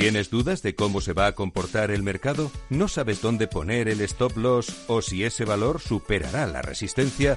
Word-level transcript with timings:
¿Tienes 0.00 0.30
dudas 0.30 0.62
de 0.62 0.74
cómo 0.74 1.02
se 1.02 1.12
va 1.12 1.26
a 1.26 1.34
comportar 1.34 1.90
el 1.90 2.02
mercado? 2.02 2.50
¿No 2.70 2.88
sabes 2.88 3.20
dónde 3.20 3.48
poner 3.48 3.86
el 3.86 4.00
stop 4.00 4.34
loss 4.38 4.74
o 4.86 5.02
si 5.02 5.24
ese 5.24 5.44
valor 5.44 5.78
superará 5.78 6.46
la 6.46 6.62
resistencia? 6.62 7.36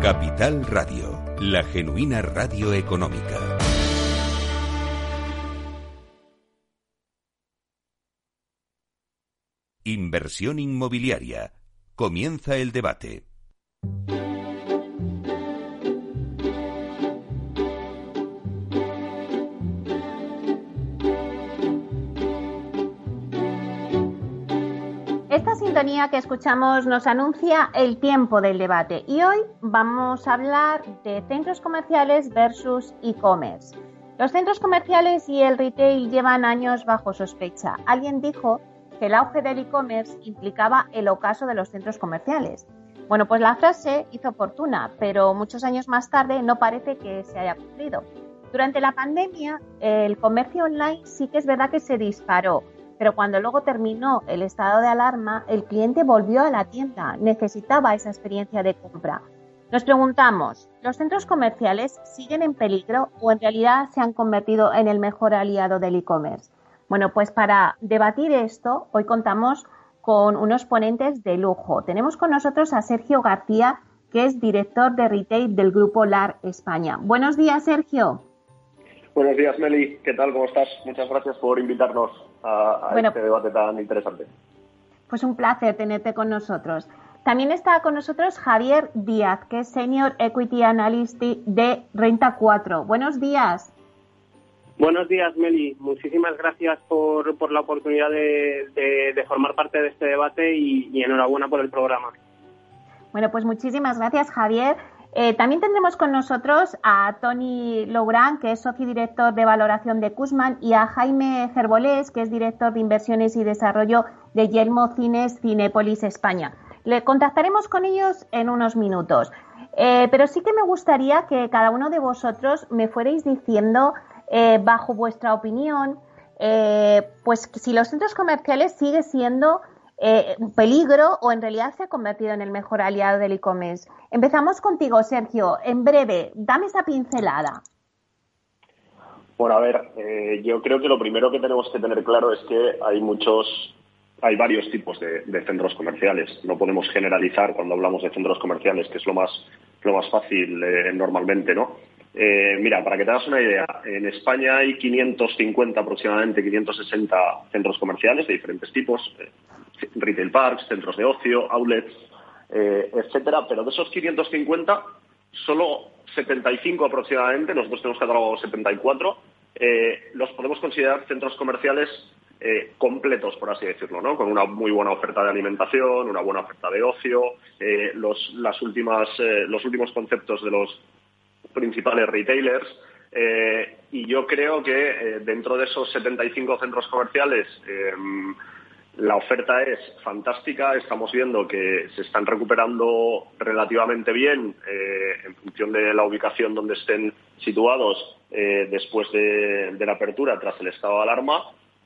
Capital 0.00 0.64
Radio, 0.64 1.24
la 1.40 1.64
genuina 1.64 2.22
radio 2.22 2.72
económica. 2.72 3.58
Inversión 9.82 10.60
inmobiliaria. 10.60 11.52
Comienza 11.96 12.56
el 12.56 12.70
debate. 12.70 13.26
Esta 25.38 25.54
sintonía 25.54 26.08
que 26.08 26.16
escuchamos 26.16 26.84
nos 26.84 27.06
anuncia 27.06 27.70
el 27.72 27.98
tiempo 27.98 28.40
del 28.40 28.58
debate 28.58 29.04
y 29.06 29.22
hoy 29.22 29.36
vamos 29.60 30.26
a 30.26 30.34
hablar 30.34 30.82
de 31.04 31.22
centros 31.28 31.60
comerciales 31.60 32.34
versus 32.34 32.92
e-commerce. 33.02 33.78
Los 34.18 34.32
centros 34.32 34.58
comerciales 34.58 35.28
y 35.28 35.40
el 35.40 35.56
retail 35.56 36.10
llevan 36.10 36.44
años 36.44 36.84
bajo 36.84 37.12
sospecha. 37.12 37.76
Alguien 37.86 38.20
dijo 38.20 38.60
que 38.98 39.06
el 39.06 39.14
auge 39.14 39.40
del 39.40 39.60
e-commerce 39.60 40.18
implicaba 40.24 40.88
el 40.90 41.06
ocaso 41.06 41.46
de 41.46 41.54
los 41.54 41.68
centros 41.68 41.98
comerciales. 41.98 42.66
Bueno, 43.08 43.26
pues 43.26 43.40
la 43.40 43.54
frase 43.54 44.08
hizo 44.10 44.32
fortuna, 44.32 44.90
pero 44.98 45.34
muchos 45.34 45.62
años 45.62 45.86
más 45.86 46.10
tarde 46.10 46.42
no 46.42 46.58
parece 46.58 46.98
que 46.98 47.22
se 47.22 47.38
haya 47.38 47.54
cumplido. 47.54 48.02
Durante 48.50 48.80
la 48.80 48.90
pandemia, 48.90 49.60
el 49.78 50.18
comercio 50.18 50.64
online 50.64 51.02
sí 51.04 51.28
que 51.28 51.38
es 51.38 51.46
verdad 51.46 51.70
que 51.70 51.78
se 51.78 51.96
disparó, 51.96 52.64
pero 52.98 53.14
cuando 53.14 53.40
luego 53.40 53.62
terminó 53.62 54.22
el 54.26 54.42
estado 54.42 54.80
de 54.80 54.88
alarma, 54.88 55.44
el 55.48 55.64
cliente 55.64 56.02
volvió 56.02 56.42
a 56.42 56.50
la 56.50 56.64
tienda, 56.64 57.16
necesitaba 57.16 57.94
esa 57.94 58.10
experiencia 58.10 58.62
de 58.62 58.74
compra. 58.74 59.22
Nos 59.70 59.84
preguntamos, 59.84 60.68
¿los 60.82 60.96
centros 60.96 61.26
comerciales 61.26 62.00
siguen 62.04 62.42
en 62.42 62.54
peligro 62.54 63.10
o 63.20 63.30
en 63.30 63.40
realidad 63.40 63.88
se 63.90 64.00
han 64.00 64.12
convertido 64.12 64.72
en 64.72 64.88
el 64.88 64.98
mejor 64.98 65.34
aliado 65.34 65.78
del 65.78 65.96
e-commerce? 65.96 66.50
Bueno, 66.88 67.12
pues 67.12 67.30
para 67.30 67.76
debatir 67.80 68.32
esto, 68.32 68.88
hoy 68.92 69.04
contamos 69.04 69.66
con 70.00 70.36
unos 70.36 70.64
ponentes 70.64 71.22
de 71.22 71.36
lujo. 71.36 71.82
Tenemos 71.82 72.16
con 72.16 72.30
nosotros 72.30 72.72
a 72.72 72.80
Sergio 72.80 73.20
García, 73.20 73.80
que 74.10 74.24
es 74.24 74.40
director 74.40 74.96
de 74.96 75.06
retail 75.06 75.54
del 75.54 75.70
Grupo 75.70 76.06
LAR 76.06 76.36
España. 76.42 76.98
Buenos 76.98 77.36
días, 77.36 77.64
Sergio. 77.64 78.22
Buenos 79.14 79.36
días, 79.36 79.58
Meli. 79.58 79.98
¿Qué 80.02 80.14
tal? 80.14 80.32
¿Cómo 80.32 80.46
estás? 80.46 80.68
Muchas 80.86 81.10
gracias 81.10 81.36
por 81.38 81.58
invitarnos 81.58 82.10
a, 82.42 82.92
este 82.94 83.22
debate 83.22 83.50
tan 83.50 83.78
interesante. 83.78 84.26
Pues 85.08 85.24
un 85.24 85.36
placer 85.36 85.76
tenerte 85.76 86.14
con 86.14 86.28
nosotros. 86.28 86.88
También 87.24 87.52
está 87.52 87.80
con 87.82 87.94
nosotros 87.94 88.38
Javier 88.38 88.90
Díaz, 88.94 89.44
que 89.46 89.60
es 89.60 89.68
Senior 89.68 90.14
Equity 90.18 90.62
Analyst 90.62 91.20
de 91.20 91.82
Renta 91.94 92.36
4. 92.36 92.84
Buenos 92.84 93.20
días. 93.20 93.72
Buenos 94.78 95.08
días, 95.08 95.36
Meli. 95.36 95.76
Muchísimas 95.80 96.38
gracias 96.38 96.78
por, 96.88 97.36
por 97.36 97.50
la 97.50 97.60
oportunidad 97.60 98.10
de, 98.10 99.24
formar 99.26 99.54
parte 99.54 99.82
de 99.82 99.88
este 99.88 100.06
debate 100.06 100.56
y, 100.56 101.02
enhorabuena 101.02 101.48
por 101.48 101.60
el 101.60 101.68
programa. 101.68 102.12
Bueno, 103.12 103.30
pues 103.30 103.44
muchísimas 103.44 103.98
gracias, 103.98 104.30
Javier. 104.30 104.76
Eh, 105.12 105.34
también 105.34 105.60
tendremos 105.60 105.96
con 105.96 106.12
nosotros 106.12 106.76
a 106.82 107.16
Tony 107.20 107.86
Lourán, 107.86 108.38
que 108.38 108.52
es 108.52 108.60
socio 108.60 108.86
director 108.86 109.34
de 109.34 109.44
valoración 109.44 110.00
de 110.00 110.12
Cusman, 110.12 110.58
y 110.60 110.74
a 110.74 110.86
Jaime 110.86 111.50
Cerbolés, 111.54 112.10
que 112.10 112.22
es 112.22 112.30
director 112.30 112.72
de 112.72 112.80
inversiones 112.80 113.34
y 113.36 113.42
desarrollo 113.42 114.04
de 114.34 114.48
Yelmo 114.48 114.94
Cines 114.94 115.40
Cinepolis 115.40 116.02
España. 116.02 116.54
Le 116.84 117.04
contactaremos 117.04 117.68
con 117.68 117.84
ellos 117.84 118.26
en 118.32 118.50
unos 118.50 118.76
minutos. 118.76 119.32
Eh, 119.76 120.08
pero 120.10 120.26
sí 120.26 120.42
que 120.42 120.52
me 120.52 120.62
gustaría 120.62 121.26
que 121.26 121.48
cada 121.50 121.70
uno 121.70 121.90
de 121.90 121.98
vosotros 121.98 122.66
me 122.70 122.88
fuerais 122.88 123.24
diciendo 123.24 123.94
eh, 124.30 124.60
bajo 124.62 124.94
vuestra 124.94 125.34
opinión, 125.34 125.98
pues 127.24 127.50
si 127.54 127.72
los 127.72 127.88
centros 127.88 128.14
comerciales 128.14 128.72
sigue 128.72 129.02
siendo 129.02 129.60
eh, 130.00 130.36
peligro 130.54 131.18
o 131.20 131.32
en 131.32 131.42
realidad 131.42 131.74
se 131.76 131.84
ha 131.84 131.88
convertido 131.88 132.32
en 132.32 132.42
el 132.42 132.50
mejor 132.50 132.80
aliado 132.80 133.18
del 133.18 133.32
e-commerce. 133.32 133.88
Empezamos 134.10 134.60
contigo, 134.60 135.02
Sergio. 135.02 135.58
En 135.64 135.84
breve, 135.84 136.30
dame 136.34 136.66
esa 136.66 136.84
pincelada. 136.84 137.62
Bueno, 139.36 139.56
a 139.56 139.60
ver, 139.60 139.92
yo 140.42 140.60
creo 140.62 140.80
que 140.80 140.88
lo 140.88 140.98
primero 140.98 141.30
que 141.30 141.38
tenemos 141.38 141.70
que 141.72 141.78
tener 141.78 142.02
claro 142.02 142.32
es 142.32 142.40
que 142.48 142.76
hay 142.84 143.00
muchos, 143.00 143.46
hay 144.20 144.34
varios 144.34 144.68
tipos 144.70 144.98
de, 144.98 145.44
centros 145.46 145.74
comerciales. 145.76 146.40
No 146.44 146.58
podemos 146.58 146.88
generalizar 146.90 147.54
cuando 147.54 147.74
hablamos 147.74 148.02
de 148.02 148.10
centros 148.10 148.38
comerciales, 148.40 148.88
que 148.88 148.98
es 148.98 149.06
lo 149.06 149.14
más, 149.14 149.30
lo 149.82 149.94
más 149.94 150.10
fácil 150.10 150.60
normalmente, 150.96 151.54
¿no? 151.54 151.76
Eh, 152.14 152.56
mira, 152.60 152.82
para 152.82 152.96
que 152.96 153.04
te 153.04 153.10
hagas 153.10 153.28
una 153.28 153.40
idea, 153.40 153.66
en 153.84 154.06
España 154.06 154.58
hay 154.58 154.78
550 154.78 155.80
aproximadamente, 155.80 156.42
560 156.42 157.16
centros 157.52 157.78
comerciales 157.78 158.26
de 158.26 158.34
diferentes 158.34 158.72
tipos, 158.72 159.00
eh, 159.18 159.30
retail 159.94 160.30
parks, 160.30 160.66
centros 160.68 160.96
de 160.96 161.04
ocio, 161.04 161.50
outlets, 161.52 161.92
eh, 162.50 162.90
etcétera, 162.94 163.46
pero 163.46 163.62
de 163.62 163.70
esos 163.70 163.90
550, 163.90 164.82
solo 165.46 165.90
75 166.14 166.86
aproximadamente, 166.86 167.54
nosotros 167.54 167.82
tenemos 167.82 168.00
catalogados 168.00 168.40
74, 168.40 169.18
los 170.14 170.30
podemos 170.32 170.60
considerar 170.60 171.04
centros 171.08 171.34
comerciales 171.36 171.88
completos, 172.78 173.34
por 173.36 173.50
así 173.50 173.66
decirlo, 173.66 174.00
¿no? 174.00 174.16
Con 174.16 174.30
una 174.30 174.44
muy 174.44 174.70
buena 174.70 174.92
oferta 174.92 175.24
de 175.24 175.30
alimentación, 175.30 176.08
una 176.08 176.20
buena 176.20 176.40
oferta 176.40 176.70
de 176.70 176.80
ocio, 176.80 177.22
los, 177.94 178.34
las 178.34 178.62
últimas, 178.62 179.08
los 179.48 179.64
últimos 179.64 179.90
conceptos 179.90 180.44
de 180.44 180.50
los 180.52 180.80
principales 181.58 182.08
retailers. 182.08 182.66
Eh, 183.10 183.76
y 183.92 184.06
yo 184.06 184.26
creo 184.26 184.62
que 184.62 184.90
eh, 184.90 185.20
dentro 185.20 185.56
de 185.56 185.64
esos 185.64 185.90
75 185.92 186.58
centros 186.58 186.86
comerciales 186.88 187.46
em, 187.66 188.34
la 188.98 189.16
oferta 189.16 189.62
es 189.62 189.78
fantástica. 190.04 190.74
Estamos 190.74 191.10
viendo 191.12 191.48
que 191.48 191.88
se 191.94 192.02
están 192.02 192.26
recuperando 192.26 193.28
relativamente 193.38 194.12
bien 194.12 194.54
eh, 194.68 195.26
en 195.26 195.34
función 195.36 195.72
de 195.72 195.94
la 195.94 196.04
ubicación 196.04 196.54
donde 196.54 196.74
estén 196.74 197.12
situados 197.38 198.14
después 198.30 199.10
de, 199.10 199.74
la 199.78 199.92
apertura 199.92 200.38
tras 200.38 200.60
el 200.60 200.66
estado 200.66 200.96
de 200.96 201.02
alarma. 201.02 201.44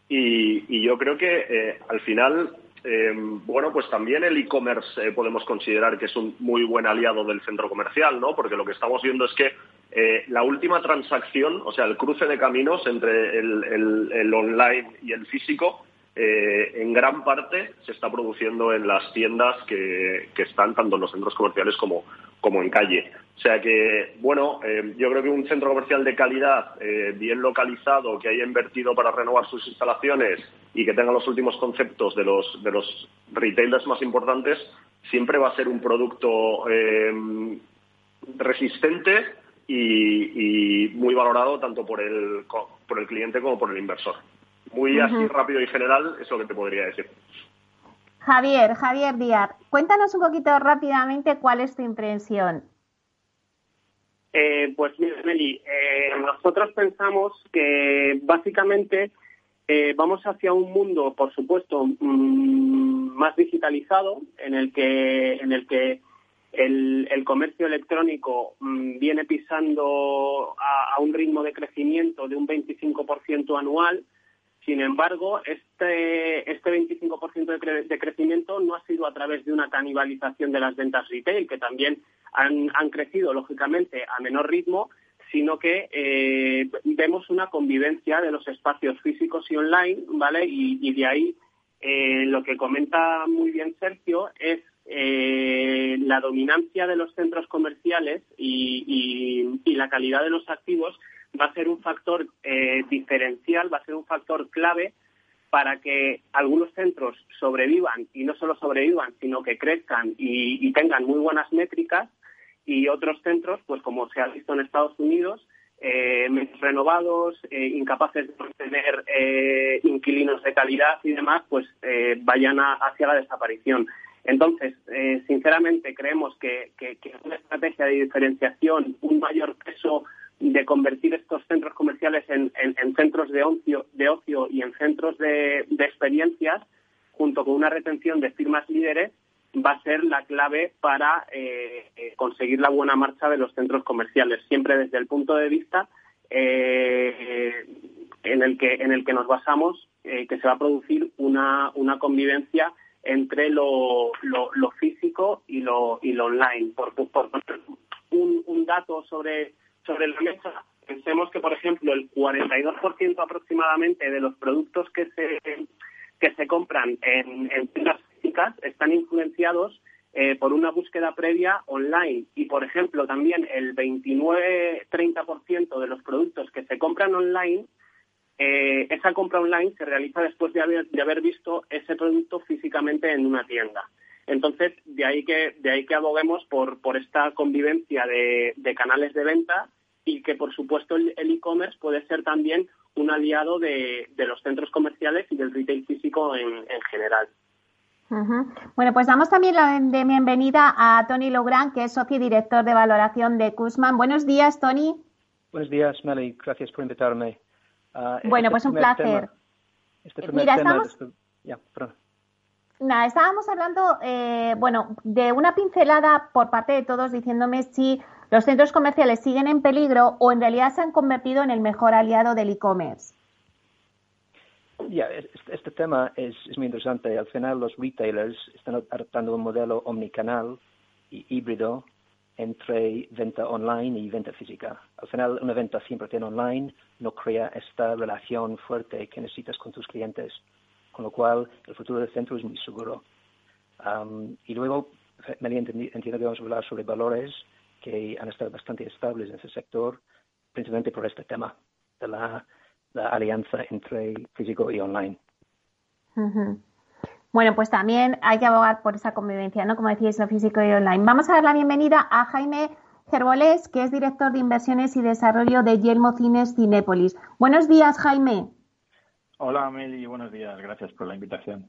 Y, 0.08 0.64
y 0.76 0.82
yo 0.82 0.98
creo 0.98 1.16
que 1.16 1.78
al 1.88 2.00
final 2.00 2.56
em, 2.84 3.44
bueno, 3.46 3.72
pues 3.72 3.88
también 3.90 4.24
el 4.24 4.36
e-commerce 4.36 5.12
podemos 5.12 5.44
considerar 5.44 5.98
que 5.98 6.06
es 6.06 6.16
un 6.16 6.36
muy 6.40 6.64
buen 6.64 6.86
aliado 6.86 7.24
del 7.24 7.40
centro 7.42 7.68
comercial, 7.68 8.20
¿no? 8.20 8.34
Porque 8.34 8.56
lo 8.56 8.64
que 8.64 8.72
estamos 8.72 9.02
viendo 9.02 9.24
es 9.24 9.32
que 9.34 9.52
eh, 9.94 10.24
la 10.28 10.42
última 10.42 10.80
transacción, 10.80 11.60
o 11.66 11.72
sea, 11.72 11.84
el 11.84 11.98
cruce 11.98 12.24
de 12.24 12.38
caminos 12.38 12.86
entre 12.86 13.38
el, 13.38 14.32
online 14.32 14.90
y 15.02 15.12
el 15.12 15.26
físico, 15.26 15.84
eh, 16.16 16.72
en 16.76 16.94
gran 16.94 17.22
parte 17.24 17.72
se 17.84 17.92
está 17.92 18.10
produciendo 18.10 18.72
en 18.72 18.86
las 18.86 19.12
tiendas 19.12 19.56
que, 19.66 20.30
están 20.36 20.74
tanto 20.74 20.96
en 20.96 21.02
los 21.02 21.10
centros 21.10 21.34
comerciales 21.34 21.76
como, 21.76 22.04
como 22.40 22.62
en 22.62 22.70
calle. 22.70 23.12
O 23.36 23.40
sea 23.40 23.60
que, 23.60 24.14
bueno, 24.20 24.60
eh, 24.64 24.94
yo 24.96 25.10
creo 25.10 25.22
que 25.22 25.28
un 25.28 25.48
centro 25.48 25.70
comercial 25.70 26.04
de 26.04 26.14
calidad, 26.14 26.76
bien 27.16 27.42
localizado, 27.42 28.18
que 28.18 28.28
haya 28.28 28.44
invertido 28.44 28.94
para 28.94 29.10
renovar 29.10 29.46
sus 29.46 29.66
instalaciones 29.66 30.40
y 30.74 30.84
que 30.84 30.94
tenga 30.94 31.12
los 31.12 31.26
últimos 31.26 31.56
conceptos 31.56 32.14
de 32.14 32.24
los, 32.24 32.62
de 32.62 32.70
los 32.70 33.08
retailers 33.32 33.86
más 33.86 34.00
importantes, 34.02 34.58
siempre 35.10 35.38
va 35.38 35.48
a 35.48 35.56
ser 35.56 35.66
un 35.66 35.80
producto 35.80 36.64
resistente 38.36 39.42
y, 39.66 40.88
muy 40.94 41.14
valorado 41.14 41.58
tanto 41.58 41.84
por 41.84 42.00
el, 42.00 42.44
por 42.86 42.98
el 42.98 43.06
cliente 43.06 43.40
como 43.40 43.58
por 43.58 43.70
el 43.70 43.78
inversor. 43.78 44.16
Muy 44.72 44.98
así 45.00 45.26
rápido 45.28 45.60
y 45.60 45.66
general 45.66 46.16
es 46.20 46.30
lo 46.30 46.38
que 46.38 46.46
te 46.46 46.54
podría 46.54 46.86
decir. 46.86 47.06
Javier, 48.20 48.74
Javier 48.74 49.16
Díaz, 49.16 49.50
cuéntanos 49.68 50.14
un 50.14 50.22
poquito 50.22 50.56
rápidamente 50.58 51.36
cuál 51.38 51.60
es 51.60 51.74
tu 51.74 51.82
impresión. 51.82 52.62
Eh, 54.32 54.72
pues 54.76 54.98
mira, 54.98 55.22
Meli, 55.24 55.60
eh, 55.66 56.10
nosotros 56.18 56.72
pensamos 56.72 57.32
que 57.52 58.18
básicamente 58.22 59.10
eh, 59.68 59.94
vamos 59.96 60.22
hacia 60.24 60.52
un 60.52 60.72
mundo, 60.72 61.14
por 61.14 61.34
supuesto, 61.34 61.86
mm, 61.86 63.10
más 63.14 63.36
digitalizado, 63.36 64.22
en 64.38 64.54
el 64.54 64.72
que, 64.72 65.34
en 65.34 65.52
el 65.52 65.66
que 65.66 66.00
el, 66.52 67.24
comercio 67.24 67.66
electrónico 67.66 68.54
mm, 68.60 68.98
viene 68.98 69.24
pisando 69.24 70.54
a, 70.58 71.00
un 71.00 71.14
ritmo 71.14 71.42
de 71.42 71.52
crecimiento 71.52 72.28
de 72.28 72.36
un 72.36 72.46
25% 72.46 73.58
anual. 73.58 74.04
Sin 74.64 74.80
embargo, 74.80 75.40
este, 75.44 76.50
este 76.50 76.70
25% 76.70 77.58
de, 77.58 77.82
de, 77.82 77.98
crecimiento 77.98 78.60
no 78.60 78.76
ha 78.76 78.84
sido 78.86 79.06
a 79.06 79.12
través 79.12 79.44
de 79.44 79.52
una 79.52 79.68
canibalización 79.68 80.52
de 80.52 80.60
las 80.60 80.76
ventas 80.76 81.08
retail, 81.08 81.48
que 81.48 81.58
también 81.58 82.02
han, 82.32 82.70
han 82.74 82.90
crecido, 82.90 83.34
lógicamente, 83.34 84.04
a 84.04 84.20
menor 84.20 84.48
ritmo, 84.48 84.90
sino 85.32 85.58
que 85.58 85.88
eh, 85.90 86.70
vemos 86.84 87.28
una 87.30 87.48
convivencia 87.48 88.20
de 88.20 88.30
los 88.30 88.46
espacios 88.46 89.00
físicos 89.00 89.50
y 89.50 89.56
online, 89.56 90.02
¿vale? 90.08 90.44
Y, 90.46 90.92
de 90.92 91.06
ahí 91.06 91.34
eh, 91.80 92.26
lo 92.26 92.42
que 92.44 92.56
comenta 92.56 93.26
muy 93.26 93.50
bien 93.50 93.74
Sergio 93.80 94.30
es 94.38 94.60
eh, 94.84 95.96
la 96.00 96.20
dominancia 96.20 96.86
de 96.86 96.96
los 96.96 97.14
centros 97.14 97.46
comerciales 97.48 98.22
y, 98.36 99.48
la 99.64 99.88
calidad 99.88 100.22
de 100.22 100.30
los 100.30 100.48
activos 100.50 101.00
va 101.40 101.46
a 101.46 101.54
ser 101.54 101.68
un 101.68 101.80
factor 101.80 102.26
diferencial, 102.90 103.72
va 103.72 103.78
a 103.78 103.84
ser 103.84 103.94
un 103.94 104.04
factor 104.04 104.50
clave 104.50 104.92
para 105.50 105.80
que 105.80 106.22
algunos 106.32 106.72
centros 106.74 107.16
sobrevivan 107.40 108.06
y 108.12 108.24
no 108.24 108.34
solo 108.34 108.54
sobrevivan, 108.56 109.14
sino 109.20 109.42
que 109.42 109.58
crezcan 109.58 110.14
y 110.18 110.72
tengan 110.72 111.04
muy 111.04 111.18
buenas 111.20 111.52
métricas 111.52 112.08
y 112.64 112.88
otros 112.88 113.20
centros, 113.22 113.60
pues 113.66 113.82
como 113.82 114.08
se 114.10 114.20
ha 114.20 114.28
visto 114.28 114.52
en 114.52 114.60
Estados 114.60 114.98
Unidos, 114.98 115.46
eh, 115.84 116.28
renovados, 116.60 117.36
eh, 117.50 117.66
incapaces 117.66 118.28
de 118.28 118.34
tener 118.56 119.04
eh, 119.06 119.80
inquilinos 119.82 120.42
de 120.44 120.54
calidad 120.54 121.00
y 121.02 121.12
demás, 121.12 121.42
pues 121.48 121.66
eh, 121.82 122.16
vayan 122.20 122.58
hacia 122.60 123.08
la 123.08 123.14
desaparición. 123.14 123.88
Entonces, 124.24 124.76
sinceramente, 125.26 125.92
creemos 125.94 126.36
que, 126.38 126.70
una 127.24 127.34
estrategia 127.34 127.86
de 127.86 128.04
diferenciación, 128.04 128.96
un 129.00 129.18
mayor 129.18 129.56
peso 129.56 130.04
de 130.50 130.64
convertir 130.64 131.14
estos 131.14 131.42
centros 131.46 131.74
comerciales 131.74 132.24
en, 132.28 132.52
centros 132.96 133.30
de 133.30 133.44
ocio, 133.44 133.86
de 133.92 134.08
ocio 134.08 134.48
y 134.50 134.62
en 134.62 134.72
centros 134.74 135.16
de 135.18 135.66
experiencias, 135.78 136.62
junto 137.12 137.44
con 137.44 137.54
una 137.54 137.70
retención 137.70 138.20
de 138.20 138.30
firmas 138.30 138.68
líderes, 138.68 139.12
va 139.54 139.72
a 139.72 139.82
ser 139.82 140.04
la 140.04 140.24
clave 140.24 140.72
para 140.80 141.26
eh, 141.32 141.90
eh, 141.96 142.14
conseguir 142.16 142.60
la 142.60 142.70
buena 142.70 142.96
marcha 142.96 143.28
de 143.28 143.36
los 143.36 143.54
centros 143.54 143.84
comerciales, 143.84 144.40
siempre 144.48 144.76
desde 144.76 144.98
el 144.98 145.06
punto 145.06 145.34
de 145.34 145.48
vista 145.48 145.88
eh, 146.30 147.66
en 148.22 148.42
el 148.42 148.56
que 148.56 148.74
en 148.74 148.92
el 148.92 149.04
que 149.04 149.12
nos 149.12 149.26
basamos 149.26 149.88
que 150.02 150.26
se 150.26 150.48
va 150.48 150.54
a 150.54 150.58
producir 150.58 151.12
una, 151.16 151.70
una 151.76 152.00
convivencia 152.00 152.72
entre 153.04 153.50
lo, 153.50 154.10
lo, 154.22 154.70
físico 154.72 155.44
y 155.46 155.60
lo, 155.60 156.00
y 156.02 156.12
lo 156.12 156.24
online. 156.24 156.72
Por, 156.74 156.92
por 156.94 157.30
un 158.10 158.66
dato 158.66 159.04
sobre, 159.04 159.54
sobre 159.84 160.08
la 160.08 160.20
mesa, 160.20 160.64
pensemos 160.86 161.30
que, 161.30 161.40
por 161.40 161.52
ejemplo, 161.52 161.92
el 161.92 162.10
42% 162.10 163.14
aproximadamente 163.18 164.10
de 164.10 164.20
los 164.20 164.34
productos 164.36 164.88
que 164.90 165.06
se, 165.10 165.38
que 166.20 166.34
se 166.34 166.46
compran 166.46 166.98
en, 167.02 167.50
en 167.52 167.68
tiendas 167.68 168.00
están 168.62 168.92
influenciados 168.92 169.80
eh, 170.14 170.36
por 170.36 170.52
una 170.52 170.70
búsqueda 170.70 171.14
previa 171.14 171.62
online 171.66 172.26
y, 172.34 172.44
por 172.44 172.64
ejemplo, 172.64 173.06
también 173.06 173.48
el 173.52 173.74
29-30% 173.74 175.80
de 175.80 175.86
los 175.86 176.02
productos 176.02 176.50
que 176.50 176.64
se 176.64 176.78
compran 176.78 177.14
online, 177.14 177.64
eh, 178.38 178.86
esa 178.90 179.14
compra 179.14 179.40
online 179.40 179.72
se 179.76 179.84
realiza 179.84 180.20
después 180.20 180.52
de 180.52 180.60
haber, 180.60 180.86
de 180.86 181.00
haber 181.00 181.22
visto 181.22 181.64
ese 181.70 181.96
producto 181.96 182.40
físicamente 182.40 183.10
en 183.10 183.26
una 183.26 183.46
tienda. 183.46 183.88
Entonces, 184.26 184.72
de 184.84 185.04
ahí 185.04 185.24
que, 185.24 185.56
de 185.60 185.70
ahí 185.70 185.86
que 185.86 185.94
aboguemos 185.94 186.44
por, 186.46 186.80
por 186.80 186.96
esta 186.96 187.32
convivencia 187.32 188.06
de, 188.06 188.74
canales 188.76 189.12
de 189.14 189.24
venta 189.24 189.68
y 190.04 190.22
que, 190.22 190.34
por 190.34 190.54
supuesto, 190.54 190.96
el 190.96 191.30
e-commerce 191.30 191.78
puede 191.80 192.06
ser 192.06 192.22
también 192.22 192.68
un 192.94 193.10
aliado 193.10 193.58
de, 193.58 194.08
los 194.16 194.42
centros 194.42 194.70
comerciales 194.70 195.26
y 195.30 195.36
del 195.36 195.52
retail 195.52 195.86
físico 195.86 196.36
en 196.36 196.64
general. 196.90 197.28
Bueno, 198.76 198.92
pues 198.92 199.06
damos 199.06 199.30
también 199.30 199.54
la 199.54 199.80
de 199.80 200.04
bienvenida 200.04 200.74
a 200.76 201.06
Tony 201.06 201.30
Logrand, 201.30 201.72
que 201.72 201.84
es 201.84 201.94
socio 201.94 202.16
y 202.16 202.20
director 202.20 202.62
de 202.62 202.74
valoración 202.74 203.38
de 203.38 203.54
Kuzman. 203.54 203.96
Buenos 203.96 204.26
días, 204.26 204.60
Tony. 204.60 204.94
Buenos 205.50 205.70
días, 205.70 206.04
Meli. 206.04 206.36
Gracias 206.44 206.70
por 206.72 206.82
invitarme. 206.82 207.40
Ah, 207.94 208.20
bueno, 208.24 208.48
este 208.48 208.50
pues 208.50 208.64
un 208.66 208.74
placer. 208.74 209.30
este 210.04 210.22
primer 210.22 210.44
Mira, 210.44 210.56
tema 210.56 210.82
estamos... 210.84 211.14
Ya, 211.44 211.58
Nada, 212.82 213.06
estábamos 213.06 213.48
hablando, 213.48 213.98
eh, 214.02 214.56
bueno, 214.58 214.96
de 215.04 215.30
una 215.30 215.54
pincelada 215.54 216.30
por 216.32 216.50
parte 216.50 216.72
de 216.72 216.82
todos 216.82 217.12
diciéndome 217.12 217.62
si 217.62 218.02
los 218.28 218.44
centros 218.44 218.72
comerciales 218.72 219.20
siguen 219.20 219.46
en 219.46 219.62
peligro 219.62 220.16
o 220.18 220.32
en 220.32 220.40
realidad 220.40 220.72
se 220.72 220.80
han 220.80 220.90
convertido 220.90 221.44
en 221.44 221.52
el 221.52 221.60
mejor 221.60 221.94
aliado 221.94 222.34
del 222.34 222.50
e-commerce. 222.50 223.14
Ya, 224.88 225.06
este 225.46 225.70
tema 225.70 226.12
es, 226.16 226.34
muy 226.56 226.66
interesante. 226.66 227.16
Al 227.16 227.26
final, 227.26 227.60
los 227.60 227.72
retailers 227.76 228.36
están 228.52 228.82
adoptando 228.90 229.36
un 229.36 229.42
modelo 229.42 229.78
omnicanal 229.84 230.58
y 231.08 231.24
híbrido 231.28 231.84
entre 232.36 233.06
venta 233.12 233.46
online 233.46 233.96
y 233.96 234.10
venta 234.10 234.32
física. 234.32 234.80
Al 234.96 235.06
final, 235.06 235.38
una 235.40 235.52
venta 235.52 235.78
100% 235.78 236.20
online 236.24 236.74
no 236.98 237.12
crea 237.12 237.46
esta 237.54 237.94
relación 237.94 238.58
fuerte 238.58 239.06
que 239.06 239.20
necesitas 239.20 239.56
con 239.58 239.70
tus 239.70 239.86
clientes, 239.86 240.32
con 240.92 241.04
lo 241.04 241.10
cual 241.10 241.48
el 241.66 241.74
futuro 241.74 241.98
del 241.98 242.12
centro 242.12 242.36
es 242.36 242.44
muy 242.44 242.58
seguro. 242.58 243.02
y 244.46 244.54
luego, 244.54 244.90
me 245.40 245.48
entiendo 245.48 246.18
que 246.18 246.24
vamos 246.24 246.38
a 246.38 246.42
hablar 246.42 246.64
sobre 246.68 246.84
valores 246.84 247.32
que 247.80 248.16
han 248.20 248.28
estado 248.28 248.50
bastante 248.50 248.86
estables 248.86 249.28
en 249.30 249.36
ese 249.36 249.48
sector, 249.48 250.00
principalmente 250.52 250.92
por 250.92 251.04
este 251.04 251.24
tema 251.24 251.56
de 251.98 252.08
la 252.08 252.46
la 252.94 253.08
alianza 253.08 253.58
entre 253.70 254.14
físico 254.34 254.70
y 254.70 254.80
online. 254.80 255.18
Bueno, 257.32 257.54
pues 257.54 257.70
también 257.70 258.18
hay 258.22 258.38
que 258.38 258.46
abogar 258.46 258.82
por 258.82 258.94
esa 258.94 259.14
convivencia, 259.14 259.64
¿no? 259.64 259.76
Como 259.76 259.88
decíais, 259.88 260.18
lo 260.18 260.28
físico 260.28 260.62
y 260.62 260.72
online. 260.72 261.04
Vamos 261.04 261.30
a 261.30 261.34
dar 261.34 261.44
la 261.44 261.54
bienvenida 261.54 262.06
a 262.10 262.26
Jaime 262.26 262.70
Gerbolés, 263.10 263.68
que 263.68 263.82
es 263.82 263.90
director 263.90 264.32
de 264.32 264.40
inversiones 264.40 264.96
y 264.96 265.02
desarrollo 265.02 265.62
de 265.62 265.78
Yelmo 265.80 266.12
Cines 266.12 266.54
Cinépolis. 266.54 267.16
Buenos 267.38 267.68
días, 267.68 267.98
Jaime. 267.98 268.48
Hola, 269.44 269.68
Meli, 269.70 270.06
buenos 270.06 270.30
días. 270.30 270.56
Gracias 270.56 270.92
por 270.92 271.08
la 271.08 271.16
invitación. 271.16 271.66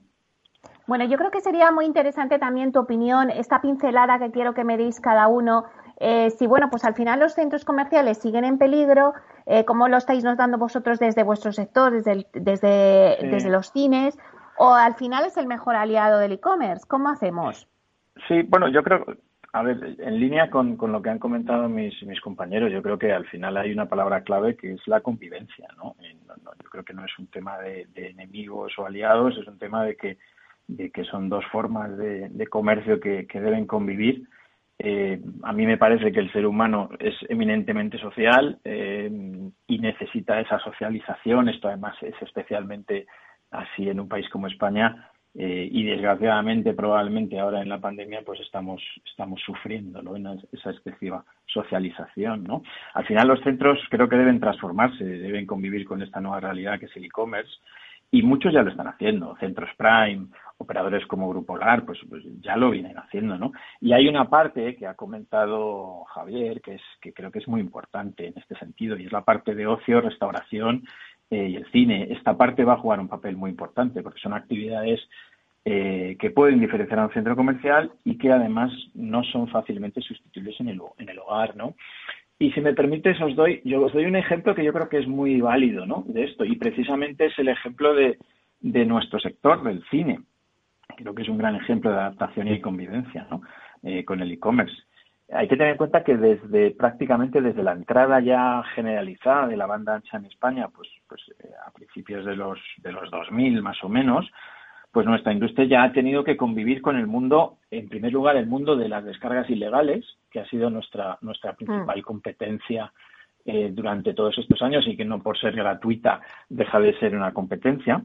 Bueno, 0.85 1.05
yo 1.05 1.17
creo 1.17 1.31
que 1.31 1.41
sería 1.41 1.71
muy 1.71 1.85
interesante 1.85 2.37
también 2.37 2.71
tu 2.71 2.79
opinión, 2.79 3.31
esta 3.31 3.61
pincelada 3.61 4.19
que 4.19 4.29
quiero 4.29 4.53
que 4.53 4.63
me 4.63 4.77
deis 4.77 4.99
cada 4.99 5.27
uno. 5.27 5.65
Eh, 5.99 6.29
si, 6.29 6.45
bueno, 6.45 6.69
pues 6.69 6.85
al 6.85 6.93
final 6.93 7.19
los 7.19 7.33
centros 7.33 7.65
comerciales 7.65 8.19
siguen 8.19 8.45
en 8.45 8.59
peligro, 8.59 9.13
eh, 9.47 9.65
¿cómo 9.65 9.87
lo 9.87 9.97
estáis 9.97 10.23
notando 10.23 10.59
vosotros 10.59 10.99
desde 10.99 11.23
vuestro 11.23 11.51
sector, 11.51 11.91
desde, 11.93 12.27
desde, 12.33 13.17
desde 13.23 13.49
los 13.49 13.71
cines? 13.71 14.19
¿O 14.59 14.75
al 14.75 14.93
final 14.93 15.25
es 15.25 15.35
el 15.37 15.47
mejor 15.47 15.75
aliado 15.75 16.19
del 16.19 16.33
e-commerce? 16.33 16.85
¿Cómo 16.87 17.09
hacemos? 17.09 17.67
Sí, 18.27 18.43
bueno, 18.43 18.67
yo 18.67 18.83
creo, 18.83 19.03
a 19.53 19.61
ver, 19.61 19.95
en 19.99 20.19
línea 20.19 20.49
con, 20.49 20.75
con 20.75 20.91
lo 20.91 21.01
que 21.01 21.09
han 21.09 21.19
comentado 21.19 21.69
mis, 21.69 22.01
mis 22.03 22.19
compañeros, 22.19 22.71
yo 22.71 22.81
creo 22.81 22.97
que 22.97 23.13
al 23.13 23.25
final 23.27 23.55
hay 23.55 23.71
una 23.71 23.87
palabra 23.87 24.23
clave 24.23 24.55
que 24.55 24.73
es 24.73 24.87
la 24.87 25.01
convivencia, 25.01 25.67
¿no? 25.77 25.95
yo 26.01 26.69
creo 26.69 26.83
que 26.83 26.93
no 26.93 27.05
es 27.05 27.11
un 27.19 27.27
tema 27.27 27.59
de, 27.59 27.87
enemigos 27.95 28.73
o 28.77 28.85
aliados, 28.85 29.37
es 29.37 29.47
un 29.47 29.59
tema 29.59 29.85
de 29.85 29.95
que, 29.95 30.17
de 30.67 30.91
que 30.91 31.03
son 31.05 31.29
dos 31.29 31.45
formas 31.51 31.95
de, 31.97 32.29
de 32.29 32.47
comercio 32.47 32.99
que, 32.99 33.27
que 33.27 33.39
deben 33.39 33.65
convivir 33.65 34.27
eh, 34.79 35.21
a 35.43 35.53
mí 35.53 35.65
me 35.65 35.77
parece 35.77 36.11
que 36.11 36.19
el 36.19 36.31
ser 36.33 36.45
humano 36.45 36.89
es 36.99 37.15
eminentemente 37.29 37.97
social 37.99 38.59
eh, 38.63 39.09
y 39.67 39.79
necesita 39.79 40.39
esa 40.39 40.59
socialización. 40.59 41.49
Esto 41.49 41.67
además 41.67 41.95
es 42.01 42.15
especialmente 42.21 43.05
así 43.51 43.87
en 43.87 43.99
un 43.99 44.09
país 44.09 44.27
como 44.29 44.47
España 44.47 45.11
eh, 45.35 45.67
y 45.71 45.83
desgraciadamente 45.83 46.73
probablemente 46.73 47.39
ahora 47.39 47.61
en 47.61 47.69
la 47.69 47.79
pandemia 47.79 48.21
pues 48.23 48.39
estamos 48.41 48.81
estamos 49.05 49.41
sufriendo 49.41 50.01
esa 50.51 50.69
excesiva 50.69 51.25
socialización. 51.47 52.43
¿no? 52.43 52.63
Al 52.93 53.05
final 53.05 53.27
los 53.27 53.41
centros 53.41 53.79
creo 53.89 54.07
que 54.07 54.17
deben 54.17 54.39
transformarse, 54.39 55.03
deben 55.03 55.45
convivir 55.45 55.85
con 55.85 56.01
esta 56.01 56.21
nueva 56.21 56.39
realidad 56.39 56.79
que 56.79 56.85
es 56.85 56.95
el 56.95 57.05
e-commerce 57.05 57.51
y 58.13 58.21
muchos 58.21 58.53
ya 58.53 58.61
lo 58.61 58.69
están 58.69 58.87
haciendo, 58.87 59.35
centros 59.39 59.71
Prime, 59.75 60.27
operadores 60.59 61.03
como 61.07 61.29
Grupo 61.29 61.57
LAR, 61.57 61.83
pues, 61.83 61.97
pues, 62.07 62.23
ya 62.41 62.55
lo 62.55 62.69
vienen 62.69 62.95
haciendo, 62.95 63.39
¿no? 63.39 63.53
Y 63.81 63.91
hay 63.91 64.07
una 64.07 64.29
parte 64.29 64.75
que 64.75 64.85
ha 64.85 64.93
comentado 64.93 66.03
Javier, 66.13 66.61
que 66.61 66.75
es 66.75 66.81
que 67.01 67.11
creo 67.11 67.31
que 67.31 67.39
es 67.39 67.47
muy 67.47 67.59
importante 67.59 68.27
en 68.27 68.35
este 68.37 68.55
sentido, 68.59 68.97
y 68.97 69.07
es 69.07 69.11
la 69.11 69.23
parte 69.23 69.55
de 69.55 69.65
ocio, 69.65 69.99
restauración 69.99 70.83
eh, 71.33 71.49
y 71.49 71.55
el 71.55 71.65
cine. 71.71 72.07
Esta 72.11 72.37
parte 72.37 72.63
va 72.63 72.73
a 72.73 72.77
jugar 72.77 72.99
un 72.99 73.07
papel 73.07 73.35
muy 73.35 73.49
importante 73.49 74.01
porque 74.01 74.19
son 74.19 74.33
actividades 74.33 75.01
eh, 75.65 76.17
que 76.19 76.29
pueden 76.29 76.59
diferenciar 76.59 76.99
a 76.99 77.05
un 77.05 77.13
centro 77.13 77.35
comercial 77.35 77.91
y 78.03 78.17
que 78.17 78.31
además 78.31 78.71
no 78.93 79.23
son 79.23 79.47
fácilmente 79.47 80.01
sustituibles 80.01 80.59
en 80.59 80.69
el, 80.69 80.81
en 80.97 81.09
el 81.09 81.19
hogar, 81.19 81.55
¿no? 81.55 81.75
Y 82.37 82.51
si 82.51 82.61
me 82.61 82.73
permites, 82.73 83.21
os 83.21 83.35
doy, 83.35 83.61
yo 83.63 83.81
os 83.85 83.93
doy 83.93 84.05
un 84.05 84.15
ejemplo 84.15 84.53
que 84.53 84.63
yo 84.63 84.73
creo 84.73 84.89
que 84.89 84.99
es 84.99 85.07
muy 85.07 85.39
válido, 85.39 85.85
¿no? 85.85 86.03
De 86.07 86.25
esto, 86.25 86.43
y 86.43 86.57
precisamente 86.57 87.27
es 87.27 87.39
el 87.39 87.47
ejemplo 87.47 87.93
de, 87.93 88.17
de 88.59 88.85
nuestro 88.85 89.19
sector, 89.19 89.63
del 89.63 89.83
cine. 89.89 90.19
Creo 90.97 91.15
que 91.15 91.21
es 91.21 91.29
un 91.29 91.37
gran 91.37 91.55
ejemplo 91.55 91.91
de 91.91 91.97
adaptación 91.97 92.47
y 92.49 92.59
convivencia, 92.59 93.25
¿no? 93.31 93.41
Eh, 93.83 94.03
con 94.03 94.21
el 94.21 94.31
e-commerce. 94.31 94.75
Hay 95.35 95.47
que 95.47 95.57
tener 95.57 95.71
en 95.71 95.77
cuenta 95.77 96.03
que 96.03 96.17
desde 96.17 96.71
prácticamente 96.71 97.41
desde 97.41 97.63
la 97.63 97.73
entrada 97.73 98.19
ya 98.19 98.63
generalizada 98.75 99.47
de 99.47 99.57
la 99.57 99.65
banda 99.65 99.95
ancha 99.95 100.17
en 100.17 100.25
España, 100.25 100.67
pues, 100.73 100.89
pues 101.07 101.21
eh, 101.43 101.49
a 101.65 101.71
principios 101.71 102.25
de 102.25 102.35
los 102.35 102.59
de 102.77 102.91
los 102.91 103.09
2000 103.09 103.61
más 103.61 103.83
o 103.83 103.89
menos, 103.89 104.29
pues 104.93 105.07
nuestra 105.07 105.33
industria 105.33 105.65
ya 105.65 105.83
ha 105.83 105.91
tenido 105.91 106.23
que 106.23 106.37
convivir 106.37 106.81
con 106.81 106.97
el 106.97 107.07
mundo, 107.07 107.57
en 107.71 107.89
primer 107.89 108.13
lugar, 108.13 108.37
el 108.37 108.45
mundo 108.45 108.75
de 108.75 108.87
las 108.87 109.03
descargas 109.03 109.49
ilegales, 109.49 110.05
que 110.29 110.39
ha 110.39 110.45
sido 110.45 110.69
nuestra, 110.69 111.17
nuestra 111.21 111.53
principal 111.53 111.97
mm. 111.97 112.03
competencia 112.03 112.93
eh, 113.43 113.71
durante 113.73 114.13
todos 114.13 114.37
estos 114.37 114.61
años 114.61 114.87
y 114.87 114.95
que 114.95 115.03
no 115.03 115.21
por 115.21 115.37
ser 115.39 115.55
gratuita 115.55 116.21
deja 116.47 116.79
de 116.79 116.97
ser 116.99 117.15
una 117.15 117.33
competencia. 117.33 118.03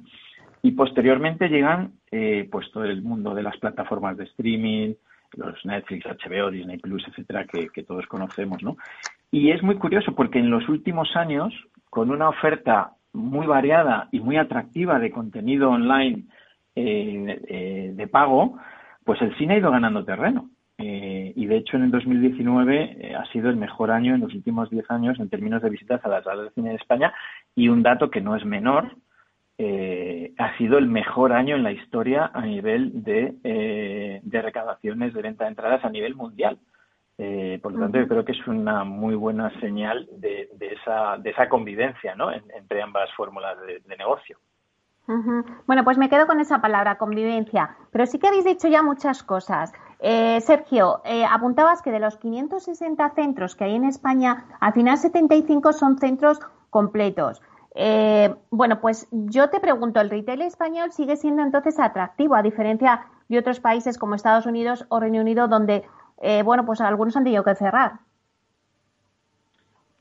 Y 0.63 0.73
posteriormente 0.73 1.49
llegan 1.49 1.93
eh, 2.11 2.49
pues 2.51 2.71
todo 2.73 2.85
el 2.85 3.03
mundo 3.03 3.35
de 3.35 3.43
las 3.43 3.59
plataformas 3.59 4.17
de 4.17 4.25
streaming, 4.25 4.95
los 5.37 5.65
Netflix, 5.65 6.07
HBO, 6.07 6.51
Disney 6.51 6.79
Plus, 6.79 7.07
etcétera, 7.09 7.47
que, 7.47 7.83
todos 7.83 8.07
conocemos, 8.07 8.63
¿no? 8.63 8.77
Y 9.31 9.51
es 9.51 9.63
muy 9.63 9.77
curioso 9.77 10.15
porque 10.15 10.39
en 10.39 10.51
los 10.51 10.69
últimos 10.69 11.15
años, 11.17 11.53
con 11.91 12.11
una 12.11 12.29
oferta 12.29 12.93
muy 13.13 13.47
variada 13.47 14.09
y 14.13 14.21
muy 14.21 14.37
atractiva 14.37 14.99
de 14.99 15.11
contenido 15.11 15.71
online 15.71 16.25
eh, 16.75 17.41
eh, 17.49 17.93
de 17.95 18.07
pago, 18.07 18.59
pues 19.05 19.21
el 19.23 19.37
cine 19.37 19.55
ha 19.55 19.59
ido 19.59 19.71
ganando 19.71 20.05
terreno. 20.05 20.51
Eh, 20.81 21.33
y 21.35 21.47
de 21.47 21.57
hecho 21.57 21.77
en 21.77 21.85
el 21.85 21.91
2019 21.91 23.17
ha 23.17 23.27
sido 23.33 23.51
el 23.51 23.57
mejor 23.57 23.91
año 23.91 24.15
en 24.15 24.21
los 24.21 24.33
últimos 24.33 24.71
10 24.71 24.89
años 24.93 25.19
en 25.19 25.29
términos 25.29 25.61
de 25.61 25.71
visitas 25.71 26.05
a 26.05 26.09
las 26.09 26.23
salas 26.23 26.45
de 26.45 26.51
cine 26.53 26.71
de 26.71 26.77
España 26.77 27.13
y 27.57 27.69
un 27.69 27.83
dato 27.83 28.11
que 28.11 28.21
no 28.21 28.37
es 28.37 28.45
menor, 28.45 28.95
ha 29.59 30.57
sido 30.57 30.79
el 30.79 30.87
mejor 30.87 31.33
año 31.33 31.57
en 31.57 31.65
la 31.65 31.73
historia 31.73 32.31
a 32.33 32.43
nivel 32.43 33.03
de, 33.03 34.21
de 34.23 34.43
recaudaciones 34.43 35.13
de 35.15 35.23
venta 35.23 35.45
de 35.45 35.51
entradas 35.51 35.85
a 35.85 35.91
nivel 35.91 36.15
mundial. 36.15 36.59
por 37.63 37.73
lo 37.73 37.81
tanto, 37.81 37.99
yo 37.99 38.09
creo 38.09 38.25
que 38.25 38.33
es 38.33 38.47
una 38.47 38.85
muy 38.85 39.17
buena 39.17 39.51
señal 39.61 40.09
de, 40.13 40.49
esa, 40.61 41.17
de 41.19 41.31
esa 41.31 41.49
convivencia 41.49 42.15
¿no? 42.15 42.31
entre 42.33 42.83
ambas 42.83 43.13
fórmulas 43.15 43.59
de 43.61 43.97
negocio. 43.97 44.39
Bueno, 45.67 45.85
pues 45.85 45.97
me 45.97 46.11
quedo 46.11 46.27
con 46.27 46.39
esa 46.39 46.61
palabra, 46.61 46.99
convivencia. 46.99 47.77
Pero 47.91 48.05
sí 48.05 48.19
que 48.19 48.29
habéis 48.29 48.45
dicho 48.45 48.69
ya 48.69 48.83
muchas 48.83 49.23
cosas. 49.23 49.73
Eh, 50.01 50.39
Sergio, 50.43 51.01
eh, 51.07 51.25
apuntabas 51.25 51.81
que 51.81 51.91
de 51.91 51.99
los 51.99 52.19
560 52.19 53.09
centros 53.15 53.57
que 53.57 53.65
hay 53.65 53.75
en 53.75 53.85
España, 53.85 54.45
al 54.61 54.75
final 54.75 54.99
75 54.99 55.73
son 55.73 55.99
centros 55.99 56.41
completos. 56.69 57.41
Eh, 57.81 58.35
bueno, 58.51 58.81
pues 58.81 59.07
yo 59.13 59.51
te 59.51 59.61
pregunto, 59.61 60.01
¿el 60.01 60.11
retail 60.11 60.43
español 60.43 60.91
sigue 60.91 61.17
siendo 61.17 61.43
entonces 61.43 61.79
atractivo, 61.79 62.35
a 62.35 62.43
diferencia 62.43 63.07
de 63.29 63.39
otros 63.39 63.61
países 63.61 63.99
como 63.99 64.17
Estados 64.17 64.47
Unidos 64.47 64.85
o 64.89 64.99
Reino 64.99 65.21
Unido, 65.21 65.47
donde, 65.47 65.85
bueno, 66.45 66.67
pues 66.67 66.81
algunos 66.81 67.17
han 67.17 67.25
tenido 67.25 67.45
que 67.45 67.55
cerrar? 67.55 68.01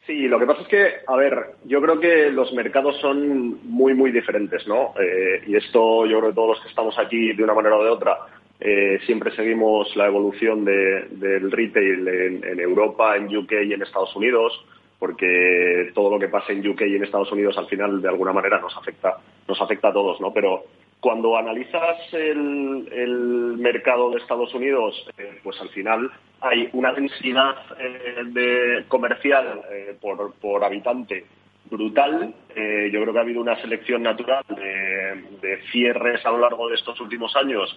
Sí, 0.07 0.29
lo 0.29 0.39
que 0.39 0.45
pasa 0.45 0.61
es 0.61 0.67
que, 0.69 0.87
a 1.05 1.17
ver, 1.17 1.57
yo 1.65 1.81
creo 1.81 1.99
que 1.99 2.31
los 2.31 2.53
mercados 2.53 2.95
son 3.01 3.59
muy, 3.69 3.93
muy 3.93 4.13
diferentes, 4.13 4.65
¿no? 4.65 4.93
Eh, 4.97 5.43
y 5.45 5.57
esto 5.57 6.05
yo 6.05 6.19
creo 6.19 6.29
que 6.29 6.35
todos 6.35 6.49
los 6.51 6.61
que 6.61 6.69
estamos 6.69 6.97
aquí, 6.97 7.33
de 7.33 7.43
una 7.43 7.53
manera 7.53 7.75
o 7.75 7.83
de 7.83 7.89
otra, 7.89 8.17
eh, 8.61 8.99
siempre 9.05 9.35
seguimos 9.35 9.93
la 9.97 10.07
evolución 10.07 10.63
del 10.63 11.51
retail 11.51 12.07
en, 12.07 12.59
Europa, 12.61 13.17
en 13.17 13.35
UK 13.35 13.51
y 13.65 13.73
en 13.73 13.81
Estados 13.81 14.15
Unidos, 14.15 14.53
porque 14.99 15.91
todo 15.93 16.09
lo 16.09 16.19
que 16.19 16.29
pasa 16.29 16.51
en 16.51 16.67
UK 16.67 16.81
y 16.81 16.95
en 16.95 17.03
Estados 17.03 17.31
Unidos 17.31 17.57
al 17.57 17.67
final 17.67 18.01
de 18.01 18.09
alguna 18.09 18.33
manera 18.33 18.59
nos 18.59 18.75
afecta, 18.75 19.17
nos 19.47 19.61
afecta 19.61 19.89
a 19.89 19.93
todos, 19.93 20.19
¿no? 20.19 20.33
Pero 20.33 20.63
cuando 20.99 21.37
analizas 21.37 21.97
el, 22.11 23.55
mercado 23.59 24.11
de 24.11 24.17
Estados 24.17 24.53
Unidos, 24.53 25.07
eh, 25.17 25.39
pues 25.43 25.59
al 25.61 25.69
final 25.69 26.11
hay 26.41 26.69
una 26.73 26.93
densidad 26.93 27.55
eh, 27.79 28.23
de 28.25 28.85
comercial 28.87 29.61
eh, 29.71 29.95
por, 29.99 30.63
habitante 30.63 31.25
brutal. 31.69 32.33
yo 32.55 33.01
creo 33.01 33.11
que 33.11 33.19
ha 33.19 33.23
habido 33.23 33.41
una 33.41 33.59
selección 33.61 34.01
natural 34.01 34.43
de, 34.47 35.59
cierres 35.71 36.25
a 36.25 36.31
lo 36.31 36.39
largo 36.39 36.69
de 36.69 36.75
estos 36.75 36.99
últimos 37.01 37.35
años 37.35 37.75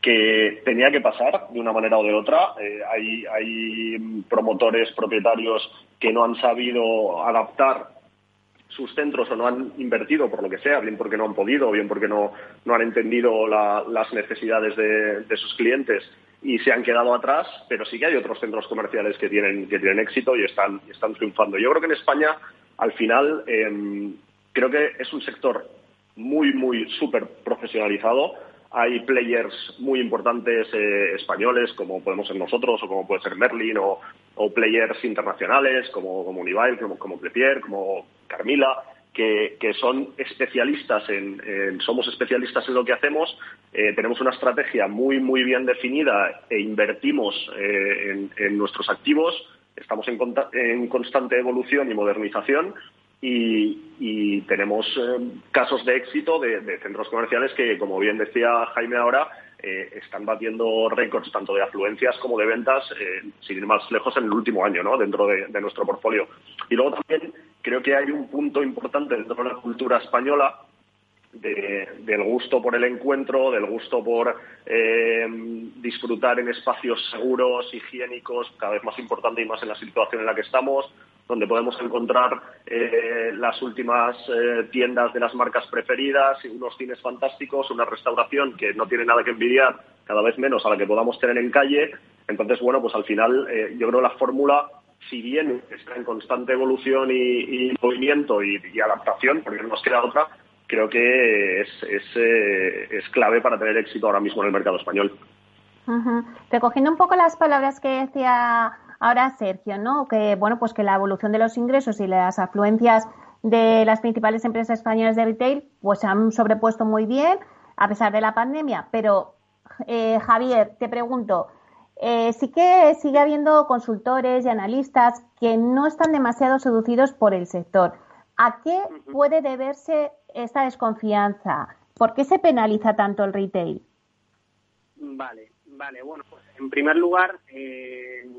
que 0.00 0.62
tenía 0.64 0.92
que 0.92 1.00
pasar 1.00 1.48
de 1.50 1.58
una 1.58 1.72
manera 1.72 1.98
o 1.98 2.04
de 2.04 2.14
otra. 2.14 2.54
hay, 2.92 3.24
hay 3.26 4.22
promotores, 4.28 4.92
propietarios 4.92 5.68
que 6.02 6.12
no 6.12 6.24
han 6.24 6.34
sabido 6.34 7.24
adaptar 7.24 7.86
sus 8.66 8.92
centros 8.92 9.30
o 9.30 9.36
no 9.36 9.46
han 9.46 9.72
invertido 9.78 10.28
por 10.28 10.42
lo 10.42 10.50
que 10.50 10.58
sea, 10.58 10.80
bien 10.80 10.96
porque 10.96 11.16
no 11.16 11.26
han 11.26 11.34
podido, 11.34 11.70
bien 11.70 11.86
porque 11.86 12.08
no, 12.08 12.32
no 12.64 12.74
han 12.74 12.82
entendido 12.82 13.46
las 13.46 14.12
necesidades 14.12 14.74
de, 14.76 15.36
sus 15.36 15.54
clientes 15.54 16.02
y 16.42 16.58
se 16.58 16.72
han 16.72 16.82
quedado 16.82 17.14
atrás, 17.14 17.46
pero 17.68 17.84
sí 17.84 18.00
que 18.00 18.06
hay 18.06 18.16
otros 18.16 18.40
centros 18.40 18.66
comerciales 18.66 19.16
que 19.16 19.28
tienen, 19.28 19.68
que 19.68 19.78
tienen 19.78 20.00
éxito 20.00 20.34
y 20.34 20.44
están, 20.44 20.80
están 20.90 21.14
triunfando. 21.14 21.56
Yo 21.56 21.70
creo 21.70 21.80
que 21.80 21.86
en 21.86 21.92
España, 21.92 22.30
al 22.78 22.92
final, 22.94 23.44
em, 23.46 24.14
creo 24.52 24.70
que 24.70 24.90
es 24.98 25.12
un 25.12 25.22
sector 25.22 25.64
muy, 26.16 26.52
muy 26.52 26.90
súper 26.98 27.28
profesionalizado. 27.44 28.34
Hay 28.72 29.00
players 29.04 29.54
muy 29.78 30.00
importantes 30.00 30.66
eh, 30.72 31.14
españoles, 31.14 31.72
como 31.74 32.02
podemos 32.02 32.26
ser 32.26 32.36
nosotros, 32.36 32.82
o 32.82 32.88
como 32.88 33.06
puede 33.06 33.22
ser 33.22 33.36
Merlin, 33.36 33.78
o, 33.78 34.00
players 34.54 35.04
internacionales, 35.04 35.88
como, 35.90 36.24
como 36.24 36.40
Unibail, 36.40 36.78
como, 36.78 36.98
como 36.98 37.20
como 37.66 38.06
Carmila, 38.26 38.82
que, 39.12 39.74
son 39.78 40.08
especialistas 40.16 41.08
en, 41.08 41.80
somos 41.80 42.08
especialistas 42.08 42.66
en 42.68 42.74
lo 42.74 42.84
que 42.84 42.92
hacemos, 42.92 43.36
eh, 43.72 43.92
tenemos 43.94 44.20
una 44.20 44.30
estrategia 44.30 44.88
muy 44.88 45.20
muy 45.20 45.44
bien 45.44 45.66
definida 45.66 46.42
e 46.48 46.60
invertimos 46.60 47.34
eh, 47.58 48.28
en, 48.36 48.58
nuestros 48.58 48.88
activos, 48.88 49.34
estamos 49.76 50.06
en, 50.08 50.88
constante 50.88 51.38
evolución 51.38 51.90
y 51.90 51.94
modernización 51.94 52.74
y, 53.20 54.40
tenemos 54.48 54.86
eh, 54.98 55.24
casos 55.52 55.84
de 55.84 55.96
éxito 55.96 56.40
de, 56.40 56.78
centros 56.82 57.08
comerciales 57.08 57.52
que, 57.52 57.78
como 57.78 57.98
bien 57.98 58.18
decía 58.18 58.66
Jaime 58.74 58.96
ahora, 58.96 59.28
están 59.62 60.24
batiendo 60.26 60.88
récords 60.88 61.30
tanto 61.30 61.54
de 61.54 61.62
afluencias 61.62 62.16
como 62.18 62.38
de 62.38 62.46
ventas, 62.46 62.84
sin 63.40 63.58
ir 63.58 63.66
más 63.66 63.90
lejos, 63.90 64.16
en 64.16 64.24
el 64.24 64.32
último 64.32 64.64
año, 64.64 64.82
¿no? 64.82 64.96
dentro 64.98 65.26
de, 65.26 65.46
de 65.46 65.60
nuestro 65.60 65.84
portfolio. 65.86 66.26
Y 66.68 66.74
luego 66.74 66.96
también 66.96 67.32
creo 67.60 67.82
que 67.82 67.94
hay 67.94 68.10
un 68.10 68.28
punto 68.28 68.62
importante 68.62 69.16
dentro 69.16 69.36
de 69.36 69.50
la 69.50 69.56
cultura 69.56 69.98
española 69.98 70.62
del 71.32 72.22
gusto 72.24 72.60
por 72.60 72.74
el 72.74 72.84
encuentro, 72.84 73.50
del 73.50 73.64
gusto 73.64 74.04
por 74.04 74.36
eh, 74.66 75.26
disfrutar 75.76 76.38
en 76.38 76.48
espacios 76.48 77.10
seguros, 77.10 77.72
higiénicos, 77.72 78.52
cada 78.58 78.74
vez 78.74 78.84
más 78.84 78.98
importante 78.98 79.40
y 79.40 79.46
más 79.46 79.62
en 79.62 79.68
la 79.68 79.74
situación 79.76 80.20
en 80.20 80.26
la 80.26 80.34
que 80.34 80.42
estamos, 80.42 80.92
donde 81.28 81.46
podemos 81.46 81.80
encontrar 81.80 82.40
eh, 82.66 83.30
las 83.34 83.60
últimas 83.62 84.16
eh, 84.28 84.68
tiendas 84.70 85.12
de 85.12 85.20
las 85.20 85.34
marcas 85.34 85.66
preferidas, 85.68 86.44
unos 86.44 86.76
cines 86.76 87.00
fantásticos, 87.00 87.70
una 87.70 87.84
restauración 87.84 88.56
que 88.56 88.74
no 88.74 88.86
tiene 88.86 89.04
nada 89.04 89.24
que 89.24 89.30
envidiar, 89.30 89.80
cada 90.04 90.22
vez 90.22 90.36
menos 90.38 90.64
a 90.66 90.70
la 90.70 90.76
que 90.76 90.86
podamos 90.86 91.18
tener 91.18 91.38
en 91.38 91.50
calle. 91.50 91.92
Entonces, 92.28 92.60
bueno, 92.60 92.80
pues 92.80 92.94
al 92.94 93.04
final 93.04 93.46
yo 93.78 93.88
creo 93.88 94.00
la 94.00 94.10
fórmula 94.10 94.68
si 95.10 95.22
bien 95.22 95.62
está 95.70 95.94
en 95.96 96.04
constante 96.04 96.52
evolución 96.52 97.10
y, 97.10 97.72
movimiento 97.80 98.42
y, 98.42 98.60
adaptación, 98.80 99.42
porque 99.42 99.62
no 99.62 99.68
nos 99.68 99.82
queda 99.82 100.02
otra, 100.02 100.28
creo 100.66 100.88
que 100.88 101.60
es, 101.60 101.68
eh, 102.16 102.88
es, 102.90 103.08
clave 103.10 103.40
para 103.40 103.58
tener 103.58 103.76
éxito 103.76 104.06
ahora 104.06 104.20
mismo 104.20 104.42
en 104.42 104.48
el 104.48 104.52
mercado 104.52 104.76
español. 104.76 105.16
Recogiendo 106.50 106.90
un 106.90 106.96
poco 106.96 107.16
las 107.16 107.36
palabras 107.36 107.80
que 107.80 107.88
decía 107.88 108.72
ahora 109.02 109.34
Sergio, 109.36 109.78
¿no? 109.78 110.06
Que 110.06 110.36
bueno, 110.36 110.58
pues 110.60 110.72
que 110.72 110.84
la 110.84 110.94
evolución 110.94 111.32
de 111.32 111.38
los 111.38 111.58
ingresos 111.58 111.98
y 111.98 112.06
las 112.06 112.38
afluencias 112.38 113.06
de 113.42 113.84
las 113.84 114.00
principales 114.00 114.44
empresas 114.44 114.78
españolas 114.78 115.16
de 115.16 115.24
retail, 115.24 115.68
pues 115.80 115.98
se 115.98 116.06
han 116.06 116.30
sobrepuesto 116.30 116.84
muy 116.84 117.06
bien 117.06 117.38
a 117.76 117.88
pesar 117.88 118.12
de 118.12 118.20
la 118.20 118.32
pandemia. 118.32 118.86
Pero 118.92 119.34
eh, 119.88 120.20
Javier, 120.20 120.76
te 120.78 120.88
pregunto, 120.88 121.48
eh, 121.96 122.32
sí 122.32 122.52
que 122.52 122.94
sigue 122.94 123.18
habiendo 123.18 123.66
consultores 123.66 124.46
y 124.46 124.48
analistas 124.48 125.24
que 125.40 125.56
no 125.56 125.88
están 125.88 126.12
demasiado 126.12 126.60
seducidos 126.60 127.12
por 127.12 127.34
el 127.34 127.48
sector. 127.48 127.94
¿A 128.36 128.62
qué 128.62 128.80
puede 129.10 129.42
deberse 129.42 130.12
esta 130.32 130.62
desconfianza? 130.62 131.76
¿Por 131.94 132.14
qué 132.14 132.24
se 132.24 132.38
penaliza 132.38 132.94
tanto 132.94 133.24
el 133.24 133.32
retail? 133.32 133.82
Vale, 134.94 135.50
vale. 135.66 136.02
Bueno, 136.04 136.22
pues 136.30 136.42
en 136.56 136.70
primer 136.70 136.94
lugar, 136.94 137.40
eh, 137.48 138.30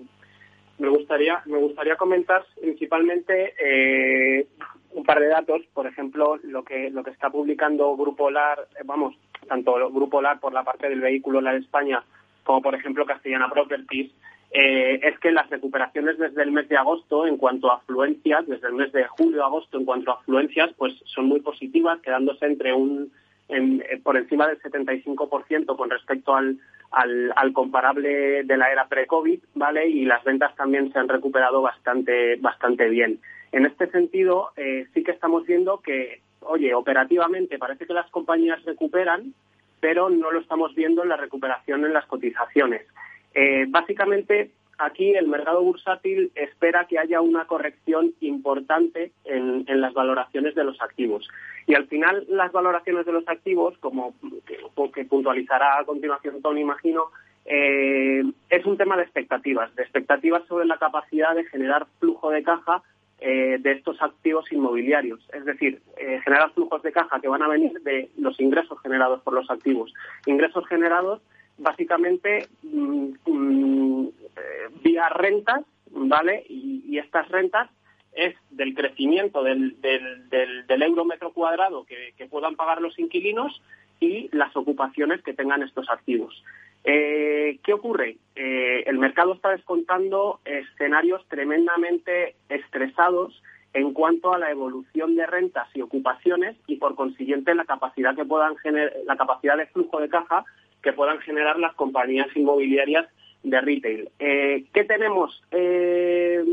me 0.84 0.90
gustaría 0.90 1.42
me 1.46 1.58
gustaría 1.58 1.96
comentar 1.96 2.46
principalmente 2.60 3.54
eh, 3.58 4.48
un 4.92 5.04
par 5.06 5.22
de 5.22 5.28
datos. 5.28 5.62
Por 5.74 5.88
ejemplo, 5.88 6.38
lo 6.44 6.64
que 6.64 6.90
lo 6.90 7.04
que 7.04 7.12
está 7.12 7.30
publicando 7.30 7.96
Grupo 7.96 8.30
LAR, 8.30 8.68
vamos, 8.84 9.16
tanto 9.48 9.74
Grupo 9.92 10.22
LAR 10.22 10.42
por 10.42 10.52
la 10.52 10.66
parte 10.66 10.90
del 10.90 11.00
vehículo 11.00 11.40
LAR 11.40 11.56
España 11.56 12.04
como 12.44 12.62
por 12.62 12.76
ejemplo 12.76 13.06
Castellana 13.06 13.50
Properties, 13.50 14.12
eh, 14.52 15.00
es 15.02 15.18
que 15.20 15.32
las 15.32 15.50
recuperaciones 15.50 16.18
desde 16.18 16.44
el 16.44 16.52
mes 16.52 16.68
de 16.68 16.76
agosto 16.76 17.26
en 17.26 17.38
cuanto 17.38 17.72
a 17.72 17.78
afluencias, 17.78 18.46
desde 18.46 18.68
el 18.68 18.74
mes 18.74 18.92
de 18.92 19.06
julio 19.08 19.42
a 19.44 19.48
agosto 19.48 19.78
en 19.78 19.86
cuanto 19.86 20.12
a 20.12 20.16
afluencias, 20.16 20.72
pues 20.78 20.94
son 21.06 21.28
muy 21.28 21.40
positivas, 21.40 22.02
quedándose 22.02 22.46
entre 22.46 22.74
un 22.74 23.14
eh, 23.48 24.00
por 24.04 24.18
encima 24.18 24.48
del 24.48 24.62
75% 24.62 25.78
con 25.78 25.90
respecto 25.90 26.36
al, 26.36 26.58
al, 26.94 27.54
comparable 27.54 28.44
de 28.44 28.58
la 28.58 28.72
era 28.72 28.88
pre-COVID, 28.88 29.40
¿vale? 29.56 29.88
Y 29.88 30.06
las 30.06 30.24
ventas 30.24 30.56
también 30.56 30.92
se 30.94 31.00
han 31.00 31.10
recuperado 31.10 31.62
bastante, 31.62 32.36
bastante 32.38 32.88
bien. 32.90 33.20
En 33.52 33.66
este 33.66 33.90
sentido, 33.90 34.52
eh, 34.56 34.88
sí 34.94 35.04
que 35.04 35.12
estamos 35.12 35.46
viendo 35.46 35.80
que, 35.80 36.22
oye, 36.42 36.74
operativamente 36.74 37.58
parece 37.58 37.86
que 37.86 37.94
las 37.94 38.10
compañías 38.12 38.64
recuperan, 38.64 39.34
pero 39.80 40.10
no 40.10 40.32
lo 40.32 40.40
estamos 40.40 40.74
viendo 40.76 41.04
en 41.04 41.10
la 41.10 41.18
recuperación 41.18 41.84
en 41.84 41.94
las 41.94 42.06
cotizaciones. 42.06 42.86
Eh, 43.34 43.66
básicamente, 43.68 44.52
aquí 44.86 45.14
el 45.16 45.28
mercado 45.28 45.62
bursátil 45.62 46.32
espera 46.36 46.86
que 46.86 47.00
haya 47.00 47.22
una 47.22 47.46
corrección 47.46 48.14
importante 48.22 49.12
en, 49.26 49.66
las 49.82 49.94
valoraciones 49.94 50.56
de 50.56 50.64
los 50.64 50.82
activos. 50.82 51.28
Y 51.68 51.76
al 51.76 51.88
final, 51.88 52.26
las 52.30 52.52
valoraciones 52.52 53.06
de 53.06 53.14
los 53.14 53.28
activos, 53.28 53.78
como 53.80 54.14
que, 54.94 55.06
puntualizará 55.06 55.80
a 55.80 55.86
continuación 55.86 56.42
Tony, 56.42 56.62
imagino, 56.62 57.06
eh, 57.46 58.24
es 58.50 58.66
un 58.66 58.78
tema 58.78 58.96
de 58.98 59.04
expectativas, 59.04 59.74
de 59.76 59.84
expectativas 59.84 60.44
sobre 60.48 60.66
la 60.66 60.78
capacidad 60.78 61.36
de 61.36 61.46
generar 61.46 61.88
flujo 62.00 62.30
de 62.30 62.44
caja 62.44 62.82
eh, 63.20 63.58
de 63.60 63.72
estos 63.72 64.02
activos 64.02 64.52
inmobiliarios. 64.52 65.20
Es 65.34 65.46
decir, 65.46 65.82
generar 66.24 66.52
flujos 66.52 66.82
de 66.84 66.92
caja 66.92 67.20
que 67.20 67.28
van 67.28 67.42
a 67.42 67.48
venir 67.48 67.74
de 67.82 68.10
los 68.18 68.40
ingresos 68.40 68.80
generados 68.82 69.22
por 69.22 69.34
los 69.34 69.50
activos. 69.50 69.94
Ingresos 70.26 70.68
generados 70.68 71.22
básicamente 71.58 72.48
mm, 72.64 73.10
mm, 73.26 74.08
eh, 74.08 74.70
vía 74.84 75.10
rentas, 75.10 75.62
¿vale? 75.92 76.44
Y, 76.50 76.82
estas 76.98 77.28
rentas 77.30 77.70
es 78.14 78.36
del 78.52 78.76
crecimiento 78.76 79.44
del, 79.44 79.82
del, 79.82 80.30
del, 80.30 80.82
euro 80.84 81.06
metro 81.06 81.34
cuadrado 81.34 81.86
que, 81.86 82.14
puedan 82.28 82.56
pagar 82.56 82.82
los 82.82 82.98
inquilinos 83.00 83.62
y 84.00 84.30
las 84.32 84.56
ocupaciones 84.56 85.22
que 85.24 85.34
tengan 85.34 85.64
estos 85.64 85.90
activos. 85.90 86.44
Eh, 86.84 87.60
¿Qué 87.64 87.74
ocurre? 87.74 88.18
Eh, 88.36 88.84
el 88.86 89.00
mercado 89.00 89.34
está 89.34 89.50
descontando 89.50 90.40
escenarios 90.46 91.26
tremendamente 91.28 92.36
estresados 92.48 93.42
en 93.74 93.92
cuanto 93.94 94.34
a 94.34 94.38
la 94.38 94.52
evolución 94.52 95.16
de 95.16 95.26
rentas 95.26 95.68
y 95.74 95.82
ocupaciones 95.82 96.56
y 96.68 96.76
por 96.76 96.96
consiguiente 96.96 97.56
la 97.56 97.66
capacidad 97.66 98.16
que 98.16 98.26
puedan 98.26 98.56
la 99.06 99.18
capacidad 99.18 99.58
de 99.58 99.66
flujo 99.68 100.00
de 100.00 100.10
caja 100.10 100.46
que 100.84 100.94
puedan 100.94 101.20
generar 101.20 101.58
las 101.58 101.74
compañías 101.76 102.28
inmobiliarias 102.36 103.08
de 103.42 103.62
retail. 103.62 104.10
Eh, 104.20 104.66
¿Qué 104.74 104.84
tenemos 104.84 105.42
eh, 105.52 106.44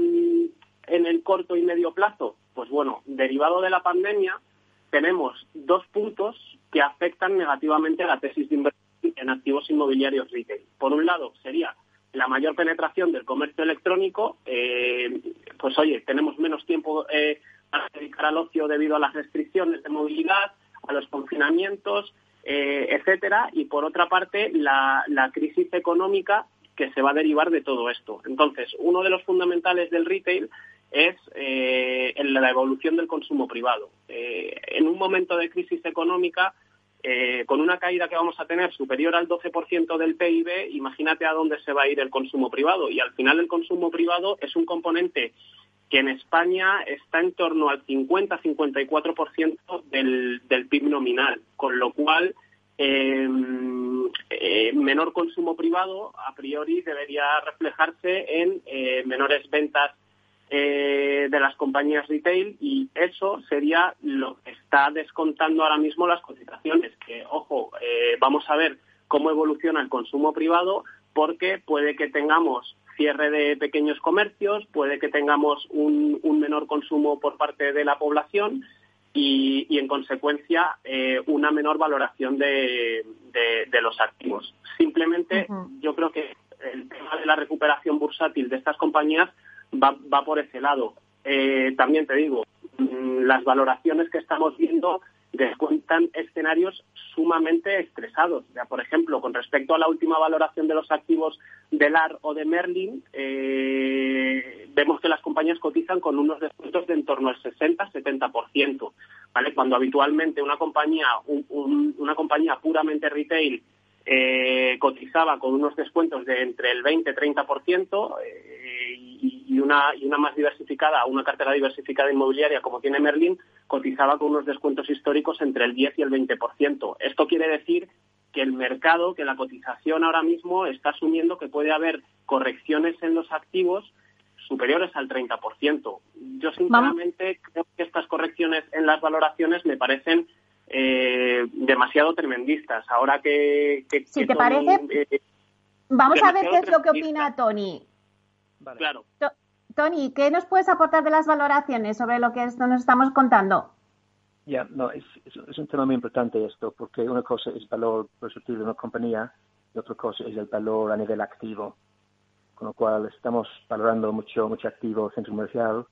en 0.86 1.06
el 1.06 1.22
corto 1.22 1.56
y 1.56 1.62
medio 1.62 1.92
plazo? 1.92 2.36
Pues 2.54 2.70
bueno, 2.70 3.02
derivado 3.06 3.60
de 3.60 3.70
la 3.70 3.82
pandemia, 3.82 4.40
tenemos 4.90 5.46
dos 5.52 5.86
puntos 5.88 6.36
que 6.72 6.80
afectan 6.80 7.36
negativamente 7.36 8.04
a 8.04 8.06
la 8.06 8.20
tesis 8.20 8.48
de 8.48 8.54
inversión 8.54 8.80
en 9.16 9.30
activos 9.30 9.68
inmobiliarios 9.68 10.30
retail. 10.30 10.62
Por 10.78 10.92
un 10.92 11.04
lado, 11.04 11.32
sería 11.42 11.74
la 12.12 12.28
mayor 12.28 12.54
penetración 12.54 13.12
del 13.12 13.24
comercio 13.24 13.64
electrónico. 13.64 14.38
Eh, 14.46 15.20
pues 15.58 15.76
oye, 15.78 16.00
tenemos 16.02 16.38
menos 16.38 16.64
tiempo 16.66 17.04
para 17.70 17.88
dedicar 17.92 18.26
al 18.26 18.36
ocio 18.36 18.68
debido 18.68 18.96
a 18.96 19.00
las 19.00 19.12
restricciones 19.12 19.82
de 19.82 19.88
movilidad, 19.88 20.52
a 20.86 20.92
los 20.92 21.06
confinamientos, 21.08 22.12
eh, 22.52 22.96
etcétera, 22.96 23.48
y 23.52 23.66
por 23.66 23.84
otra 23.84 24.08
parte 24.08 24.50
la, 24.52 25.30
crisis 25.32 25.72
económica 25.72 26.46
que 26.74 26.90
se 26.90 27.00
va 27.00 27.10
a 27.10 27.14
derivar 27.14 27.48
de 27.48 27.60
todo 27.60 27.88
esto. 27.90 28.22
Entonces, 28.26 28.74
uno 28.80 29.04
de 29.04 29.10
los 29.10 29.22
fundamentales 29.22 29.88
del 29.90 30.04
retail 30.04 30.50
es 30.90 31.14
eh, 31.36 32.12
la 32.24 32.50
evolución 32.50 32.96
del 32.96 33.06
consumo 33.06 33.46
privado. 33.46 33.90
Eh, 34.08 34.60
en 34.66 34.88
un 34.88 34.98
momento 34.98 35.36
de 35.36 35.48
crisis 35.48 35.84
económica, 35.84 36.52
con 37.46 37.60
una 37.62 37.78
caída 37.78 38.08
que 38.08 38.16
vamos 38.16 38.38
a 38.38 38.46
tener 38.46 38.74
superior 38.74 39.14
al 39.14 39.26
12% 39.26 39.96
del 39.96 40.16
PIB, 40.16 40.70
imagínate 40.72 41.24
a 41.24 41.32
dónde 41.32 41.58
se 41.60 41.72
va 41.72 41.84
a 41.84 41.88
ir 41.88 42.00
el 42.00 42.10
consumo 42.10 42.50
privado. 42.50 42.90
Y 42.90 42.98
al 42.98 43.12
final 43.12 43.38
el 43.38 43.46
consumo 43.46 43.90
privado 43.90 44.36
es 44.42 44.54
un 44.56 44.66
componente 44.66 45.32
que 45.90 45.98
en 45.98 46.08
España 46.08 46.82
está 46.86 47.20
en 47.20 47.32
torno 47.32 47.68
al 47.68 47.84
50-54% 47.84 49.82
del, 49.90 50.40
del 50.48 50.68
PIB 50.68 50.84
nominal, 50.84 51.40
con 51.56 51.78
lo 51.80 51.92
cual 51.92 52.34
em, 52.78 54.08
eh, 54.30 54.72
menor 54.72 55.12
consumo 55.12 55.56
privado 55.56 56.12
a 56.16 56.34
priori 56.36 56.80
debería 56.82 57.40
reflejarse 57.40 58.40
en 58.40 58.62
eh, 58.66 59.02
menores 59.04 59.50
ventas 59.50 59.90
eh, 60.48 61.26
de 61.28 61.40
las 61.40 61.56
compañías 61.56 62.06
retail 62.06 62.56
y 62.60 62.88
eso 62.94 63.42
sería 63.48 63.94
lo 64.02 64.36
que 64.44 64.52
está 64.52 64.90
descontando 64.92 65.64
ahora 65.64 65.78
mismo 65.78 66.06
las 66.06 66.22
cotizaciones, 66.22 66.92
que 67.04 67.24
ojo, 67.28 67.72
vamos 68.20 68.44
a 68.48 68.56
ver 68.56 68.78
cómo 69.08 69.30
evoluciona 69.30 69.80
el 69.80 69.88
consumo 69.88 70.32
privado 70.32 70.84
porque 71.12 71.58
puede 71.58 71.96
que 71.96 72.08
tengamos 72.08 72.76
cierre 73.00 73.30
de 73.30 73.56
pequeños 73.56 73.98
comercios, 74.00 74.66
puede 74.72 74.98
que 74.98 75.08
tengamos 75.08 75.66
un, 75.70 76.20
menor 76.38 76.66
consumo 76.66 77.18
por 77.18 77.38
parte 77.38 77.72
de 77.72 77.82
la 77.82 77.98
población 77.98 78.62
y, 79.14 79.78
en 79.78 79.88
consecuencia 79.88 80.76
eh, 80.84 81.18
una 81.26 81.50
menor 81.50 81.78
valoración 81.78 82.36
de, 82.36 83.06
los 83.80 83.98
activos. 84.02 84.54
Simplemente 84.76 85.46
yo 85.80 85.94
creo 85.94 86.12
que 86.12 86.36
el 86.74 86.90
tema 86.90 87.16
de 87.18 87.24
la 87.24 87.36
recuperación 87.36 87.98
bursátil 87.98 88.50
de 88.50 88.56
estas 88.56 88.76
compañías 88.76 89.30
va, 89.72 90.24
por 90.26 90.38
ese 90.38 90.60
lado. 90.60 90.92
Eh, 91.24 91.72
también 91.78 92.06
te 92.06 92.16
digo, 92.16 92.44
mm, 92.76 93.22
las 93.22 93.42
valoraciones 93.44 94.10
que 94.10 94.18
estamos 94.18 94.58
viendo 94.58 95.00
descuentan 95.32 96.10
escenarios 96.14 96.84
sumamente 97.14 97.80
estresados. 97.80 98.44
Ya, 98.54 98.64
por 98.64 98.80
ejemplo, 98.80 99.20
con 99.20 99.34
respecto 99.34 99.74
a 99.74 99.78
la 99.78 99.88
última 99.88 100.18
valoración 100.18 100.68
de 100.68 100.74
los 100.74 100.90
activos 100.90 101.38
de 101.70 101.90
LAR 101.90 102.18
o 102.22 102.34
de 102.34 102.44
Merlin, 102.44 103.04
eh, 103.12 104.68
vemos 104.74 105.00
que 105.00 105.08
las 105.08 105.20
compañías 105.20 105.58
cotizan 105.58 106.00
con 106.00 106.18
unos 106.18 106.40
descuentos 106.40 106.86
de 106.86 106.94
en 106.94 107.04
torno 107.04 107.28
al 107.28 107.42
60-70%. 107.42 108.92
¿vale? 109.32 109.54
Cuando 109.54 109.76
habitualmente 109.76 110.42
una 110.42 110.56
compañía, 110.56 111.06
una 111.26 112.14
compañía 112.14 112.56
puramente 112.60 113.08
retail 113.08 113.62
eh, 114.06 114.76
cotizaba 114.78 115.38
con 115.38 115.54
unos 115.54 115.76
descuentos 115.76 116.24
de 116.24 116.42
entre 116.42 116.72
el 116.72 116.82
20-30% 116.82 118.16
eh, 118.24 118.94
y, 118.98 119.44
y, 119.48 119.60
una, 119.60 119.94
y 119.94 120.06
una 120.06 120.18
más 120.18 120.34
diversificada, 120.34 121.04
una 121.04 121.24
cartera 121.24 121.52
diversificada 121.52 122.10
inmobiliaria 122.10 122.62
como 122.62 122.80
tiene 122.80 123.00
Merlin, 123.00 123.38
cotizaba 123.66 124.18
con 124.18 124.30
unos 124.30 124.46
descuentos 124.46 124.88
históricos 124.88 125.40
entre 125.40 125.64
el 125.64 125.74
10 125.74 125.98
y 125.98 126.02
el 126.02 126.10
20%. 126.10 126.96
Esto 126.98 127.26
quiere 127.26 127.48
decir 127.48 127.88
que 128.32 128.42
el 128.42 128.52
mercado, 128.52 129.14
que 129.14 129.24
la 129.24 129.36
cotización 129.36 130.04
ahora 130.04 130.22
mismo 130.22 130.66
está 130.66 130.90
asumiendo 130.90 131.38
que 131.38 131.48
puede 131.48 131.72
haber 131.72 132.02
correcciones 132.26 132.96
en 133.02 133.14
los 133.14 133.30
activos 133.32 133.92
superiores 134.48 134.90
al 134.94 135.08
30%. 135.08 135.98
Yo 136.38 136.52
sinceramente 136.52 137.40
creo 137.52 137.66
que 137.76 137.82
estas 137.82 138.06
correcciones 138.06 138.64
en 138.72 138.86
las 138.86 139.00
valoraciones 139.00 139.64
me 139.64 139.76
parecen 139.76 140.28
eh, 140.72 141.46
demasiado 141.52 142.14
tremendistas. 142.14 142.84
Ahora 142.88 143.20
que... 143.20 143.84
si 144.06 144.24
te 144.26 144.36
parece, 144.36 144.80
eh, 145.10 145.20
vamos 145.88 146.22
a 146.22 146.32
ver 146.32 146.48
qué 146.48 146.58
es 146.58 146.70
lo 146.70 146.80
que 146.80 146.90
opina 146.90 147.34
Tony. 147.34 147.84
Claro. 148.76 149.04
Tony, 149.74 150.12
¿qué 150.12 150.30
nos 150.30 150.46
puedes 150.46 150.68
aportar 150.68 151.02
de 151.02 151.10
las 151.10 151.26
valoraciones 151.26 151.96
sobre 151.96 152.18
lo 152.18 152.32
que 152.32 152.44
esto 152.44 152.66
nos 152.66 152.80
estamos 152.80 153.10
contando? 153.12 153.72
Ya, 154.46 154.66
no, 154.70 154.90
es, 154.90 155.04
un 155.58 155.66
tema 155.66 155.86
muy 155.86 155.96
importante 155.96 156.44
esto, 156.44 156.72
porque 156.76 157.02
una 157.02 157.22
cosa 157.22 157.50
es 157.50 157.56
el 157.56 157.68
valor 157.68 158.08
perceptible 158.20 158.58
de 158.58 158.64
una 158.64 158.74
compañía 158.74 159.32
y 159.74 159.78
otra 159.78 159.94
cosa 159.94 160.24
es 160.24 160.36
el 160.36 160.46
valor 160.46 160.92
a 160.92 160.96
nivel 160.96 161.20
activo. 161.20 161.76
Con 162.54 162.68
lo 162.68 162.74
cual 162.74 163.10
estamos 163.14 163.48
valorando 163.68 164.12
mucho, 164.12 164.48
mucho 164.48 164.68
activo 164.68 165.10
centro 165.14 165.32
comercial 165.32 165.86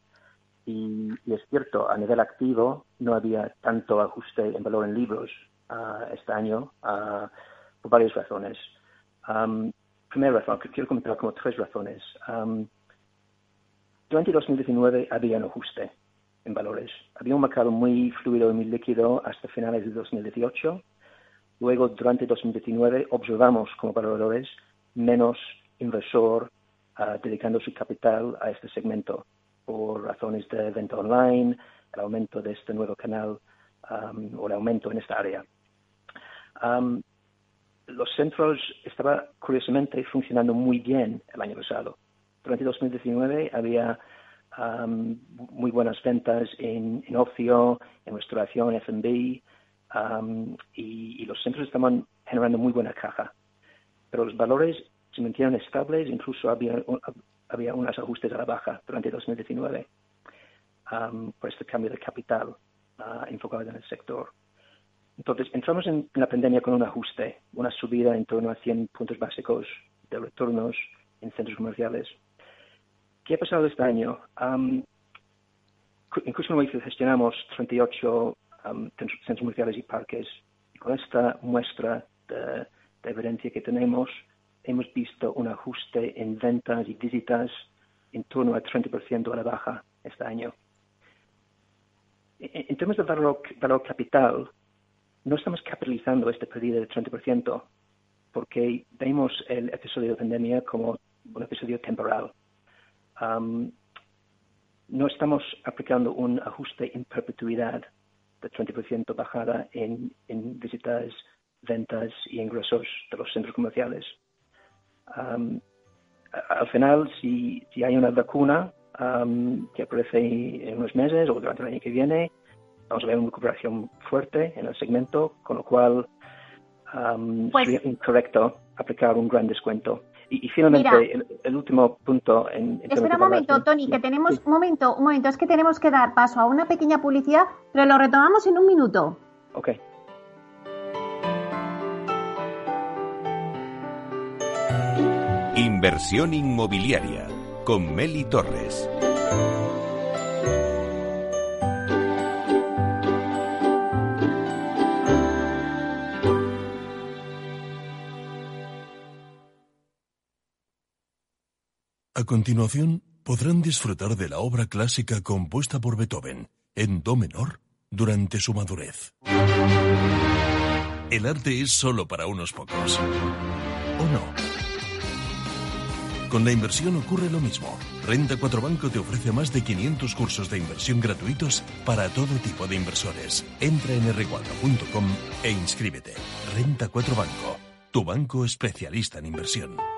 y, 0.69 1.09
es 1.33 1.41
cierto, 1.49 1.91
a 1.91 1.97
nivel 1.97 2.21
activo 2.21 2.85
no 2.99 3.15
había 3.15 3.55
tanto 3.63 4.03
ajuste 4.03 4.55
en 4.55 4.63
valor 4.63 4.85
en 4.85 4.95
libros 4.95 5.31
uh, 5.71 6.13
este 6.13 6.31
año 6.31 6.73
uh, 6.83 7.27
por 7.81 7.91
varias 7.91 8.13
razones. 8.13 8.59
Um, 9.27 9.73
primera 10.11 10.41
razón, 10.41 10.59
quiero 10.75 10.87
comentar 10.87 11.17
como 11.17 11.33
tres 11.33 11.57
razones. 11.57 12.03
Um, 12.29 12.67
durante 14.11 14.31
2019 14.31 15.09
había 15.11 15.39
un 15.39 15.45
ajuste 15.45 15.91
en 16.45 16.53
valores. 16.53 16.91
Había 17.15 17.35
un 17.35 17.41
mercado 17.41 17.71
muy 17.71 18.11
fluido 18.23 18.51
y 18.51 18.55
muy 18.55 18.67
líquido 18.67 19.23
hasta 19.25 19.49
finales 19.49 19.87
de 19.87 19.91
2018. 19.93 20.83
Luego, 21.61 21.89
durante 21.89 22.27
2019, 22.27 23.07
observamos 23.11 23.71
como 23.81 23.95
valores 23.95 24.47
menos 24.95 25.39
inversor 25.79 26.51
uh, 26.99 27.19
dedicando 27.23 27.59
su 27.59 27.73
capital 27.73 28.37
a 28.43 28.51
este 28.51 28.69
segmento 28.69 29.25
por 29.69 30.03
razones 30.03 30.49
de 30.49 30.71
venta 30.71 30.97
online, 30.97 31.55
el 31.93 32.01
aumento 32.01 32.41
de 32.41 32.53
este 32.53 32.73
nuevo 32.73 32.97
canal 32.97 33.39
um, 33.91 34.41
o 34.41 34.47
el 34.47 34.55
aumento 34.55 34.91
en 34.91 34.97
esta 34.97 35.19
área. 35.19 35.45
Um, 36.63 37.03
los 37.87 38.09
centros 38.17 38.59
estaban 38.85 39.27
curiosamente 39.39 40.03
funcionando 40.05 40.55
muy 40.55 40.79
bien 40.79 41.23
el 41.35 41.43
año 41.43 41.55
pasado. 41.57 41.99
Durante 42.43 42.65
2019 42.65 43.51
había 43.53 43.99
muy 45.51 45.71
buenas 45.71 46.03
ventas 46.03 46.49
en, 46.59 47.05
ocio, 47.15 47.79
en 48.07 48.17
restauración, 48.17 48.75
F&B, 48.75 49.43
y, 50.75 51.25
los 51.27 51.41
centros 51.43 51.67
estaban 51.67 52.07
generando 52.27 52.57
muy 52.57 52.73
buena 52.73 52.93
caja. 52.95 53.33
Pero 54.11 54.25
los 54.25 54.37
valores 54.37 54.77
se 55.15 55.21
mantuvieron 55.21 55.55
estables, 55.55 56.09
incluso 56.09 56.49
había, 56.49 56.83
había 57.49 57.75
unos 57.75 57.99
ajustes 57.99 58.33
a 58.33 58.39
la 58.39 58.45
baja 58.45 58.83
durante 58.87 59.11
2019 59.11 59.87
por 61.39 61.51
este 61.51 61.65
cambio 61.65 61.91
de 61.91 61.99
capital 61.99 62.49
uh, 62.99 63.25
enfocado 63.29 63.63
en 63.63 63.77
el 63.77 63.85
sector. 63.89 64.31
Entonces, 65.19 65.49
entramos 65.53 65.87
en 65.87 66.09
la 66.15 66.29
pandemia 66.29 66.61
con 66.61 66.75
un 66.75 66.83
ajuste, 66.83 67.41
una 67.55 67.71
subida 67.71 68.17
en 68.17 68.25
torno 68.25 68.51
a 68.51 68.55
100 68.55 68.89
puntos 68.89 69.19
básicos 69.19 69.67
de 70.11 70.19
retornos 70.19 70.77
en 71.21 71.33
centros 71.33 71.57
comerciales. 71.57 72.09
¿Qué 73.25 73.35
ha 73.35 73.39
pasado 73.39 73.67
este 73.67 73.83
año? 73.83 74.21
Um, 74.41 74.83
incluso 76.25 76.59
en 76.59 76.81
gestionamos 76.81 77.35
38 77.57 78.37
centros 79.27 79.39
comerciales 79.39 79.77
y 79.77 79.83
parques. 79.83 80.27
Y 80.75 80.79
con 80.79 80.99
esta 80.99 81.39
muestra 81.43 82.07
de, 82.29 82.67
evidencia 83.03 83.51
que 83.51 83.61
tenemos, 83.61 84.09
hemos 84.65 84.93
visto 84.95 85.33
un 85.35 85.49
ajuste 85.49 86.21
en 86.21 86.39
ventas 86.39 86.89
y 86.89 86.95
visitas 86.95 87.51
en 88.13 88.25
torno 88.25 88.55
al 88.55 88.63
30% 88.63 89.33
a 89.33 89.37
la 89.37 89.43
baja 89.43 89.85
este 90.05 90.25
año. 90.25 90.55
En, 92.41 92.77
términos 92.77 92.99
de 92.99 93.03
valor, 93.03 93.43
valor 93.61 93.83
capital, 93.83 94.49
no 95.25 95.37
estamos 95.37 95.61
capitalizando 95.63 96.31
este 96.31 96.47
pérdida 96.47 96.77
del 96.77 96.89
30% 96.89 97.63
porque 98.33 98.87
vemos 98.93 99.33
el 99.49 99.69
episodio 99.71 100.11
de 100.11 100.17
pandemia 100.17 100.63
como 100.63 100.99
un 101.35 101.43
episodio 101.43 101.81
temporal. 101.81 102.33
no 104.89 105.07
estamos 105.07 105.43
aplicando 105.65 106.13
un 106.13 106.41
ajuste 106.41 106.97
en 106.97 107.05
perpetuidad 107.05 107.83
de 108.41 108.51
30% 108.51 109.15
bajada 109.15 109.69
en, 109.73 110.13
visitas, 110.61 111.13
ventas 111.63 112.13
y 112.27 112.41
ingresos 112.41 112.87
de 113.11 113.17
los 113.17 113.33
centros 113.33 113.55
comerciales. 113.55 114.05
Al 115.15 116.69
final, 116.71 117.11
si, 117.21 117.67
si, 117.73 117.85
hay 117.85 117.97
una 117.97 118.11
vacuna 118.11 118.73
que 119.75 119.83
aparece 119.83 120.19
en 120.19 120.79
unos 120.79 120.95
meses 120.95 121.31
o 121.31 121.35
durante 121.35 121.63
el 121.63 121.69
año 121.69 121.81
que 121.81 121.91
viene, 121.91 122.33
vamos 122.89 123.05
a 123.05 123.07
ver 123.07 123.17
una 123.17 123.27
recuperación 123.27 123.91
fuerte 124.11 124.53
en 124.57 124.67
el 124.67 124.77
segmento, 124.77 125.35
con 125.43 125.59
lo 125.59 125.63
cual 125.63 126.07
pues 127.53 127.67
sería 127.67 127.81
incorrecto 127.85 128.57
aplicar 128.77 129.17
un 129.17 129.29
gran 129.29 129.47
descuento. 129.47 130.03
Y, 130.31 130.47
finalmente, 130.51 131.25
el, 131.43 131.57
último 131.57 131.97
punto. 132.05 132.51
En, 132.51 132.83
Espera 132.85 133.15
un 133.15 133.21
momento, 133.23 133.63
Tony, 133.63 133.89
que 133.89 133.99
tenemos. 133.99 134.43
Un 134.45 134.53
momento, 134.53 134.95
un 134.95 135.05
momento, 135.05 135.31
es 135.31 135.39
que 135.39 135.47
tenemos 135.47 135.81
que 135.81 135.91
dar 135.91 136.13
paso 136.15 136.41
a 136.41 136.45
una 136.45 136.67
pequeña 136.67 137.01
publicidad, 137.01 137.45
pero 137.73 137.87
lo 137.87 137.97
retomamos 137.97 138.47
en 138.47 138.59
un 138.59 138.67
minuto. 138.67 139.19
Ok. 139.55 139.71
Inversión 145.79 146.35
inmobiliaria 146.35 147.29
con 147.65 147.95
Meli 147.95 148.25
Torres. 148.25 148.89
A 162.13 162.25
continuación, 162.25 163.05
podrán 163.23 163.63
disfrutar 163.63 164.17
de 164.17 164.29
la 164.29 164.41
obra 164.41 164.67
clásica 164.67 165.21
compuesta 165.21 165.79
por 165.79 165.97
Beethoven 165.97 166.51
en 166.75 167.05
Do 167.05 167.15
menor 167.15 167.61
durante 167.89 168.41
su 168.41 168.53
madurez. 168.53 169.15
El 171.13 171.25
arte 171.25 171.61
es 171.61 171.71
solo 171.71 172.09
para 172.09 172.27
unos 172.27 172.53
pocos. 172.53 172.99
¿O 174.01 174.07
no? 174.07 174.58
Con 176.29 176.45
la 176.45 176.53
inversión 176.53 176.95
ocurre 176.97 177.31
lo 177.31 177.41
mismo. 177.41 177.79
Renta 178.07 178.37
4 178.37 178.61
Banco 178.61 178.91
te 178.91 178.99
ofrece 178.99 179.33
más 179.33 179.53
de 179.53 179.63
500 179.63 180.15
cursos 180.15 180.51
de 180.51 180.59
inversión 180.59 181.01
gratuitos 181.01 181.63
para 181.87 182.09
todo 182.11 182.35
tipo 182.45 182.67
de 182.67 182.77
inversores. 182.77 183.45
Entra 183.61 183.95
en 183.95 184.05
r4.com 184.15 185.05
e 185.43 185.51
inscríbete. 185.51 186.15
Renta 186.55 186.89
4 186.89 187.15
Banco, 187.15 187.57
tu 187.91 188.05
banco 188.05 188.45
especialista 188.45 189.19
en 189.19 189.27
inversión. 189.27 189.98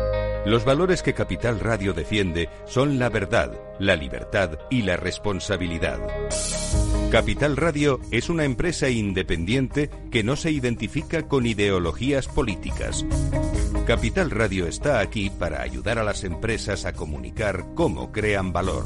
Los 0.45 0.65
valores 0.65 1.03
que 1.03 1.13
Capital 1.13 1.59
Radio 1.59 1.93
defiende 1.93 2.49
son 2.65 2.97
la 2.97 3.09
verdad, 3.09 3.53
la 3.79 3.95
libertad 3.95 4.57
y 4.71 4.81
la 4.81 4.97
responsabilidad. 4.97 5.99
Capital 7.11 7.57
Radio 7.57 7.99
es 8.09 8.27
una 8.27 8.43
empresa 8.43 8.89
independiente 8.89 9.91
que 10.09 10.23
no 10.23 10.35
se 10.35 10.49
identifica 10.49 11.27
con 11.27 11.45
ideologías 11.45 12.27
políticas. 12.27 13.05
Capital 13.85 14.31
Radio 14.31 14.65
está 14.65 14.99
aquí 14.99 15.29
para 15.29 15.61
ayudar 15.61 15.99
a 15.99 16.03
las 16.03 16.23
empresas 16.23 16.85
a 16.85 16.93
comunicar 16.93 17.65
cómo 17.75 18.11
crean 18.11 18.51
valor. 18.51 18.85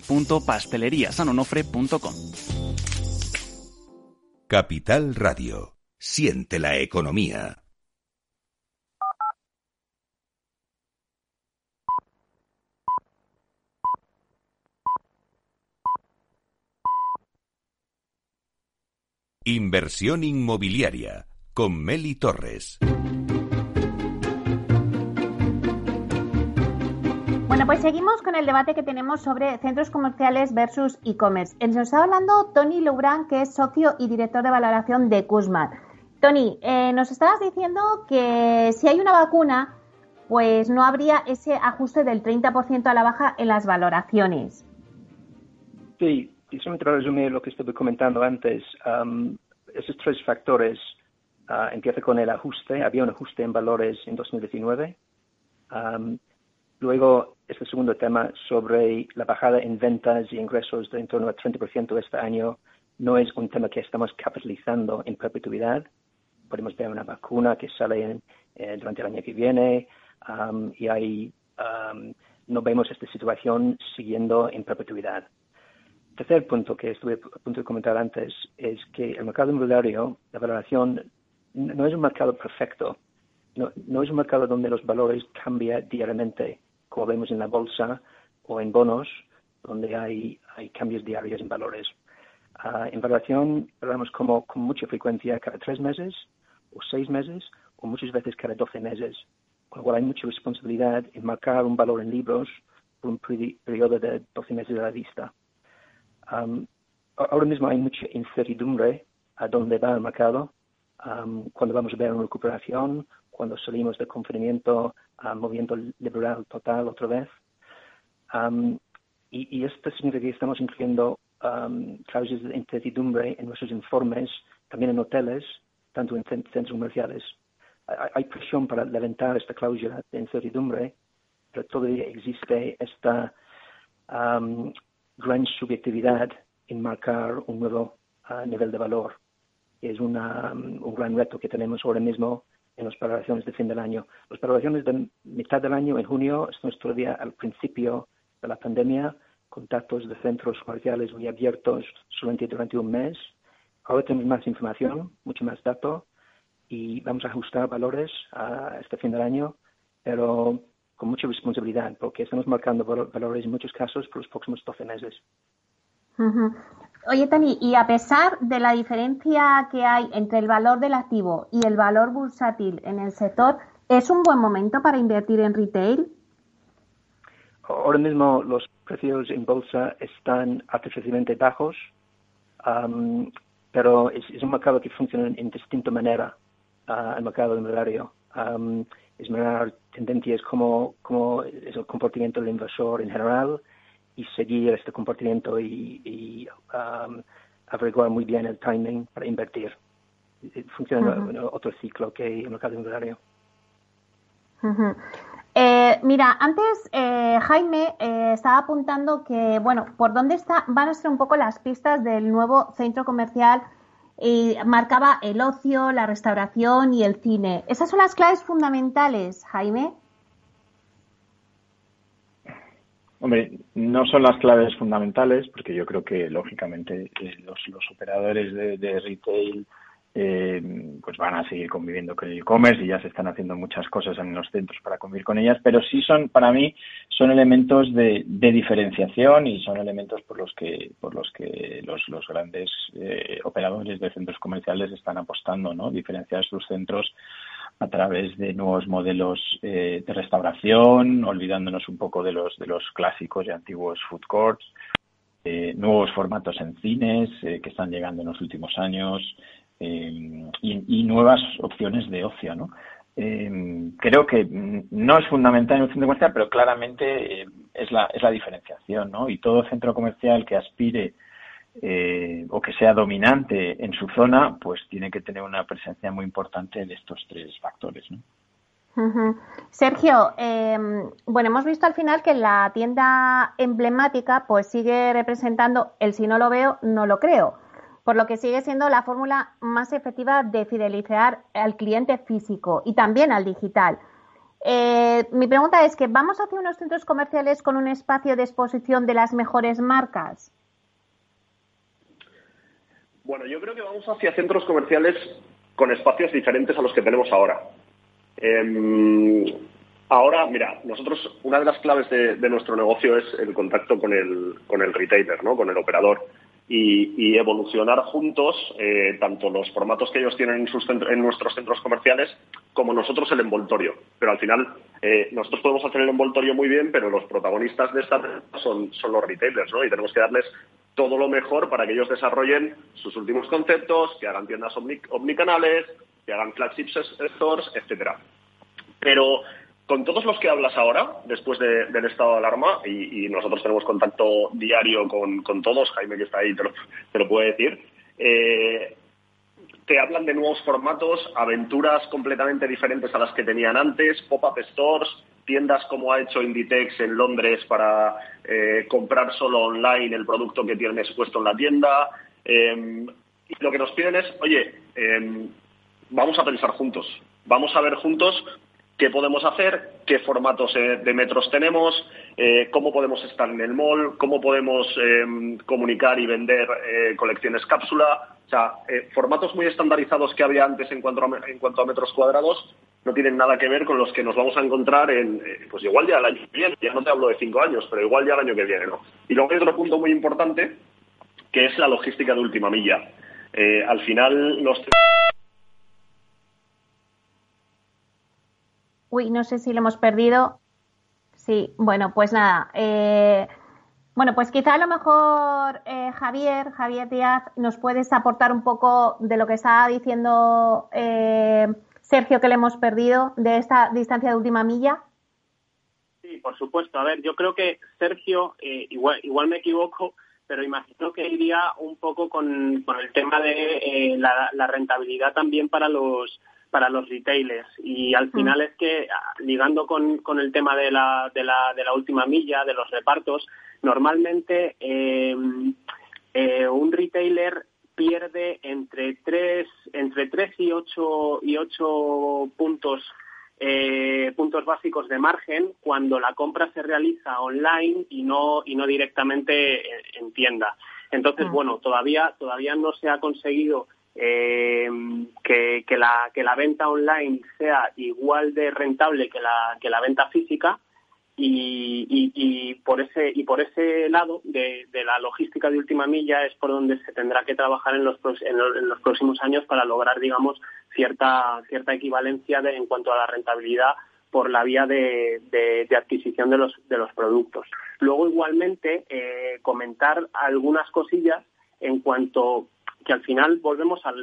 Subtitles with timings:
[0.00, 2.14] www.pasteleriasanonofre.com.
[4.46, 5.76] Capital Radio.
[5.98, 7.58] Siente la economía.
[19.44, 22.78] Inversión inmobiliaria con Meli Torres.
[27.62, 31.56] Bueno, pues seguimos con el debate que tenemos sobre centros comerciales versus e-commerce.
[31.64, 35.70] Nos está hablando Tony Lubran, que es socio y director de valoración de Kuzma.
[36.20, 39.76] Tony, eh, nos estabas diciendo que si hay una vacuna,
[40.28, 44.66] pues no habría ese ajuste del 30% a la baja en las valoraciones.
[46.00, 48.64] Sí, y para resumir lo que estuve comentando antes,
[49.72, 50.80] esos tres factores
[51.48, 52.82] uh, empieza con el ajuste.
[52.82, 54.96] Había un ajuste en valores en 2019.
[56.80, 61.36] luego, este segundo tema sobre la bajada en ventas y ingresos de en torno al
[61.36, 62.58] 30% este año
[62.98, 65.84] no es un tema que estamos capitalizando en perpetuidad.
[66.48, 68.18] Podemos ver una vacuna que sale
[68.56, 69.88] eh, durante el año que viene
[70.78, 71.32] y ahí
[72.46, 75.24] no vemos esta situación siguiendo en perpetuidad
[76.16, 80.38] tercer punto que estuve a punto de comentar antes es que el mercado inmobiliario, la
[80.38, 81.10] valoración,
[81.54, 82.96] no es un mercado perfecto.
[83.54, 86.58] No, es un mercado donde los valores cambian diariamente,
[86.92, 88.00] como vemos en la bolsa
[88.44, 89.08] o en bonos,
[89.62, 91.86] donde hay, hay cambios diarios en valores.
[92.56, 96.14] Ah, en valoración, hablamos como con mucha frecuencia cada tres meses
[96.74, 97.42] o seis meses
[97.76, 99.16] o muchas veces cada doce meses,
[99.68, 102.48] con lo cual hay mucha responsabilidad en marcar un valor en libros
[103.00, 103.18] por un
[103.64, 105.32] periodo de doce meses a la vista
[107.16, 109.04] ahora mismo hay mucha incertidumbre
[109.36, 110.52] a dónde va el mercado,
[111.52, 117.06] cuando vamos a ver una recuperación, cuando salimos del confinamiento a movimiento liberal total otra
[117.06, 117.28] vez.
[119.30, 121.18] y, esto significa que estamos incluyendo
[122.06, 124.30] cláusulas de incertidumbre en nuestros informes,
[124.68, 125.44] también en hoteles,
[125.92, 127.22] tanto en centros comerciales.
[128.14, 130.94] Hay, presión para levantar esta cláusula de incertidumbre,
[131.52, 133.34] pero todavía existe esta
[134.08, 136.30] gran subjetividad
[136.68, 139.14] en marcar un nuevo ah, nivel de valor.
[139.80, 142.44] Es una, um, un gran reto que tenemos ahora mismo
[142.76, 144.06] en las valoraciones de fin del año.
[144.30, 148.08] Las valoraciones de mitad del año, en junio, estamos todavía al principio
[148.40, 149.14] de la pandemia,
[149.48, 153.18] con datos de centros comerciales muy abiertos solamente durante un mes.
[153.84, 156.04] Ahora tenemos más información, mucho más datos,
[156.68, 159.56] y vamos a ajustar valores a este fin del año,
[160.02, 160.58] pero
[160.96, 165.14] con mucha responsabilidad, porque estamos marcando valores en muchos casos por los próximos 12 meses.
[167.08, 171.48] Oye, Tani, y a pesar de la diferencia que hay entre el valor del activo
[171.50, 176.12] y el valor bursátil en el sector, ¿es un buen momento para invertir en retail?
[177.64, 181.76] Ahora mismo los precios en bolsa están artificialmente bajos,
[183.72, 186.36] pero es, un mercado que funciona en distinta manera
[186.86, 188.12] al uh, mercado inmobiliario.
[188.36, 188.84] Um,
[189.18, 193.60] es mirar tendencias como, como es el comportamiento del inversor en general
[194.16, 197.22] y seguir este comportamiento y, um,
[197.68, 199.72] averiguar muy bien el timing para invertir.
[200.76, 203.16] Funciona en otro ciclo que el mercado inmobiliario.
[205.54, 210.94] Eh, mira, antes eh, Jaime eh, estaba apuntando que, bueno, por dónde está, van a
[210.94, 213.62] ser un poco las pistas del nuevo centro comercial
[214.18, 217.64] y marcaba el ocio, la restauración y el cine.
[217.66, 219.94] ¿Esas son las claves fundamentales, Jaime?
[223.22, 228.98] Hombre, no son las claves fundamentales, porque yo creo que, lógicamente, eh, los, operadores de
[228.98, 229.64] retail
[230.14, 230.60] eh,
[231.02, 234.18] pues van a seguir conviviendo con el e-commerce y ya se están haciendo muchas cosas
[234.18, 236.74] en los centros para convivir con ellas, pero sí son, para mí,
[237.08, 242.26] son elementos de, diferenciación y son elementos por los que, por los que los, los
[242.26, 245.90] grandes eh, operadores de centros comerciales están apostando, ¿no?
[245.90, 247.14] Diferenciar sus centros
[247.82, 252.84] a través de nuevos modelos eh, de restauración, olvidándonos un poco de los, de los
[252.94, 254.64] clásicos y antiguos food courts,
[255.74, 259.20] nuevos formatos en cines que están llegando en los últimos años,
[259.84, 262.70] eh, y, nuevas opciones de ocio, ¿no?
[263.16, 263.50] Eh,
[263.98, 268.22] creo que no es fundamental en un centro comercial, pero claramente eh, es, la, es
[268.22, 269.28] la diferenciación, ¿no?
[269.28, 271.14] Y todo centro comercial que aspire
[271.74, 276.84] o que sea dominante en su zona, pues tiene que tener una presencia muy importante
[276.84, 278.18] de estos tres factores, ¿no?
[279.70, 280.34] Sergio,
[281.24, 286.36] bueno, hemos visto al final que la tienda emblemática pues sigue representando el si no
[286.36, 287.54] lo veo, no lo creo
[288.04, 292.94] por lo que sigue siendo la fórmula más efectiva de fidelizar al cliente físico y
[292.94, 293.98] también al digital.
[294.64, 299.06] Eh, mi pregunta es que vamos hacia unos centros comerciales con un espacio de exposición
[299.06, 300.52] de las mejores marcas.
[303.24, 305.16] Bueno, yo creo que vamos hacia centros comerciales
[305.76, 307.60] con espacios diferentes a los que tenemos ahora.
[308.36, 309.44] Em,
[310.08, 314.54] ahora, mira, nosotros una de las claves de, nuestro negocio es el contacto con el,
[314.66, 315.56] con el retailer, ¿no?
[315.56, 316.26] con el operador
[316.68, 322.30] y, evolucionar juntos eh, tanto los formatos que ellos tienen en, en, nuestros centros comerciales
[322.72, 323.94] como nosotros el envoltorio.
[324.18, 324.68] Pero al final
[325.00, 329.12] eh, nosotros podemos hacer el envoltorio muy bien, pero los protagonistas de esta son, son
[329.12, 329.84] los retailers, ¿no?
[329.84, 330.44] Y tenemos que darles
[330.94, 334.74] todo lo mejor para que ellos desarrollen sus últimos conceptos, que hagan tiendas
[335.10, 335.86] omnicanales,
[336.26, 336.88] que hagan flagship
[337.36, 338.18] stores, etcétera.
[339.00, 339.42] Pero
[339.86, 344.50] con todos los que hablas ahora, después del estado de alarma, y, nosotros tenemos contacto
[344.52, 347.82] diario con, todos, Jaime que está ahí te lo, puede decir,
[348.18, 348.96] eh,
[349.86, 355.08] te hablan de nuevos formatos, aventuras completamente diferentes a las que tenían antes, pop-up stores,
[355.44, 360.76] tiendas como ha hecho Inditex en Londres para eh, comprar solo online el producto que
[360.76, 362.08] tienes puesto en la tienda.
[362.44, 363.06] Em,
[363.48, 365.48] y lo que nos piden es, oye, em,
[366.10, 367.06] vamos a pensar juntos,
[367.46, 368.44] vamos a ver juntos
[368.98, 371.94] qué podemos hacer, qué formatos eh, de metros tenemos,
[372.36, 377.64] eh, cómo podemos estar en el mall, cómo podemos em, comunicar y vender eh, colecciones
[377.66, 378.36] cápsula.
[378.46, 378.72] O sea,
[379.14, 382.74] formatos muy estandarizados que había antes en cuanto, a, en cuanto a metros cuadrados
[383.04, 386.06] no tienen nada que ver con los que nos vamos a encontrar en, pues igual
[386.06, 388.34] ya el año que viene, ya no te hablo de cinco años, pero igual ya
[388.34, 389.00] el año que viene, ¿no?
[389.26, 390.76] Y luego hay otro punto muy importante,
[391.50, 393.10] que es la logística de última milla.
[393.88, 394.78] al final, los
[399.12, 400.58] Uy, no sé si lo hemos perdido.
[401.36, 402.70] Sí, bueno, pues nada.
[402.72, 403.46] Eh,
[404.14, 409.16] bueno, pues quizá a lo mejor eh, Javier, Javier Díaz, nos puedes aportar un poco
[409.20, 411.68] de lo que estaba diciendo eh,
[412.00, 415.02] Sergio que le hemos perdido de esta distancia de última milla.
[416.22, 416.98] Sí, por supuesto.
[416.98, 420.14] A ver, yo creo que Sergio, igual, igual me equivoco,
[420.46, 426.40] pero imagino que iría un poco con, el tema de la, rentabilidad también para los
[426.72, 427.68] para los retailers.
[427.84, 428.32] Y al mm.
[428.32, 431.92] final es que, ah, ligando con, con el tema de la, de, la, de la
[431.92, 433.46] última milla, de los repartos,
[433.82, 435.36] normalmente eh,
[436.32, 443.02] eh, un retailer pierde entre 3, entre tres y 8, y ocho puntos
[443.60, 448.86] eh, puntos básicos de margen cuando la compra se realiza online y no y no
[448.86, 449.82] directamente
[450.18, 450.74] en, tienda.
[451.10, 451.52] Entonces, mm.
[451.52, 454.88] bueno, todavía todavía no se ha conseguido eh,
[455.42, 460.28] que, la, que la venta online sea igual de rentable que la, que la venta
[460.28, 460.78] física
[461.34, 466.54] y, y, por ese y por ese lado de, la logística de última milla es
[466.56, 470.60] por donde se tendrá que trabajar en los, en los, próximos años para lograr digamos
[470.94, 473.94] cierta cierta equivalencia de, en cuanto a la rentabilidad
[474.30, 477.66] por la vía de, de, adquisición de los de los productos.
[477.98, 481.42] Luego igualmente eh, comentar algunas cosillas
[481.80, 482.68] en cuanto
[483.04, 484.16] que al final volvemos al,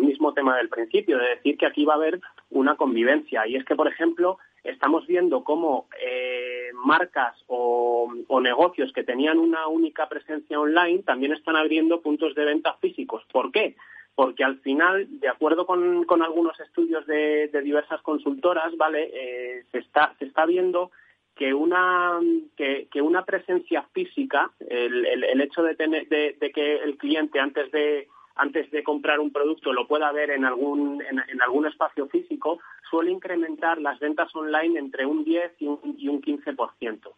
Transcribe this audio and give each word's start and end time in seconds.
mismo 0.00 0.32
tema 0.32 0.56
del 0.56 0.68
principio, 0.68 1.18
de 1.18 1.30
decir 1.30 1.58
que 1.58 1.66
aquí 1.66 1.84
va 1.84 1.94
a 1.94 1.96
haber 1.96 2.20
una 2.50 2.76
convivencia. 2.76 3.46
Y 3.46 3.56
es 3.56 3.64
que, 3.64 3.74
por 3.74 3.88
ejemplo, 3.88 4.38
estamos 4.64 5.06
viendo 5.06 5.44
cómo 5.44 5.86
eh, 6.00 6.70
marcas 6.84 7.36
o, 7.46 8.10
negocios 8.40 8.92
que 8.92 9.04
tenían 9.04 9.38
una 9.38 9.66
única 9.66 10.08
presencia 10.08 10.58
online 10.58 11.02
también 11.02 11.32
están 11.32 11.56
abriendo 11.56 12.00
puntos 12.00 12.34
de 12.34 12.44
venta 12.44 12.74
físicos. 12.80 13.24
¿Por 13.30 13.50
qué? 13.50 13.76
Porque 14.14 14.44
al 14.44 14.58
final, 14.60 15.06
de 15.20 15.28
acuerdo 15.28 15.66
con, 15.66 16.22
algunos 16.22 16.58
estudios 16.60 17.06
de, 17.06 17.50
diversas 17.62 18.00
consultoras, 18.02 18.76
¿vale? 18.76 19.10
Eh, 19.12 19.64
se, 19.72 19.78
está, 19.78 20.14
se 20.18 20.26
está 20.26 20.46
viendo 20.46 20.90
que 21.38 21.54
una 21.54 22.18
que, 22.56 22.88
una 23.00 23.24
presencia 23.24 23.82
física 23.94 24.50
el, 24.58 25.40
hecho 25.40 25.62
de 25.62 25.76
tener 25.76 26.08
de, 26.08 26.36
que 26.52 26.76
el 26.78 26.98
cliente 26.98 27.38
antes 27.38 27.70
de 27.70 28.08
antes 28.34 28.70
de 28.70 28.82
comprar 28.82 29.20
un 29.20 29.32
producto 29.32 29.72
lo 29.72 29.86
pueda 29.86 30.10
ver 30.12 30.30
en 30.30 30.44
algún 30.44 31.00
en, 31.00 31.40
algún 31.40 31.66
espacio 31.66 32.08
físico 32.08 32.58
suele 32.90 33.12
incrementar 33.12 33.80
las 33.80 34.00
ventas 34.00 34.34
online 34.34 34.78
entre 34.78 35.06
un 35.06 35.24
10 35.24 35.52
y 35.60 35.66
un, 35.66 35.96
y 35.96 36.08
un 36.08 36.20
15%. 36.20 37.12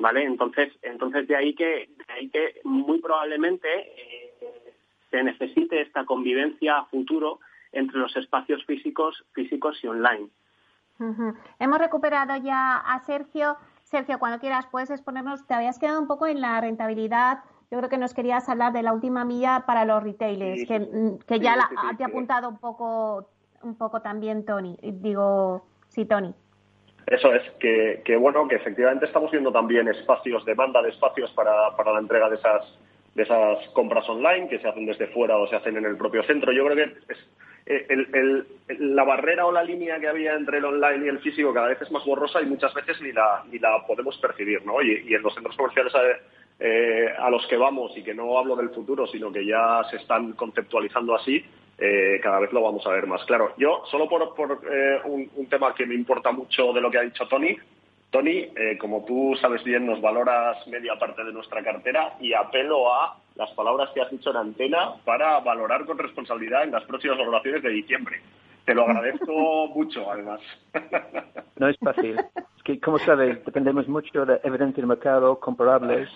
¿Vale? 0.00 0.22
Entonces, 0.22 0.72
entonces 0.82 1.26
de 1.26 1.34
ahí 1.34 1.54
que 1.54 1.88
de 2.06 2.12
ahí 2.12 2.28
que 2.28 2.60
muy 2.62 3.00
probablemente 3.00 3.68
eh, 3.76 4.34
se 5.10 5.22
necesite 5.24 5.80
esta 5.80 6.04
convivencia 6.04 6.78
a 6.78 6.84
futuro 6.84 7.40
entre 7.72 7.98
los 7.98 8.16
espacios 8.16 8.64
físicos 8.66 9.24
físicos 9.32 9.82
y 9.82 9.88
online. 9.88 10.28
Hemos 11.58 11.78
recuperado 11.78 12.36
ya 12.36 12.76
a 12.76 13.00
Sergio. 13.00 13.56
Sergio, 13.84 14.18
cuando 14.18 14.38
quieras 14.38 14.66
puedes 14.70 14.90
exponernos. 14.90 15.46
Te 15.46 15.54
habías 15.54 15.78
quedado 15.78 16.00
un 16.00 16.06
poco 16.06 16.26
en 16.26 16.40
la 16.40 16.60
rentabilidad. 16.60 17.38
Yo 17.70 17.78
creo 17.78 17.90
que 17.90 17.98
nos 17.98 18.14
querías 18.14 18.48
hablar 18.48 18.72
de 18.72 18.82
la 18.82 18.92
última 18.92 19.24
milla 19.24 19.64
para 19.66 19.84
los 19.84 20.02
retailers, 20.02 20.66
que, 20.66 20.80
mm, 20.80 21.18
que, 21.26 21.38
ya 21.38 21.56
la, 21.56 21.68
te 21.96 22.04
ha 22.04 22.06
apuntado 22.06 22.48
un 22.48 22.58
poco, 22.58 23.28
un 23.62 23.76
poco 23.76 24.00
también 24.00 24.44
Tony. 24.44 24.78
Digo, 24.82 25.66
sí, 25.88 26.06
Tony. 26.06 26.34
Eso 27.06 27.34
es, 27.34 27.42
que, 27.58 28.02
que, 28.04 28.16
bueno, 28.16 28.46
que 28.48 28.56
efectivamente 28.56 29.06
estamos 29.06 29.30
viendo 29.30 29.50
también 29.50 29.88
espacios, 29.88 30.44
demanda 30.44 30.82
de 30.82 30.90
espacios 30.90 31.30
para, 31.32 31.74
para 31.76 31.92
la 31.92 32.00
entrega 32.00 32.28
de 32.28 32.36
esas, 32.36 32.78
de 33.14 33.22
esas 33.22 33.66
compras 33.70 34.06
online 34.08 34.48
que 34.48 34.58
se 34.58 34.68
hacen 34.68 34.84
desde 34.84 35.06
fuera 35.08 35.38
o 35.38 35.46
se 35.46 35.56
hacen 35.56 35.76
en 35.78 35.86
el 35.86 35.96
propio 35.96 36.22
centro. 36.24 36.52
Yo 36.52 36.66
creo 36.66 36.76
que 36.76 37.12
es, 37.12 37.18
el, 37.66 38.46
la 38.68 39.04
barrera 39.04 39.46
o 39.46 39.52
la 39.52 39.62
línea 39.62 39.98
que 40.00 40.08
había 40.08 40.34
entre 40.34 40.58
el 40.58 40.64
online 40.64 41.06
y 41.06 41.08
el 41.08 41.18
físico 41.20 41.52
cada 41.52 41.68
vez 41.68 41.80
es 41.82 41.90
más 41.90 42.04
borrosa 42.04 42.40
y 42.40 42.46
muchas 42.46 42.72
veces 42.74 43.00
ni 43.00 43.12
la, 43.12 43.44
ni 43.50 43.58
la 43.58 43.84
podemos 43.86 44.16
percibir, 44.18 44.64
¿no? 44.64 44.80
Y, 44.82 45.14
en 45.14 45.22
los 45.22 45.34
centros 45.34 45.56
comerciales 45.56 45.92
eh, 46.60 47.08
a, 47.18 47.30
los 47.30 47.46
que 47.46 47.56
vamos, 47.56 47.96
y 47.96 48.02
que 48.02 48.14
no 48.14 48.38
hablo 48.38 48.56
del 48.56 48.70
futuro, 48.70 49.06
sino 49.06 49.32
que 49.32 49.44
ya 49.44 49.82
se 49.90 49.96
están 49.96 50.32
conceptualizando 50.32 51.14
así, 51.14 51.44
eh, 51.78 52.18
cada 52.22 52.40
vez 52.40 52.52
lo 52.52 52.62
vamos 52.62 52.86
a 52.86 52.90
ver 52.90 53.06
más 53.06 53.24
claro. 53.24 53.54
Yo, 53.56 53.82
solo 53.90 54.08
por, 54.08 54.34
por 54.34 54.60
eh, 54.70 55.00
un, 55.04 55.30
un, 55.36 55.46
tema 55.46 55.74
que 55.74 55.86
me 55.86 55.94
importa 55.94 56.32
mucho 56.32 56.72
de 56.72 56.80
lo 56.80 56.90
que 56.90 56.98
ha 56.98 57.02
dicho 57.02 57.28
Tony, 57.28 57.56
Tony, 58.10 58.48
como 58.80 59.04
tú 59.04 59.36
sabes 59.40 59.62
bien, 59.64 59.86
nos 59.86 60.00
valoras 60.00 60.66
media 60.66 60.98
parte 60.98 61.24
de 61.24 61.32
nuestra 61.32 61.62
cartera 61.62 62.14
y 62.20 62.32
apelo 62.32 62.92
a 62.92 63.18
las 63.34 63.50
palabras 63.52 63.90
que 63.94 64.00
has 64.00 64.10
dicho 64.10 64.30
en 64.30 64.36
antena 64.36 64.94
para 65.04 65.40
valorar 65.40 65.84
con 65.84 65.98
responsabilidad 65.98 66.64
en 66.64 66.72
las 66.72 66.84
próximas 66.84 67.18
valoraciones 67.18 67.62
de 67.62 67.70
diciembre. 67.70 68.20
Te 68.64 68.74
lo 68.74 68.82
agradezco 68.82 69.68
mucho, 69.74 70.10
además. 70.10 70.40
No 71.56 71.68
es 71.68 71.78
fácil. 71.78 72.18
Es 72.18 72.62
que, 72.64 72.78
como 72.80 72.98
sabes, 72.98 73.42
dependemos 73.44 73.88
mucho 73.88 74.26
de 74.26 74.40
evidencia 74.42 74.82
del 74.82 74.88
mercado, 74.88 75.40
comparables, 75.40 76.10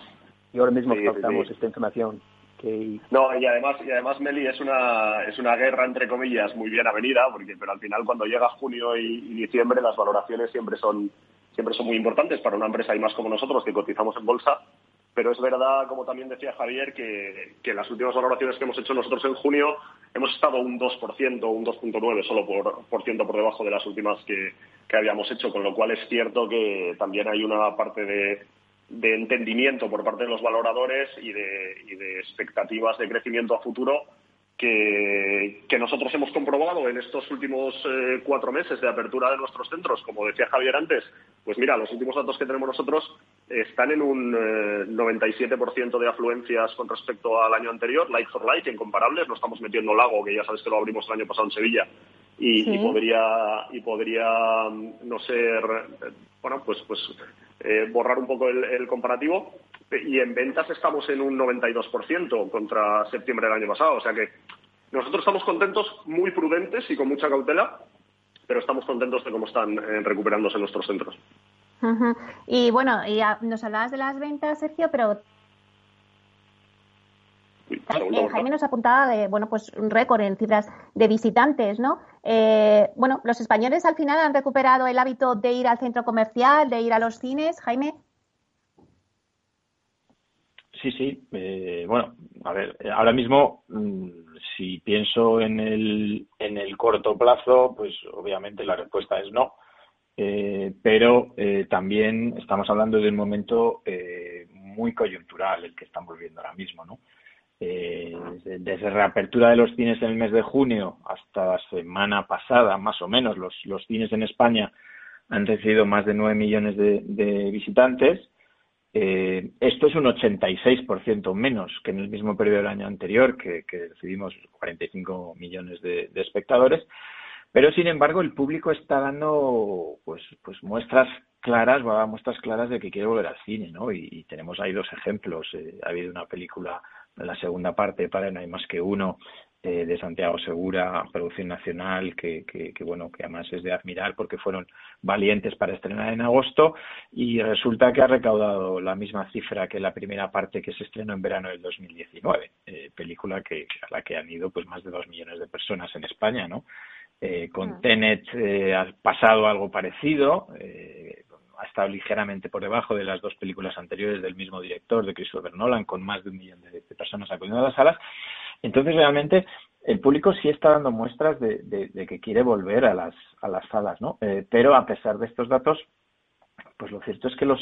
y 0.53 0.59
ahora 0.59 0.73
mismo 0.73 0.95
sí, 0.95 1.07
esta 1.51 1.67
información. 1.67 2.21
Que... 2.59 3.01
No, 3.11 3.35
y 3.39 3.47
además, 3.47 3.77
y 3.87 3.91
además, 3.91 4.21
Meli, 4.21 4.47
es 4.47 4.61
una, 4.61 5.25
es 5.25 5.39
una 5.39 5.57
guerra, 5.57 5.87
entre 5.87 6.07
comillas, 6.07 6.55
muy 6.55 6.69
bien 6.69 6.87
avenida, 6.87 7.23
porque, 7.33 7.57
pero 7.59 7.73
al 7.73 7.81
final, 7.81 8.05
cuando 8.05 8.27
llega 8.27 8.49
junio 8.51 8.97
y, 8.97 9.31
y 9.31 9.35
diciembre, 9.35 9.81
las 9.81 9.97
valoraciones 9.97 10.51
siempre 10.51 10.77
son, 10.77 11.11
siempre 11.55 11.75
son 11.75 11.87
muy 11.87 11.97
importantes 11.97 12.41
para 12.41 12.57
una 12.57 12.67
empresa 12.67 12.95
y 12.95 12.99
más 12.99 13.15
como 13.15 13.29
nosotros, 13.29 13.65
que 13.65 13.73
cotizamos 13.73 14.17
en 14.17 14.27
bolsa, 14.27 14.61
pero 15.15 15.33
es 15.33 15.41
verdad, 15.41 15.87
como 15.89 16.05
también 16.05 16.29
decía 16.29 16.55
Javier, 16.55 16.95
que, 16.95 17.55
que 17.63 17.75
las 17.75 17.91
últimas 17.91 18.15
valoraciones 18.15 18.57
que 18.57 18.65
hemos 18.65 18.79
hecho 18.79 18.95
nosotros 18.95 19.25
en 19.27 19.35
junio 19.35 19.77
hemos 20.15 20.35
estado 20.35 20.59
un 20.59 20.81
2%, 20.81 21.45
un 21.45 21.67
2.9% 21.67 22.27
solo 22.27 22.47
por, 22.47 22.85
por 22.87 23.03
ciento 23.05 23.27
por 23.27 23.37
debajo 23.37 23.65
de 23.65 23.71
las 23.71 23.85
últimas 23.85 24.23
que, 24.25 24.55
que 24.89 24.97
habíamos 24.97 25.31
hecho, 25.31 25.51
con 25.51 25.63
lo 25.63 25.75
cual 25.75 25.91
es 25.91 26.09
cierto 26.09 26.49
que 26.49 26.95
también 26.99 27.29
hay 27.29 27.45
una 27.45 27.77
parte 27.77 28.05
de, 28.05 28.47
de 28.89 29.15
entendimiento 29.15 29.91
por 29.91 30.03
parte 30.03 30.25
de 30.25 30.31
los 30.31 30.41
valoradores 30.41 31.11
y 31.21 31.33
de, 31.33 31.77
y 31.87 31.95
de 31.95 32.21
expectativas 32.21 32.97
de 32.97 33.09
crecimiento 33.09 33.55
a 33.55 33.61
futuro 33.61 34.05
que, 34.57 35.65
que, 35.69 35.79
nosotros 35.79 36.13
hemos 36.15 36.31
comprobado 36.31 36.89
en 36.89 36.99
estos 36.99 37.29
últimos 37.31 37.75
eh, 37.85 38.23
cuatro 38.25 38.53
meses 38.53 38.81
de 38.81 38.89
apertura 38.89 39.31
de 39.31 39.37
nuestros 39.37 39.69
centros, 39.69 40.03
como 40.03 40.27
decía 40.27 40.47
Javier 40.47 40.77
antes, 40.77 41.03
pues 41.45 41.59
mira, 41.59 41.77
los 41.77 41.91
últimos 41.91 42.15
datos 42.15 42.39
que 42.39 42.47
tenemos 42.47 42.69
nosotros 42.69 43.19
están 43.49 43.91
en 43.91 44.03
un 44.03 44.35
eh, 44.35 44.85
97% 44.89 45.99
de 45.99 46.09
afluencias 46.09 46.73
con 46.77 46.89
respecto 46.89 47.43
al 47.43 47.55
año 47.55 47.71
anterior, 47.71 48.09
like 48.11 48.31
for 48.31 48.45
like, 48.45 48.71
incomparables. 48.71 49.27
No 49.27 49.35
estamos 49.35 49.61
metiendo 49.61 49.95
Lago, 49.95 50.25
que 50.25 50.35
ya 50.35 50.45
sabes 50.45 50.63
que 50.63 50.71
lo 50.71 50.79
abrimos 50.79 51.07
el 51.09 51.15
año 51.15 51.27
pasado 51.27 51.47
en 51.47 51.53
Sevilla, 51.53 51.87
y, 52.39 52.65
sí. 52.65 52.75
y 52.75 52.79
podría, 52.79 53.67
y 53.73 53.81
podría 53.81 54.69
no 55.03 55.19
ser, 55.21 55.63
bueno, 56.41 56.63
pues, 56.65 56.79
pues 56.87 57.01
eh, 57.65 57.89
borrar 57.91 58.19
un 58.19 58.27
poco 58.27 58.49
el, 58.49 58.87
comparativo 58.89 59.55
y 59.91 60.19
en 60.19 60.35
ventas 60.35 60.69
estamos 60.71 61.09
en 61.09 61.21
un 61.21 61.39
92% 61.39 62.51
contra 62.51 63.09
septiembre 63.11 63.47
del 63.47 63.57
año 63.57 63.69
pasado. 63.69 63.95
O 63.97 64.01
sea 64.01 64.13
que 64.13 64.31
nosotros 64.91 65.21
estamos 65.21 65.45
contentos, 65.45 65.87
muy 66.07 66.31
prudentes 66.33 66.91
y 66.91 66.97
con 66.97 67.09
mucha 67.09 67.29
cautela, 67.29 67.79
pero 68.47 68.61
estamos 68.61 68.85
contentos 68.85 69.25
de 69.25 69.31
cómo 69.31 69.47
están 69.47 69.79
eh, 69.79 70.01
recuperándose 70.03 70.59
nuestros 70.59 70.87
centros. 70.87 71.17
Y 72.47 72.71
bueno, 72.71 73.07
ya 73.09 73.39
nos 73.41 73.65
hablabas 73.65 73.91
de 73.91 73.97
las 73.97 74.19
ventas, 74.19 74.61
Sergio, 74.61 74.89
pero 74.93 75.21
eh, 77.73 78.29
Jaime 78.31 78.51
nos 78.51 78.63
apuntaba 78.63 79.07
de, 79.07 79.29
bueno, 79.29 79.49
pues 79.49 79.73
un 79.77 79.91
récord 79.91 80.21
en 80.21 80.37
cifras 80.37 80.69
de 80.95 81.09
visitantes, 81.09 81.79
¿no? 81.79 81.99
Eh, 82.23 82.91
bueno, 82.97 83.21
los 83.25 83.41
españoles 83.41 83.85
al 83.85 83.95
final 83.95 84.19
han 84.19 84.35
recuperado 84.35 84.87
el 84.87 84.99
hábito 84.99 85.35
de 85.35 85.53
ir 85.53 85.67
al 85.67 85.79
centro 85.79 86.05
comercial, 86.05 86.71
de 86.71 86.81
ir 86.81 86.93
a 86.93 86.99
los 86.99 87.19
cines, 87.19 87.61
Jaime. 87.61 87.95
Sí, 90.81 90.91
sí. 90.93 91.29
Eh, 91.33 91.85
bueno, 91.87 92.15
a 92.45 92.53
ver, 92.53 92.77
ahora 92.93 93.13
mismo, 93.13 93.65
mmm, 93.69 94.09
si 94.57 94.79
pienso 94.81 95.41
en 95.41 95.61
el, 95.61 96.27
en 96.39 96.59
el 96.59 96.77
corto 96.77 97.17
plazo, 97.17 97.75
pues 97.77 97.95
obviamente 98.13 98.65
la 98.65 98.77
respuesta 98.77 99.19
es 99.21 99.31
no. 99.33 99.55
Eh, 100.17 100.75
pero 100.83 101.33
eh, 101.37 101.67
también 101.71 102.37
estamos 102.37 102.69
hablando 102.69 102.99
de 102.99 103.09
un 103.09 103.17
momento 103.17 103.83
eh, 103.87 104.47
muy 104.53 104.95
coyuntural 104.95 105.65
el 105.65 105.75
que 105.75 105.87
estamos 105.87 106.19
viendo 106.19 106.41
ahora 106.41 106.55
mismo, 106.55 106.85
¿no? 106.85 106.99
Eh, 107.65 108.17
desde 108.59 108.91
reapertura 108.91 109.51
de 109.51 109.57
los 109.57 109.75
cines 109.77 110.03
en 110.03 110.11
el 110.11 110.17
mes 110.17 110.33
de 110.33 110.43
junio 110.43 110.97
hasta 111.05 111.47
la 111.47 111.61
semana 111.71 112.27
pasada, 112.27 112.77
más 112.77 113.01
o 113.03 113.09
menos, 113.09 113.39
los, 113.39 113.55
los 113.65 113.87
cines 113.87 114.13
en 114.13 114.25
España 114.25 114.73
han 115.29 115.47
recibido 115.47 115.87
más 115.87 116.05
de 116.05 116.15
9 116.15 116.35
millones 116.35 116.77
de, 116.77 117.03
de 117.05 117.51
visitantes 117.51 118.29
eh, 118.95 119.53
esto 119.61 119.87
es 119.87 119.95
un 119.95 120.05
86% 120.05 121.35
menos 121.35 121.73
que 121.83 121.93
en 121.93 122.01
el 122.01 122.09
mismo 122.09 122.37
periodo 122.37 122.59
del 122.59 122.67
año 122.67 122.87
anterior, 122.87 123.39
que, 123.39 123.65
que 123.65 123.89
recibimos 123.89 124.35
45 124.53 125.35
millones 125.37 125.81
de, 125.81 126.11
espectadores. 126.15 126.87
Pero, 127.53 127.73
sin 127.73 127.87
embargo, 127.87 128.21
el 128.21 128.35
público 128.35 128.71
está 128.71 129.01
dando 129.01 129.97
pues, 130.05 130.23
pues 130.43 130.63
muestras 130.63 131.09
claras, 131.41 131.83
muestras 132.09 132.39
claras 132.41 132.69
de 132.69 132.81
que 132.81 132.91
quiere 132.91 133.09
volver 133.09 133.27
al 133.27 133.37
cine, 133.45 133.71
¿no? 133.71 133.93
Y, 133.93 134.25
tenemos 134.29 134.61
ahí 134.61 134.73
dos 134.73 134.87
ejemplos. 134.93 135.49
Eh, 135.55 135.79
ha 135.83 135.89
habido 135.91 136.11
una 136.11 136.27
película, 136.27 136.83
la 137.17 137.37
segunda 137.37 137.75
parte, 137.75 138.09
para 138.09 138.31
No 138.31 138.41
hay 138.41 138.47
más 138.47 138.67
que 138.67 138.81
uno, 138.81 139.19
eh, 139.65 139.87
de 139.87 139.97
Santiago 139.97 140.39
Segura, 140.41 141.05
producción 141.13 141.47
nacional, 141.47 142.17
que, 142.17 142.45
que, 142.45 142.73
que, 142.73 142.83
bueno, 142.83 143.13
que 143.13 143.23
además 143.23 143.47
es 143.53 143.63
de 143.63 143.73
admirar 143.73 144.17
porque 144.17 144.37
fueron 144.37 144.67
valientes 145.03 145.55
para 145.55 145.75
estrenar 145.75 146.13
en 146.13 146.21
agosto 146.21 146.75
y 147.13 147.41
resulta 147.41 147.93
que 147.93 148.03
ha 148.03 148.09
recaudado 148.09 148.81
la 148.81 148.97
misma 148.97 149.31
cifra 149.31 149.69
que 149.69 149.79
la 149.79 149.95
primera 149.95 150.33
parte 150.33 150.61
que 150.61 150.73
se 150.73 150.83
estrenó 150.83 151.13
en 151.13 151.23
verano 151.23 151.49
del 151.49 151.63
2019, 151.63 152.51
eh, 152.67 152.91
película 152.93 153.41
que 153.41 153.69
a 153.83 153.95
la 153.95 154.03
que 154.03 154.17
han 154.17 154.29
ido 154.29 154.51
pues 154.51 154.67
más 154.67 154.83
de 154.83 154.91
dos 154.91 155.07
millones 155.07 155.39
de 155.39 155.47
personas 155.47 155.95
en 155.95 156.03
España, 156.07 156.49
¿no? 156.49 156.65
Eh, 157.21 157.49
con 157.53 157.81
Tenet 157.81 158.25
ha 158.75 158.93
pasado 159.01 159.47
algo 159.47 159.71
parecido, 159.71 160.49
eh, 160.59 161.23
ha 161.59 161.67
estado 161.67 161.89
ligeramente 161.89 162.49
por 162.49 162.63
debajo 162.63 162.95
de 162.95 163.05
las 163.05 163.21
dos 163.21 163.35
películas 163.37 163.77
anteriores 163.79 164.23
del 164.23 164.35
mismo 164.35 164.61
director, 164.61 165.05
de 165.05 165.15
Christopher 165.15 165.55
Nolan, 165.55 165.85
con 165.85 166.03
más 166.03 166.25
de 166.25 166.31
un 166.31 166.39
millón 166.39 166.61
de, 166.61 166.83
personas 166.97 167.31
acudiendo 167.31 167.61
a 167.61 167.69
las 167.69 167.75
salas. 167.75 167.97
Entonces, 168.63 168.95
realmente, 168.95 169.47
el 169.83 170.01
público 170.01 170.33
sí 170.35 170.49
está 170.49 170.71
dando 170.71 170.91
muestras 170.91 171.41
de, 171.41 171.59
de, 171.65 171.89
de 171.89 172.07
que 172.07 172.21
quiere 172.21 172.43
volver 172.43 172.85
a 172.85 172.95
las, 172.95 173.15
a 173.41 173.49
las 173.49 173.67
salas, 173.69 174.01
¿no? 174.01 174.19
Eh, 174.21 174.47
pero 174.49 174.75
a 174.75 174.87
pesar 174.87 175.19
de 175.19 175.27
estos 175.27 175.49
datos, 175.49 175.79
pues 176.77 176.93
lo 176.93 177.01
cierto 177.03 177.29
es 177.29 177.37
que 177.37 177.47
los, 177.47 177.61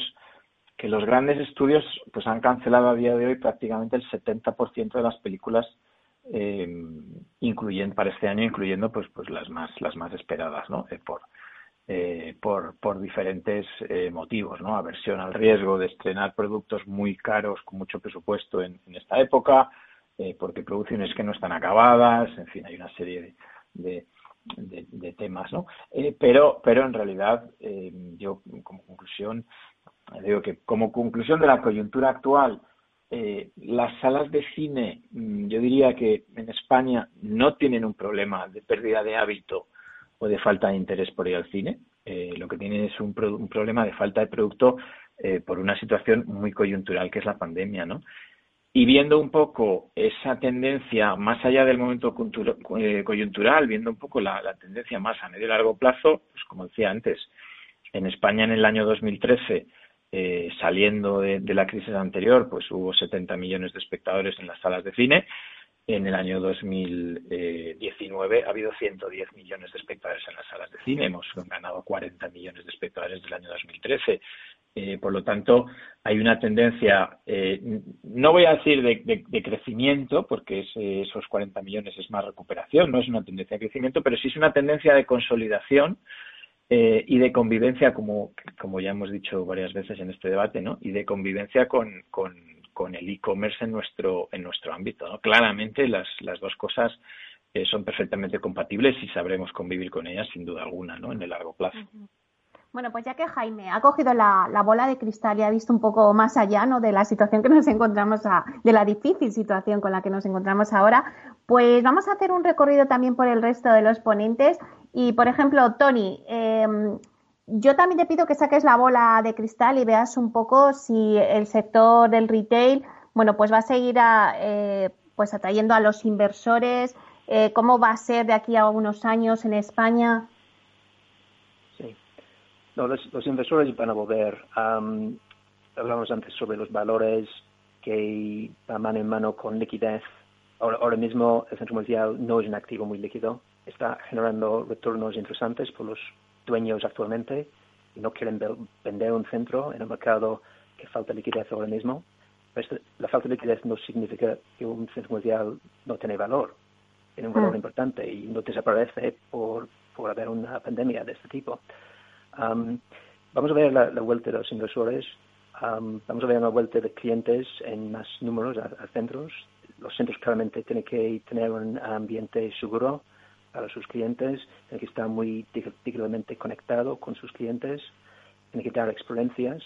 que 0.76 0.88
los 0.88 1.04
grandes 1.04 1.38
estudios 1.40 1.84
pues 2.10 2.26
han 2.26 2.40
cancelado 2.40 2.88
a 2.88 2.94
día 2.94 3.14
de 3.14 3.26
hoy 3.26 3.34
prácticamente 3.36 3.96
el 3.96 4.08
70% 4.08 4.92
de 4.92 5.02
las 5.02 5.16
películas 5.18 5.66
eh, 6.32 6.66
incluyendo 7.40 7.94
para 7.94 8.10
este 8.10 8.28
año 8.28 8.44
incluyendo 8.44 8.90
pues 8.90 9.06
pues 9.12 9.28
las 9.28 9.48
más 9.50 9.70
las 9.80 9.94
más 9.96 10.12
esperadas 10.14 10.68
no 10.70 10.86
eh, 10.90 10.98
por 11.04 11.20
eh, 11.88 12.36
por 12.40 12.78
por 12.78 13.00
diferentes 13.00 13.66
eh, 13.88 14.10
motivos 14.10 14.60
no 14.60 14.76
aversión 14.76 15.20
al 15.20 15.34
riesgo 15.34 15.78
de 15.78 15.86
estrenar 15.86 16.34
productos 16.34 16.86
muy 16.86 17.16
caros 17.16 17.60
con 17.62 17.78
mucho 17.78 18.00
presupuesto 18.00 18.62
en, 18.62 18.80
en 18.86 18.96
esta 18.96 19.18
época 19.20 19.70
eh, 20.20 20.36
porque 20.38 20.62
producciones 20.62 21.14
que 21.14 21.22
no 21.22 21.32
están 21.32 21.50
acabadas, 21.50 22.28
en 22.36 22.46
fin, 22.48 22.66
hay 22.66 22.74
una 22.74 22.92
serie 22.94 23.34
de, 23.72 24.06
de, 24.56 24.86
de, 24.90 25.12
temas, 25.14 25.50
¿no? 25.50 25.66
Eh, 25.92 26.14
pero, 26.18 26.60
pero 26.62 26.84
en 26.84 26.92
realidad, 26.92 27.50
eh, 27.58 27.90
yo 28.18 28.42
como 28.62 28.82
conclusión, 28.84 29.46
digo 30.22 30.42
que 30.42 30.58
como 30.66 30.92
conclusión 30.92 31.40
de 31.40 31.46
la 31.46 31.62
coyuntura 31.62 32.10
actual, 32.10 32.60
eh, 33.10 33.50
las 33.56 33.98
salas 34.00 34.30
de 34.30 34.44
cine, 34.54 35.02
mm, 35.10 35.48
yo 35.48 35.58
diría 35.58 35.94
que 35.94 36.26
en 36.36 36.50
España 36.50 37.08
no 37.22 37.54
tienen 37.54 37.86
un 37.86 37.94
problema 37.94 38.46
de 38.48 38.60
pérdida 38.60 39.02
de 39.02 39.16
hábito 39.16 39.68
o 40.20 40.28
de 40.28 40.38
falta 40.38 40.68
de 40.68 40.76
interés 40.76 41.10
por 41.10 41.26
ir 41.26 41.36
al 41.36 41.50
cine. 41.50 41.78
Eh, 42.04 42.32
lo 42.36 42.46
que 42.46 42.56
tienen 42.56 42.84
es 42.84 43.00
un, 43.00 43.12
pro 43.12 43.36
un, 43.36 43.48
problema 43.48 43.84
de 43.84 43.92
falta 43.92 44.20
de 44.20 44.28
producto 44.28 44.76
eh, 45.18 45.40
por 45.40 45.58
una 45.58 45.78
situación 45.78 46.24
muy 46.26 46.52
coyuntural 46.52 47.10
que 47.10 47.18
es 47.18 47.24
la 47.24 47.36
pandemia, 47.36 47.84
¿no? 47.84 48.00
y 48.72 48.84
viendo 48.84 49.18
un 49.18 49.30
poco 49.30 49.90
esa 49.96 50.38
tendencia 50.38 51.16
más 51.16 51.44
allá 51.44 51.64
del 51.64 51.78
momento 51.78 52.14
eh, 52.78 53.02
coyuntural, 53.04 53.66
viendo 53.66 53.90
un 53.90 53.96
poco 53.96 54.20
la, 54.20 54.40
la 54.42 54.54
tendencia 54.54 55.00
más 55.00 55.20
a 55.22 55.28
medio 55.28 55.46
y 55.46 55.48
largo 55.48 55.76
plazo, 55.76 56.22
pues 56.30 56.44
como 56.44 56.68
decía 56.68 56.90
antes, 56.90 57.18
en 57.92 58.06
España 58.06 58.44
en 58.44 58.52
el 58.52 58.64
año 58.64 58.86
2013, 58.86 59.66
eh, 60.12 60.48
saliendo 60.60 61.20
de, 61.20 61.40
de, 61.40 61.54
la 61.54 61.66
crisis 61.66 61.94
anterior, 61.94 62.48
pues 62.48 62.70
hubo 62.70 62.92
70 62.94 63.36
millones 63.36 63.72
de 63.72 63.80
espectadores 63.80 64.38
en 64.38 64.46
las 64.46 64.60
salas 64.60 64.84
de 64.84 64.92
cine. 64.92 65.26
En 65.96 66.06
el 66.06 66.14
año 66.14 66.38
2019 66.40 68.44
ha 68.44 68.50
habido 68.50 68.70
110 68.78 69.32
millones 69.34 69.72
de 69.72 69.78
espectadores 69.78 70.22
en 70.28 70.36
las 70.36 70.46
salas 70.46 70.70
de 70.70 70.78
cine. 70.84 71.06
Hemos 71.06 71.26
ganado 71.48 71.82
40 71.82 72.28
millones 72.28 72.64
de 72.64 72.70
espectadores 72.70 73.20
del 73.22 73.32
año 73.32 73.48
2013. 73.48 74.20
Eh, 74.76 74.98
por 74.98 75.12
lo 75.12 75.24
tanto, 75.24 75.66
hay 76.04 76.20
una 76.20 76.38
tendencia, 76.38 77.18
eh, 77.26 77.60
no 78.04 78.30
voy 78.30 78.44
a 78.44 78.54
decir 78.54 78.80
de, 78.82 79.42
crecimiento, 79.42 80.28
porque 80.28 80.60
es, 80.60 80.68
esos 80.76 81.26
40 81.26 81.60
millones 81.62 81.98
es 81.98 82.08
más 82.10 82.24
recuperación, 82.24 82.92
no 82.92 83.00
es 83.00 83.08
una 83.08 83.24
tendencia 83.24 83.56
de 83.56 83.66
crecimiento, 83.66 84.00
pero 84.00 84.16
sí 84.16 84.28
es 84.28 84.36
una 84.36 84.52
tendencia 84.52 84.94
de 84.94 85.04
consolidación 85.04 85.98
eh, 86.68 87.04
y 87.08 87.18
de 87.18 87.32
convivencia, 87.32 87.92
como, 87.92 88.30
ya 88.80 88.90
hemos 88.90 89.10
dicho 89.10 89.44
varias 89.44 89.72
veces 89.72 89.98
en 89.98 90.10
este 90.10 90.30
debate, 90.30 90.62
¿no? 90.62 90.78
y 90.80 90.92
de 90.92 91.04
convivencia 91.04 91.66
con, 91.66 92.04
con, 92.12 92.59
con 92.80 92.94
el 92.94 93.06
e-commerce 93.10 93.62
en 93.62 93.72
nuestro, 93.72 94.30
en 94.32 94.42
nuestro 94.42 94.72
ámbito. 94.72 95.04
Claramente 95.20 95.86
las, 95.86 96.08
las 96.20 96.40
dos 96.40 96.56
cosas 96.56 96.90
eh, 97.52 97.66
son 97.66 97.84
perfectamente 97.84 98.38
compatibles 98.38 98.96
y 99.02 99.08
sabremos 99.08 99.52
convivir 99.52 99.90
con 99.90 100.06
ellas 100.06 100.26
sin 100.32 100.46
duda 100.46 100.62
alguna 100.62 100.98
¿no? 100.98 101.12
en 101.12 101.20
el 101.20 101.28
largo 101.28 101.52
plazo. 101.52 101.76
Bueno, 102.72 102.90
pues 102.90 103.04
ya 103.04 103.12
que 103.12 103.28
Jaime 103.28 103.68
ha 103.68 103.82
cogido 103.82 104.14
la, 104.14 104.48
la, 104.50 104.62
bola 104.62 104.86
de 104.86 104.96
cristal 104.96 105.38
y 105.38 105.42
ha 105.42 105.50
visto 105.50 105.74
un 105.74 105.80
poco 105.82 106.14
más 106.14 106.38
allá 106.38 106.64
¿no? 106.64 106.80
de 106.80 106.90
la 106.92 107.04
situación 107.04 107.42
que 107.42 107.50
nos 107.50 107.66
encontramos, 107.66 108.24
a, 108.24 108.46
de 108.64 108.72
la 108.72 108.86
difícil 108.86 109.30
situación 109.30 109.82
con 109.82 109.92
la 109.92 110.00
que 110.00 110.08
nos 110.08 110.24
encontramos 110.24 110.72
ahora, 110.72 111.04
pues 111.44 111.82
vamos 111.82 112.08
a 112.08 112.12
hacer 112.12 112.32
un 112.32 112.44
recorrido 112.44 112.86
también 112.86 113.14
por 113.14 113.28
el 113.28 113.42
resto 113.42 113.70
de 113.70 113.82
los 113.82 114.00
ponentes. 114.00 114.58
Y, 114.94 115.12
por 115.12 115.28
ejemplo, 115.28 115.74
Tony, 115.74 116.24
eh, 116.30 116.66
yo 117.52 117.76
también 117.76 117.98
te 117.98 118.06
pido 118.06 118.26
que 118.26 118.34
saques 118.34 118.64
la 118.64 118.76
bola 118.76 119.20
de 119.22 119.34
cristal 119.34 119.78
y 119.78 119.84
veas 119.84 120.16
un 120.16 120.32
poco 120.32 120.72
si 120.72 121.16
el 121.16 121.46
sector 121.46 122.08
del 122.10 122.28
retail, 122.28 122.84
bueno, 123.14 123.36
pues 123.36 123.52
va 123.52 123.58
a 123.58 123.62
seguir 123.62 123.98
a, 123.98 124.34
eh, 124.38 124.90
pues 125.16 125.34
atrayendo 125.34 125.74
a 125.74 125.80
los 125.80 126.04
inversores, 126.04 126.94
eh, 127.26 127.52
cómo 127.52 127.78
va 127.78 127.90
a 127.90 127.96
ser 127.96 128.26
de 128.26 128.32
aquí 128.32 128.56
a 128.56 128.68
unos 128.68 129.04
años 129.04 129.44
en 129.44 129.54
España. 129.54 130.28
No, 132.76 132.86
los, 132.86 133.26
inversores 133.26 133.76
van 133.76 133.90
a 133.90 133.92
volver. 133.92 134.38
Hablamos 134.56 136.10
antes 136.10 136.32
sobre 136.34 136.56
los 136.56 136.70
valores 136.70 137.28
que 137.82 138.50
van 138.66 138.82
mano 138.82 138.98
en 139.00 139.08
mano 139.08 139.34
con 139.34 139.58
liquidez. 139.58 140.02
Ahora, 140.60 140.96
mismo 140.96 141.46
el 141.50 141.58
centro 141.58 141.74
comercial 141.74 142.16
no 142.26 142.40
es 142.40 142.46
un 142.46 142.54
activo 142.54 142.84
muy 142.84 142.98
líquido, 142.98 143.40
está 143.64 143.98
generando 144.08 144.64
retornos 144.68 145.16
interesantes 145.16 145.70
por 145.72 145.86
los 145.86 145.98
dueños 146.46 146.84
actualmente 146.84 147.48
y 147.94 148.00
no 148.00 148.12
quieren 148.12 148.40
vender 148.84 149.12
un 149.12 149.24
centro 149.26 149.72
en 149.72 149.82
el 149.82 149.88
mercado 149.88 150.42
que 150.76 150.86
falta 150.88 151.12
liquidez 151.12 151.50
ahora 151.52 151.66
mismo. 151.66 152.04
la 152.98 153.08
falta 153.08 153.28
de 153.28 153.34
liquidez 153.34 153.64
no 153.64 153.76
significa 153.76 154.36
que 154.58 154.66
un 154.66 154.88
centro 154.88 155.08
comercial 155.08 155.58
no 155.86 155.96
tiene 155.96 156.16
valor, 156.16 156.54
tiene 157.14 157.28
un 157.28 157.34
valor 157.34 157.52
mm. 157.52 157.56
importante 157.56 158.10
y 158.10 158.26
no 158.26 158.42
desaparece 158.42 159.16
por, 159.30 159.68
por 159.94 160.10
haber 160.10 160.28
una 160.28 160.60
pandemia 160.60 161.04
de 161.04 161.12
este 161.12 161.28
tipo. 161.28 161.60
vamos 162.36 163.50
a 163.50 163.54
ver 163.54 163.72
la, 163.72 164.00
vuelta 164.00 164.30
de 164.30 164.38
los 164.38 164.52
inversores, 164.52 165.06
vamos 165.60 166.24
a 166.24 166.26
ver 166.26 166.38
una 166.38 166.48
vuelta 166.48 166.80
de 166.80 166.92
clientes 166.92 167.46
en 167.64 167.92
más 167.92 168.08
números 168.20 168.56
a, 168.58 168.86
centros. 168.88 169.32
Los 169.78 169.96
centros 169.96 170.18
claramente 170.18 170.62
tienen 170.62 170.84
que 170.84 171.22
tener 171.28 171.50
un 171.50 171.78
ambiente 171.78 172.52
seguro 172.58 173.02
para 173.52 173.68
sus 173.68 173.86
clientes, 173.86 174.40
tienen 174.68 174.80
que 174.80 174.86
estar 174.86 175.08
muy 175.08 175.46
digitalmente 175.52 176.36
conectado 176.36 176.96
con 176.96 177.14
sus 177.14 177.32
clientes, 177.32 177.82
tienen 178.50 178.70
que 178.70 178.78
dar 178.78 178.88
experiencias. 178.88 179.62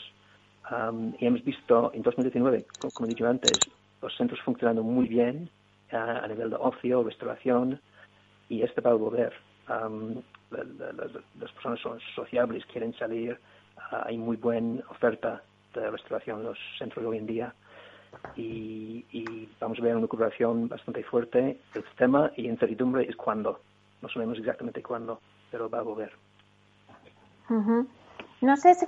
y 1.18 1.26
hemos 1.26 1.44
visto 1.44 1.92
en 1.94 2.02
2019, 2.02 2.66
como 2.92 3.06
he 3.06 3.10
dicho 3.10 3.26
antes, 3.26 3.60
los 4.00 4.16
centros 4.16 4.40
funcionando 4.42 4.82
muy 4.82 5.08
bien 5.08 5.50
a 5.90 6.26
nivel 6.26 6.50
de 6.50 6.56
ocio, 6.56 7.02
restauración, 7.02 7.80
y 8.48 8.62
este 8.62 8.80
va 8.80 8.90
a 8.90 8.94
volver. 8.94 9.32
las 10.50 11.52
personas 11.52 11.80
son 11.80 11.98
sociables, 12.14 12.64
quieren 12.66 12.94
salir, 12.94 13.38
ah, 13.76 14.04
hay 14.06 14.16
muy 14.16 14.36
buena 14.36 14.82
oferta 14.88 15.42
de 15.74 15.90
restauración 15.90 16.40
en 16.40 16.46
los 16.46 16.58
centros 16.78 17.04
hoy 17.04 17.18
en 17.18 17.26
día 17.26 17.54
y, 18.36 19.48
vamos 19.60 19.78
a 19.78 19.82
ver 19.82 19.92
una 19.92 20.02
recuperación 20.02 20.68
bastante 20.68 21.02
fuerte 21.04 21.58
del 21.72 21.84
sistema 21.84 22.30
y 22.36 22.48
incertidumbre 22.48 23.04
es 23.08 23.16
cuándo. 23.16 23.60
No 24.04 24.10
sabemos 24.10 24.38
exactamente 24.38 24.82
cuándo, 24.82 25.18
pero 25.50 25.70
va 25.70 25.78
a 25.78 25.82
volver. 25.82 26.12
No 27.48 28.56
sé 28.58 28.74
si 28.74 28.84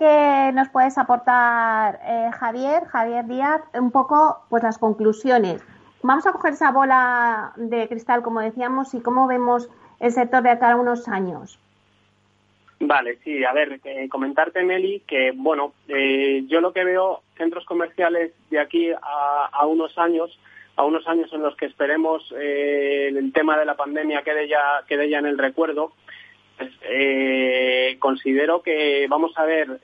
nos 0.52 0.68
puedes 0.68 0.98
aportar, 0.98 1.98
eh, 2.04 2.30
Javier, 2.34 2.84
Javier 2.84 3.24
Díaz, 3.24 3.62
un 3.72 3.90
poco 3.92 4.42
pues 4.50 4.62
las 4.62 4.76
conclusiones. 4.76 5.64
Vamos 6.02 6.26
a 6.26 6.32
coger 6.32 6.52
esa 6.52 6.70
bola 6.70 7.54
de 7.56 7.88
cristal, 7.88 8.22
como 8.22 8.40
decíamos, 8.40 8.92
y 8.92 9.00
cómo 9.00 9.26
vemos 9.26 9.70
el 10.00 10.12
sector 10.12 10.42
de 10.42 10.50
acá 10.50 10.72
a 10.72 10.76
unos 10.76 11.08
años. 11.08 11.58
Vale, 12.78 13.16
sí, 13.24 13.42
a 13.42 13.54
ver, 13.54 13.80
eh, 13.84 14.10
comentarte, 14.10 14.62
Meli, 14.64 15.00
que 15.06 15.32
bueno, 15.34 15.72
eh, 15.88 16.44
yo 16.46 16.60
lo 16.60 16.74
que 16.74 16.84
veo 16.84 17.22
centros 17.38 17.64
comerciales 17.64 18.34
de 18.50 18.60
aquí 18.60 18.90
a, 18.92 19.64
unos 19.64 19.96
años, 19.96 20.38
a 20.76 20.84
unos 20.84 21.06
años 21.08 21.32
en 21.32 21.42
los 21.42 21.56
que 21.56 21.66
esperemos 21.66 22.32
eh, 22.38 23.08
el 23.08 23.32
tema 23.32 23.58
de 23.58 23.64
la 23.64 23.76
pandemia 23.76 24.22
quede 24.22 24.48
ya, 24.48 24.84
quede 24.86 25.08
ya 25.08 25.18
en 25.18 25.26
el 25.26 25.38
recuerdo, 25.38 25.92
pues, 26.58 26.70
considero 27.98 28.62
que 28.62 29.06
vamos 29.08 29.32
a 29.36 29.44
ver 29.44 29.80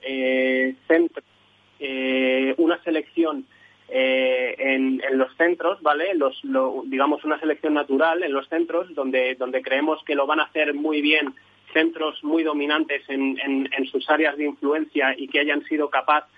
una 2.57 2.83
selección 2.83 3.45
en, 3.89 5.01
los 5.11 5.35
centros, 5.35 5.81
¿vale? 5.81 6.15
Los, 6.15 6.41
digamos 6.85 7.23
una 7.23 7.39
selección 7.39 7.75
natural 7.75 8.23
en 8.23 8.33
los 8.33 8.47
centros 8.47 8.93
donde, 8.95 9.35
donde 9.35 9.61
creemos 9.61 10.03
que 10.03 10.15
lo 10.15 10.25
van 10.25 10.39
a 10.39 10.45
hacer 10.45 10.73
muy 10.73 11.01
bien 11.01 11.35
centros 11.73 12.23
muy 12.23 12.43
dominantes 12.43 13.03
en, 13.09 13.67
sus 13.91 14.09
áreas 14.09 14.37
de 14.37 14.45
influencia 14.45 15.13
y 15.17 15.27
que 15.27 15.39
hayan 15.39 15.63
sido 15.65 15.89
capaces 15.89 16.29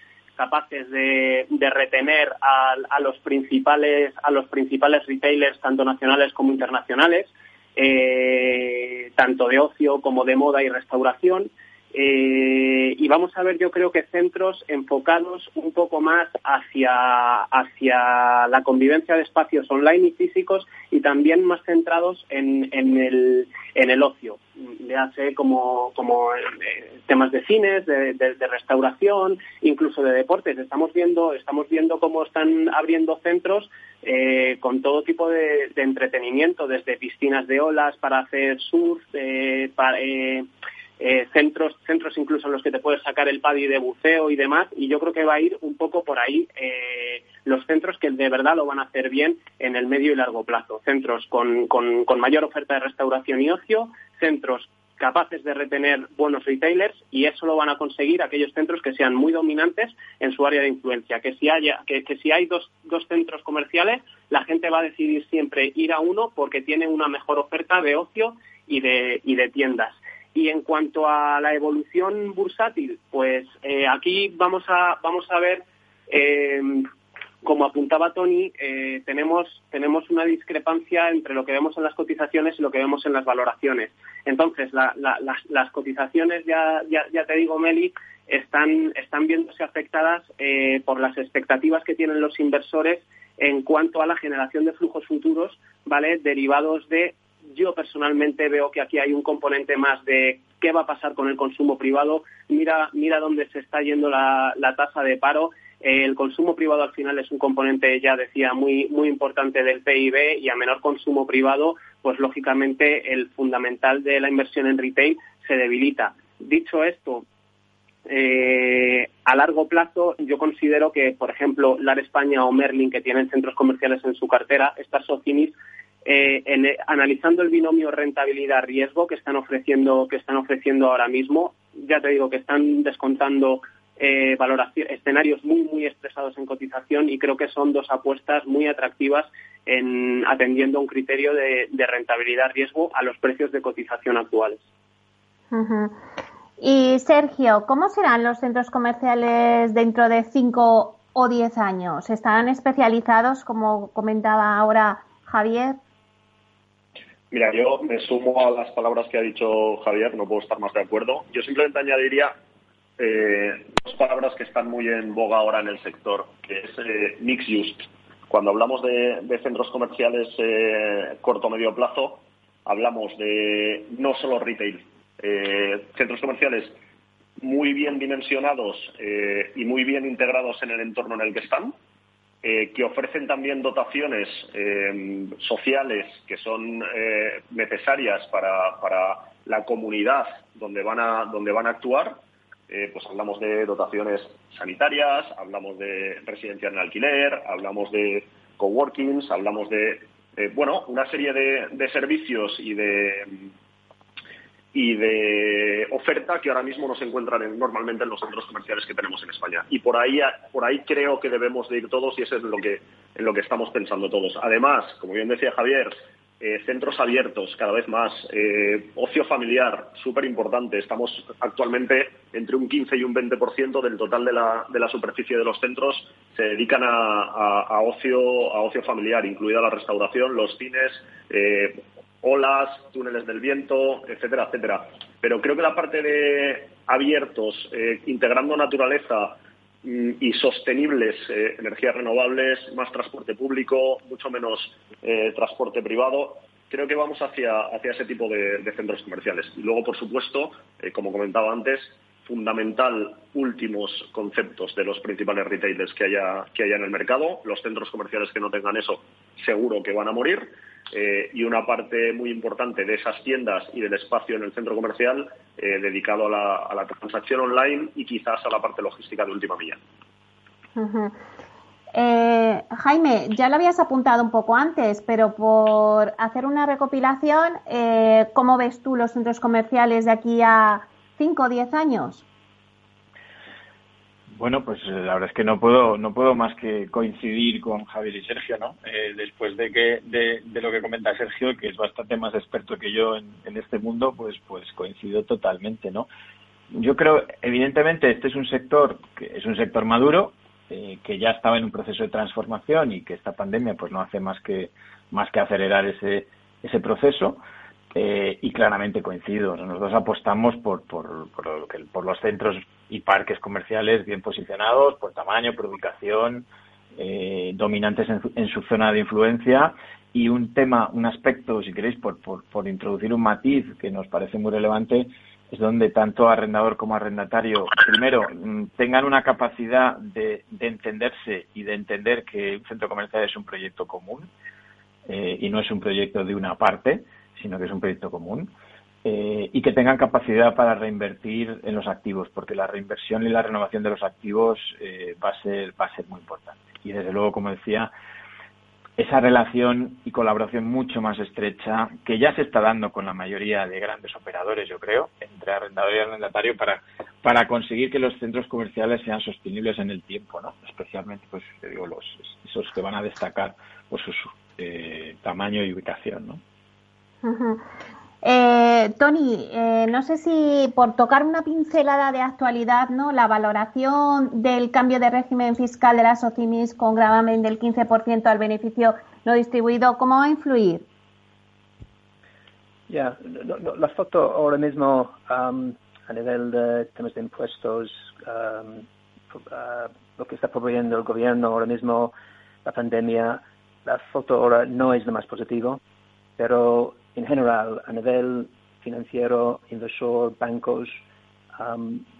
de, 0.89 1.69
retener 1.69 2.33
a, 2.41 2.99
los 2.99 3.17
principales 3.19 4.13
a 4.21 4.31
los 4.31 4.47
principales 4.47 5.05
retailers 5.05 5.59
tanto 5.59 5.83
nacionales 5.83 6.33
como 6.33 6.51
internacionales 6.51 7.27
eh, 7.75 9.11
tanto 9.15 9.47
de 9.47 9.59
ocio 9.59 10.01
como 10.01 10.23
de 10.25 10.35
moda 10.35 10.63
y 10.63 10.69
restauración 10.69 11.49
eh, 11.97 12.93
y 12.97 13.07
vamos 13.07 13.31
a 13.37 13.43
ver, 13.43 13.57
yo 13.57 13.71
creo 13.71 13.89
que 13.89 14.03
centros 14.03 14.65
enfocados 14.67 15.49
un 15.55 15.71
poco 15.71 16.01
más 16.01 16.27
hacia, 16.43 17.43
hacia 17.43 18.49
la 18.49 18.63
convivencia 18.63 19.15
de 19.15 19.21
espacios 19.21 19.71
online 19.71 20.09
y 20.09 20.11
físicos 20.11 20.67
y 20.91 20.99
también 20.99 21.45
más 21.45 21.63
centrados 21.63 22.25
en, 22.29 22.67
en, 22.73 22.97
el, 22.97 23.47
en 23.75 23.89
el 23.89 24.03
ocio, 24.03 24.39
sé 25.15 25.33
como, 25.35 25.93
como 25.95 26.35
eh, 26.35 26.99
temas 27.07 27.31
de 27.31 27.45
cines, 27.45 27.85
de, 27.85 28.47
restauración, 28.51 29.39
incluso 29.61 30.03
de 30.03 30.11
deportes. 30.11 30.57
Estamos 30.57 30.91
viendo, 30.91 31.33
estamos 31.33 31.69
viendo 31.69 32.01
cómo 32.01 32.23
están 32.23 32.67
abriendo 32.75 33.21
centros 33.23 33.69
eh, 34.03 34.57
con 34.59 34.81
todo 34.81 35.03
tipo 35.03 35.29
de, 35.29 35.71
entretenimiento, 35.77 36.67
desde 36.67 36.97
piscinas 36.97 37.47
de 37.47 37.61
olas 37.61 37.95
para 37.97 38.19
hacer 38.19 38.59
surf, 38.59 39.01
para, 39.75 39.97
eh, 40.99 41.27
centros, 41.33 41.75
centros 41.85 42.17
incluso 42.17 42.47
en 42.47 42.53
los 42.53 42.63
que 42.63 42.71
te 42.71 42.79
puedes 42.79 43.03
sacar 43.03 43.27
el 43.27 43.41
paddy 43.41 43.67
de 43.67 43.79
buceo 43.79 44.29
y 44.29 44.35
demás, 44.35 44.67
y 44.75 44.87
yo 44.87 44.99
creo 44.99 45.13
que 45.13 45.25
va 45.25 45.35
a 45.35 45.41
ir 45.41 45.57
un 45.61 45.75
poco 45.75 46.03
por 46.03 46.19
ahí 46.19 46.47
eh, 46.55 47.23
los 47.43 47.65
centros 47.65 47.97
que 47.99 48.11
de 48.11 48.29
verdad 48.29 48.55
lo 48.55 48.65
van 48.65 48.79
a 48.79 48.83
hacer 48.83 49.09
bien 49.09 49.37
en 49.59 49.75
el 49.75 49.87
medio 49.87 50.13
y 50.13 50.15
largo 50.15 50.43
plazo. 50.43 50.81
Centros 50.85 51.25
con, 51.27 51.67
con, 51.67 52.05
mayor 52.19 52.45
oferta 52.45 52.75
de 52.75 52.79
restauración 52.81 53.41
y 53.41 53.49
ocio, 53.51 53.89
centros 54.19 54.69
capaces 54.95 55.43
de 55.43 55.53
retener 55.53 56.07
buenos 56.15 56.45
retailers 56.45 56.95
y 57.11 57.25
eso 57.25 57.45
lo 57.45 57.57
van 57.57 57.67
a 57.67 57.77
conseguir 57.77 58.23
aquellos 58.23 58.53
centros 58.53 58.81
que 58.81 58.93
sean 58.93 59.13
muy 59.13 59.33
dominantes 59.33 59.93
en 60.21 60.31
su 60.31 60.45
área 60.47 60.61
de 60.61 60.69
influencia. 60.69 61.19
Que 61.19 61.35
si, 61.35 61.49
haya, 61.49 61.81
que, 61.85 62.05
que 62.05 62.15
si 62.17 62.31
hay 62.31 62.45
dos, 62.45 62.71
dos 62.83 63.05
centros 63.07 63.43
comerciales, 63.43 64.01
la 64.29 64.45
gente 64.45 64.69
va 64.69 64.79
a 64.79 64.83
decidir 64.83 65.27
siempre 65.29 65.73
ir 65.75 65.91
a 65.91 65.99
uno 65.99 66.31
porque 66.33 66.61
tiene 66.61 66.87
una 66.87 67.09
mejor 67.09 67.37
oferta 67.37 67.81
de 67.81 67.97
ocio 67.97 68.35
y 68.67 68.79
de, 68.79 69.21
y 69.23 69.35
de 69.35 69.49
tiendas. 69.49 69.93
Y 70.35 70.49
en 70.49 70.63
cuanto 70.63 71.07
a 71.07 71.39
la 71.39 71.53
evolución 71.53 72.35
bursátil, 72.35 72.99
pues 73.09 73.47
eh, 73.63 73.87
aquí 73.87 74.27
vamos 74.35 74.65
a, 74.67 74.99
vamos 75.01 75.25
a 75.31 75.39
ver, 75.39 75.63
eh, 76.09 76.61
como 77.41 77.63
apuntaba 77.63 78.13
Tony, 78.13 78.51
eh, 78.59 79.01
tenemos, 79.05 79.63
tenemos 79.71 80.09
una 80.09 80.25
discrepancia 80.25 81.09
entre 81.09 81.33
lo 81.33 81.45
que 81.45 81.53
vemos 81.53 81.77
en 81.77 81.83
las 81.83 81.95
cotizaciones 81.95 82.59
y 82.59 82.61
lo 82.61 82.69
que 82.69 82.79
vemos 82.79 83.05
en 83.05 83.13
las 83.13 83.23
valoraciones. 83.23 83.91
Entonces, 84.25 84.73
las, 84.73 85.71
cotizaciones, 85.71 86.45
ya, 86.45 86.83
ya, 86.89 87.05
ya, 87.13 87.25
te 87.25 87.37
digo, 87.37 87.57
Meli, 87.57 87.93
están, 88.27 88.91
están 88.97 89.27
viéndose 89.27 89.63
afectadas 89.63 90.23
por 90.83 90.99
las 90.99 91.17
expectativas 91.17 91.85
que 91.85 91.95
tienen 91.95 92.19
los 92.19 92.37
inversores 92.41 92.99
en 93.37 93.61
cuanto 93.61 94.01
a 94.01 94.07
la 94.07 94.17
generación 94.17 94.65
de 94.65 94.73
flujos 94.73 95.05
futuros, 95.05 95.57
¿vale? 95.85 96.17
Derivados 96.17 96.89
de 96.89 97.15
yo 97.55 97.73
personalmente 97.73 98.49
veo 98.49 98.69
que 98.69 98.81
aquí 98.81 98.99
hay 98.99 99.13
un 99.13 99.23
componente 99.23 99.77
más 99.77 100.03
de 100.05 100.39
qué 100.61 100.71
va 100.71 100.81
a 100.81 100.85
pasar 100.85 101.13
con 101.13 101.29
el 101.29 101.35
consumo 101.35 101.77
privado. 101.77 102.23
Mira, 102.49 102.89
mira 102.93 103.19
dónde 103.19 103.47
se 103.49 103.59
está 103.59 103.81
yendo 103.81 104.09
la, 104.09 104.53
tasa 104.77 105.01
de 105.01 105.17
paro. 105.17 105.51
El 105.79 106.15
consumo 106.15 106.55
privado 106.55 106.83
al 106.83 106.93
final 106.93 107.19
es 107.19 107.31
un 107.31 107.37
componente, 107.37 107.99
ya 107.99 108.15
decía, 108.15 108.53
muy, 108.53 108.87
muy 108.89 109.07
importante 109.07 109.63
del 109.63 109.81
PIB 109.81 110.39
y 110.39 110.49
a 110.49 110.55
menor 110.55 110.81
consumo 110.81 111.27
privado, 111.27 111.75
pues 112.01 112.19
lógicamente 112.19 113.13
el 113.13 113.29
fundamental 113.29 114.03
de 114.03 114.19
la 114.19 114.29
inversión 114.29 114.67
en 114.67 114.77
retail 114.77 115.17
se 115.47 115.55
debilita. 115.55 116.15
Dicho 116.39 116.83
esto, 116.83 117.25
eh, 118.07 119.09
a 119.23 119.35
largo 119.35 119.67
plazo, 119.67 120.15
yo 120.19 120.37
considero 120.37 120.91
que, 120.91 121.11
por 121.11 121.29
ejemplo, 121.31 121.77
LAR 121.79 121.99
España 121.99 122.45
o 122.45 122.51
Merlin, 122.51 122.91
que 122.91 123.01
tienen 123.01 123.29
centros 123.29 123.55
comerciales 123.55 124.03
en 124.05 124.15
su 124.15 124.27
cartera, 124.27 124.73
estas 124.77 125.05
socinis 125.05 125.51
eh, 126.07 126.43
eh, 126.45 126.77
analizando 126.85 127.41
el 127.41 127.49
binomio 127.49 127.89
rentabilidad-riesgo 127.89 129.07
que 129.07 129.15
están 129.15 129.35
ofreciendo 129.37 130.07
que 130.07 130.17
están 130.17 130.37
ofreciendo 130.37 130.91
ahora 130.91 131.07
mismo, 131.07 131.55
ya 131.87 131.99
te 131.99 132.09
digo 132.09 132.29
que 132.29 132.37
están 132.37 132.83
descontando 132.83 133.61
eh, 133.97 134.37
escenarios 134.89 135.43
muy 135.43 135.63
muy 135.63 135.87
expresados 135.87 136.37
en 136.37 136.45
cotización 136.45 137.09
y 137.09 137.17
creo 137.17 137.37
que 137.37 137.47
son 137.47 137.73
dos 137.73 137.87
apuestas 137.89 138.45
muy 138.45 138.67
atractivas 138.67 139.25
en 139.65 140.23
atendiendo 140.27 140.79
un 140.79 140.85
criterio 140.85 141.33
de, 141.33 141.69
rentabilidad-riesgo 141.75 142.91
a 142.93 143.01
los 143.01 143.17
precios 143.17 143.51
de 143.51 143.63
cotización 143.63 144.17
actuales. 144.17 144.59
Y 146.61 146.99
Sergio, 146.99 147.65
¿cómo 147.65 147.89
serán 147.89 148.23
los 148.23 148.39
centros 148.39 148.69
comerciales 148.69 149.73
dentro 149.73 150.07
de 150.07 150.23
cinco 150.25 150.99
o 151.13 151.29
diez 151.29 151.57
años? 151.57 152.11
¿Estarán 152.11 152.47
especializados, 152.47 153.43
como 153.43 153.87
comentaba 153.87 154.55
ahora 154.57 154.99
Javier? 155.23 155.77
Mira, 157.35 157.51
yo 157.51 157.83
me 157.83 157.99
sumo 157.99 158.47
a 158.47 158.49
las 158.49 158.71
palabras 158.71 159.09
que 159.09 159.17
ha 159.17 159.21
dicho 159.21 159.75
Javier, 159.83 160.15
no 160.15 160.25
puedo 160.25 160.41
estar 160.41 160.57
más 160.57 160.71
de 160.71 160.79
acuerdo. 160.79 161.25
Yo 161.33 161.41
simplemente 161.41 161.79
añadiría 161.79 162.31
eh, 162.97 163.65
dos 163.83 163.93
palabras 163.95 164.33
que 164.35 164.43
están 164.43 164.69
muy 164.69 164.87
en 164.87 165.13
boga 165.13 165.39
ahora 165.39 165.59
en 165.59 165.67
el 165.67 165.77
sector, 165.79 166.27
que 166.41 166.59
es 166.59 166.71
eh, 166.79 167.17
mix 167.19 167.43
use. 167.49 167.75
Cuando 168.29 168.51
hablamos 168.51 168.81
de, 168.83 169.37
centros 169.43 169.69
comerciales 169.71 170.29
eh, 170.37 171.17
corto 171.19 171.49
medio 171.49 171.75
plazo, 171.75 172.21
hablamos 172.63 173.17
de 173.17 173.85
no 173.99 174.15
solo 174.15 174.39
retail, 174.39 174.81
centros 175.97 176.21
comerciales 176.21 176.71
muy 177.41 177.73
bien 177.73 177.99
dimensionados 177.99 178.77
eh, 178.99 179.51
y 179.55 179.65
muy 179.65 179.83
bien 179.83 180.05
integrados 180.05 180.61
en 180.63 180.71
el 180.71 180.79
entorno 180.79 181.15
en 181.15 181.21
el 181.21 181.33
que 181.33 181.41
están, 181.41 181.73
eh, 182.47 182.71
que 182.75 182.83
ofrecen 182.83 183.25
también 183.25 183.63
dotaciones 183.63 184.29
eh, 184.53 185.25
sociales 185.39 186.05
que 186.27 186.37
son 186.37 186.83
necesarias 187.49 188.27
para, 188.27 188.79
para, 188.79 189.17
la 189.45 189.65
comunidad 189.65 190.25
donde 190.53 190.83
van 190.83 190.99
a, 190.99 191.25
donde 191.25 191.51
van 191.51 191.65
a 191.65 191.71
actuar. 191.71 192.15
pues 192.67 193.03
hablamos 193.07 193.39
de 193.39 193.65
dotaciones 193.65 194.21
sanitarias, 194.57 195.25
hablamos 195.39 195.77
de 195.79 196.19
residencia 196.25 196.69
en 196.69 196.77
alquiler, 196.77 197.33
hablamos 197.47 197.91
de 197.91 198.23
coworkings, 198.57 199.29
hablamos 199.31 199.67
de 199.69 200.01
bueno 200.53 200.83
una 200.87 201.09
serie 201.09 201.33
de, 201.33 201.67
de 201.71 201.89
servicios 201.89 202.59
y 202.59 202.75
de 202.75 203.51
y 204.75 204.93
de 204.93 205.87
oferta 205.91 206.41
que 206.41 206.49
ahora 206.49 206.61
mismo 206.61 206.85
no 206.85 206.95
se 206.95 207.05
encuentran 207.05 207.57
normalmente 207.57 208.03
en 208.03 208.09
los 208.09 208.19
centros 208.19 208.45
comerciales 208.45 208.85
que 208.85 208.93
tenemos 208.93 209.23
en 209.23 209.29
España. 209.29 209.65
Y 209.69 209.79
por 209.79 209.95
ahí, 209.95 210.19
por 210.51 210.65
ahí 210.65 210.81
creo 210.85 211.17
que 211.17 211.29
debemos 211.29 211.69
de 211.69 211.77
ir 211.77 211.87
todos 211.87 212.19
y 212.19 212.23
eso 212.23 212.35
es 212.35 212.43
lo 212.43 212.57
que, 212.57 212.81
en 213.15 213.23
lo 213.23 213.33
que 213.33 213.39
estamos 213.39 213.69
pensando 213.69 214.09
todos. 214.09 214.37
Además, 214.43 214.83
como 214.99 215.13
bien 215.13 215.29
decía 215.29 215.53
Javier, 215.53 215.95
eh, 216.41 216.61
centros 216.65 216.99
abiertos 216.99 217.55
cada 217.57 217.71
vez 217.71 217.87
más, 217.87 218.11
eh, 218.33 218.91
ocio 218.95 219.23
familiar, 219.23 219.91
súper 220.03 220.25
importante. 220.25 220.77
Estamos 220.77 221.25
actualmente 221.39 222.09
entre 222.33 222.57
un 222.57 222.67
15 222.67 222.97
y 222.97 223.03
un 223.05 223.15
20% 223.15 223.81
del 223.81 223.95
total 223.95 224.25
de 224.25 224.33
la, 224.33 224.65
de 224.67 224.79
la 224.81 224.89
superficie 224.89 225.37
de 225.37 225.45
los 225.45 225.57
centros 225.61 225.95
se 226.35 226.43
dedican 226.43 226.81
a, 226.83 227.79
ocio, 227.79 228.19
a 228.53 228.61
ocio 228.63 228.83
familiar, 228.83 229.25
incluida 229.25 229.61
la 229.61 229.69
restauración, 229.69 230.35
los 230.35 230.57
cines, 230.57 230.91
eh, 231.29 231.81
olas, 232.25 232.69
túneles 232.91 233.25
del 233.25 233.39
viento, 233.39 234.07
etcétera, 234.07 234.45
etcétera. 234.45 234.87
Pero 235.21 235.39
creo 235.41 235.55
que 235.55 235.61
la 235.61 235.75
parte 235.75 236.01
de 236.01 236.67
abiertos, 236.87 237.69
eh, 237.71 238.01
integrando 238.07 238.57
naturaleza 238.57 239.37
mm, 239.83 240.11
y 240.19 240.33
sostenibles, 240.33 241.15
eh, 241.29 241.55
energías 241.59 241.95
renovables, 241.95 242.59
más 242.75 242.91
transporte 242.91 243.35
público, 243.35 243.99
mucho 244.09 244.29
menos 244.31 244.59
eh, 245.03 245.33
transporte 245.35 245.83
privado, 245.83 246.37
creo 246.67 246.87
que 246.87 246.95
vamos 246.95 247.21
hacia, 247.21 247.59
hacia 247.67 247.91
ese 247.91 248.05
tipo 248.05 248.27
de, 248.27 248.71
centros 248.75 249.03
comerciales. 249.03 249.45
Y 249.55 249.61
luego, 249.61 249.83
por 249.83 249.97
supuesto, 249.97 250.51
como 250.93 251.11
comentaba 251.11 251.53
antes, 251.53 251.79
fundamental 252.25 253.15
últimos 253.35 253.91
conceptos 254.11 254.75
de 254.75 254.83
los 254.83 254.99
principales 254.99 255.45
retailers 255.45 255.93
que 255.93 256.05
haya, 256.05 256.45
que 256.55 256.63
haya 256.63 256.75
en 256.77 256.85
el 256.85 256.89
mercado. 256.89 257.41
Los 257.45 257.61
centros 257.61 257.89
comerciales 257.91 258.31
que 258.33 258.39
no 258.39 258.49
tengan 258.49 258.77
eso 258.77 258.99
seguro 259.45 259.83
que 259.83 259.93
van 259.93 260.07
a 260.07 260.11
morir. 260.11 260.39
Eh, 260.97 261.29
y 261.33 261.43
una 261.43 261.65
parte 261.65 262.13
muy 262.13 262.31
importante 262.31 262.85
de 262.85 262.93
esas 262.93 263.21
tiendas 263.21 263.65
y 263.73 263.81
del 263.81 263.93
espacio 263.95 264.37
en 264.37 264.43
el 264.43 264.53
centro 264.53 264.73
comercial 264.75 265.27
eh, 265.57 265.77
dedicado 265.81 266.27
a 266.27 266.73
la, 266.73 266.87
transacción 266.87 267.41
online 267.41 267.89
y 267.95 268.05
quizás 268.05 268.39
a 268.45 268.49
la 268.49 268.61
parte 268.61 268.81
logística 268.81 269.25
de 269.25 269.31
última 269.33 269.57
milla. 269.57 269.77
Eh, 271.93 272.63
Jaime, 272.77 273.27
ya 273.35 273.49
lo 273.49 273.55
habías 273.55 273.77
apuntado 273.77 274.23
un 274.23 274.31
poco 274.31 274.55
antes, 274.55 275.01
pero 275.01 275.35
por 275.35 276.13
hacer 276.17 276.45
una 276.45 276.65
recopilación, 276.65 277.55
¿cómo 278.33 278.57
ves 278.57 278.81
tú 278.81 278.95
los 278.95 279.11
centros 279.11 279.41
comerciales 279.41 280.05
de 280.05 280.11
aquí 280.11 280.41
a 280.41 280.87
5 281.17 281.43
o 281.43 281.49
10 281.49 281.73
años? 281.73 282.25
Bueno, 284.37 284.65
pues 284.65 284.81
eh, 284.83 284.91
la 284.91 285.13
verdad 285.13 285.29
es 285.29 285.35
que 285.35 285.45
no 285.45 285.59
puedo 285.59 285.97
no 285.97 286.13
puedo 286.13 286.35
más 286.35 286.53
que 286.55 286.87
coincidir 286.91 287.61
con 287.61 287.85
Javier 287.85 288.17
y 288.17 288.25
Sergio, 288.25 288.57
¿no? 288.57 288.75
Eh, 288.85 289.13
después 289.15 289.55
de 289.55 289.71
que 289.71 290.01
de, 290.03 290.61
lo 290.61 290.71
que 290.71 290.81
comenta 290.81 291.15
Sergio, 291.15 291.55
que 291.55 291.69
es 291.69 291.77
bastante 291.77 292.17
más 292.17 292.35
experto 292.35 292.77
que 292.77 292.91
yo 292.91 293.15
en, 293.15 293.57
este 293.57 293.79
mundo, 293.79 294.13
pues 294.15 294.35
pues 294.45 294.69
coincido 294.73 295.23
totalmente, 295.23 295.89
¿no? 295.89 296.07
Yo 296.71 296.95
creo, 296.97 297.23
evidentemente, 297.41 298.11
este 298.11 298.27
es 298.27 298.35
un 298.35 298.45
sector 298.47 298.99
que 299.15 299.31
es 299.37 299.45
un 299.45 299.55
sector 299.55 299.85
maduro, 299.85 300.33
eh, 300.69 300.97
que 301.03 301.17
ya 301.17 301.31
estaba 301.31 301.57
en 301.57 301.63
un 301.63 301.71
proceso 301.71 302.03
de 302.03 302.09
transformación 302.09 302.91
y 302.91 303.03
que 303.03 303.13
esta 303.13 303.31
pandemia 303.31 303.75
pues 303.75 303.91
no 303.91 304.01
hace 304.01 304.19
más 304.19 304.41
que 304.41 304.71
más 305.11 305.31
que 305.31 305.39
acelerar 305.39 305.85
ese 305.85 306.27
ese 306.61 306.79
proceso. 306.81 307.37
Eh, 307.97 308.39
y 308.41 308.51
claramente 308.51 309.01
coincido. 309.01 309.55
Nosotros 309.55 309.93
apostamos 309.93 310.53
por, 310.57 310.81
por, 310.81 311.29
por, 311.31 312.03
los 312.03 312.19
centros 312.19 312.57
y 312.89 312.99
parques 313.01 313.39
comerciales 313.39 314.05
bien 314.05 314.21
posicionados, 314.21 314.95
por 314.95 315.13
tamaño, 315.13 315.53
por 315.53 315.67
ubicación, 315.67 316.45
eh, 316.97 317.51
dominantes 317.55 318.07
en, 318.35 318.47
su 318.49 318.61
zona 318.63 318.91
de 318.91 318.99
influencia. 318.99 319.73
Y 320.13 320.29
un 320.29 320.53
tema, 320.53 320.89
un 320.93 321.05
aspecto, 321.05 321.61
si 321.61 321.73
queréis, 321.73 321.99
por, 321.99 322.19
por, 322.21 322.67
introducir 322.67 323.13
un 323.13 323.21
matiz 323.21 323.65
que 323.79 323.91
nos 323.91 324.07
parece 324.07 324.37
muy 324.37 324.51
relevante, 324.51 325.07
es 325.51 325.59
donde 325.59 325.89
tanto 325.89 326.29
arrendador 326.29 326.77
como 326.77 326.95
arrendatario, 326.95 327.65
primero, 327.85 328.21
mm, 328.33 328.67
tengan 328.77 329.03
una 329.03 329.23
capacidad 329.23 329.97
de, 329.97 330.45
de 330.49 330.67
entenderse 330.67 331.47
y 331.53 331.63
de 331.63 331.73
entender 331.73 332.23
que 332.23 332.57
un 332.57 332.63
centro 332.63 332.87
comercial 332.87 333.23
es 333.25 333.35
un 333.35 333.43
proyecto 333.43 333.85
común 333.85 334.21
eh, 335.09 335.37
y 335.39 335.49
no 335.49 335.59
es 335.59 335.69
un 335.69 335.81
proyecto 335.81 336.23
de 336.23 336.33
una 336.33 336.55
parte 336.55 337.03
sino 337.41 337.57
que 337.57 337.65
es 337.65 337.71
un 337.71 337.79
proyecto 337.79 338.09
común, 338.09 338.49
eh, 339.07 339.51
y 339.53 339.61
que 339.61 339.71
tengan 339.71 339.97
capacidad 339.97 340.55
para 340.55 340.73
reinvertir 340.73 341.61
en 341.63 341.75
los 341.75 341.87
activos, 341.87 342.27
porque 342.33 342.55
la 342.55 342.65
reinversión 342.65 343.21
y 343.21 343.29
la 343.29 343.43
renovación 343.43 343.83
de 343.83 343.91
los 343.91 344.01
activos 344.01 344.57
eh, 344.79 345.15
va, 345.23 345.29
a 345.29 345.41
ser, 345.43 345.79
va 345.79 345.85
a 345.85 345.95
ser 345.95 346.07
muy 346.07 346.21
importante. 346.21 346.59
Y 346.83 346.91
desde 346.91 347.13
luego, 347.13 347.31
como 347.31 347.51
decía, 347.51 347.91
esa 348.97 349.19
relación 349.19 349.99
y 350.05 350.11
colaboración 350.11 350.65
mucho 350.65 351.03
más 351.03 351.19
estrecha 351.19 351.87
que 352.03 352.17
ya 352.17 352.33
se 352.33 352.41
está 352.41 352.61
dando 352.61 352.91
con 352.91 353.05
la 353.05 353.13
mayoría 353.13 353.67
de 353.67 353.79
grandes 353.79 354.15
operadores, 354.15 354.67
yo 354.67 354.79
creo, 354.79 355.11
entre 355.21 355.51
arrendador 355.51 355.93
y 355.93 355.99
arrendatario 355.99 356.57
para, 356.57 356.81
para 357.21 357.47
conseguir 357.47 357.91
que 357.91 357.99
los 357.99 358.17
centros 358.17 358.47
comerciales 358.47 359.03
sean 359.03 359.21
sostenibles 359.21 359.77
en 359.77 359.91
el 359.91 360.01
tiempo, 360.01 360.41
¿no? 360.41 360.55
Especialmente, 360.67 361.27
pues, 361.29 361.43
digo, 361.61 361.85
los, 361.85 362.03
esos 362.43 362.65
que 362.73 362.81
van 362.81 362.95
a 362.95 363.03
destacar 363.03 363.53
por 363.87 364.01
su 364.01 364.11
eh, 364.57 365.15
tamaño 365.21 365.63
y 365.63 365.73
ubicación, 365.73 366.25
¿no? 366.25 366.39
Eh, 368.27 368.91
Tony, 368.97 369.49
eh, 369.51 369.85
no 369.87 370.01
sé 370.01 370.17
si 370.17 370.73
por 370.73 370.95
tocar 370.95 371.23
una 371.23 371.43
pincelada 371.43 372.11
de 372.11 372.21
actualidad, 372.21 372.89
¿no? 372.89 373.11
La 373.11 373.27
valoración 373.27 374.41
del 374.41 374.71
cambio 374.71 374.99
de 374.99 375.11
régimen 375.11 375.55
fiscal 375.55 375.95
de 375.95 376.01
las 376.01 376.23
OCIMIS 376.23 376.73
con 376.73 376.95
gravamen 376.95 377.43
del 377.43 377.59
15% 377.59 378.25
al 378.25 378.39
beneficio 378.39 378.95
no 379.25 379.33
distribuido, 379.33 379.99
¿cómo 379.99 380.15
va 380.15 380.23
a 380.23 380.29
influir? 380.29 380.81
Ya, 382.89 383.15
la 383.77 383.89
foto 383.89 384.31
ahora 384.31 384.57
mismo 384.57 385.11
um, 385.29 385.75
a 386.07 386.13
nivel 386.13 386.49
de 386.49 386.85
temas 386.95 387.13
de 387.13 387.21
impuestos, 387.21 387.91
um, 388.25 388.79
uh, 389.35 389.87
lo 390.17 390.25
que 390.25 390.33
está 390.33 390.47
proveyendo 390.47 390.97
el 390.97 391.03
gobierno 391.03 391.49
ahora 391.49 391.67
mismo, 391.67 392.11
la 392.65 392.71
pandemia, 392.71 393.39
la 393.85 393.99
foto 394.11 394.33
ahora 394.33 394.65
no 394.65 394.95
es 394.95 395.05
lo 395.05 395.11
más 395.11 395.27
positivo, 395.27 395.79
pero 396.37 396.95
en 397.15 397.25
general, 397.25 397.81
a 397.85 397.93
nivel 397.93 398.47
financiero, 398.81 399.61
inversor, 399.71 400.37
bancos, 400.37 400.89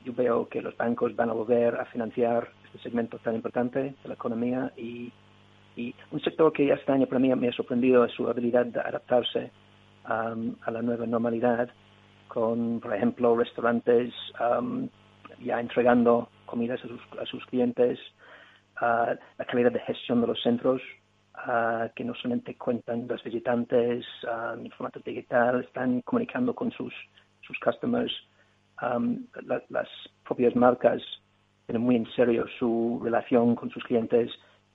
yo 0.05 0.13
veo 0.13 0.47
que 0.47 0.61
los 0.61 0.75
bancos 0.77 1.15
van 1.15 1.29
a 1.29 1.33
volver 1.33 1.75
a 1.75 1.85
financiar 1.85 2.47
este 2.65 2.79
segmento 2.79 3.17
tan 3.19 3.35
importante 3.35 3.79
de 3.79 4.07
la 4.07 4.13
economía 4.13 4.71
y, 4.77 5.11
un 6.09 6.21
sector 6.21 6.53
que 6.53 6.71
este 6.71 6.89
año 6.93 7.05
para 7.05 7.19
mí 7.19 7.35
me 7.35 7.49
ha 7.49 7.51
sorprendido 7.51 8.05
es 8.05 8.13
su 8.13 8.29
habilidad 8.29 8.65
de 8.65 8.79
adaptarse 8.79 9.51
a 10.05 10.71
la 10.71 10.81
nueva 10.81 11.05
normalidad 11.05 11.69
con, 12.29 12.79
por 12.79 12.95
ejemplo, 12.95 13.35
restaurantes 13.35 14.13
ya 15.43 15.59
entregando 15.59 16.29
comidas 16.45 16.79
a 16.85 16.87
sus, 16.87 17.01
a 17.21 17.25
sus 17.25 17.45
clientes, 17.47 17.99
la 18.79 19.45
calidad 19.45 19.73
de 19.73 19.81
gestión 19.81 20.21
de 20.21 20.27
los 20.27 20.41
centros 20.41 20.81
que 21.95 22.03
no 22.03 22.15
solamente 22.15 22.55
cuentan 22.55 23.07
los 23.07 23.23
visitantes 23.23 24.05
en 24.57 24.71
formato 24.71 24.99
digital, 24.99 25.63
están 25.63 26.01
comunicando 26.01 26.53
con 26.53 26.71
sus, 26.71 26.93
sus 27.41 27.57
customers. 27.59 28.13
las 28.81 29.87
propias 30.23 30.55
marcas 30.55 31.01
tienen 31.65 31.81
muy 31.81 31.95
en 31.95 32.05
serio 32.11 32.45
su 32.59 32.99
relación 33.03 33.55
con 33.55 33.69
sus 33.69 33.83
clientes 33.83 34.31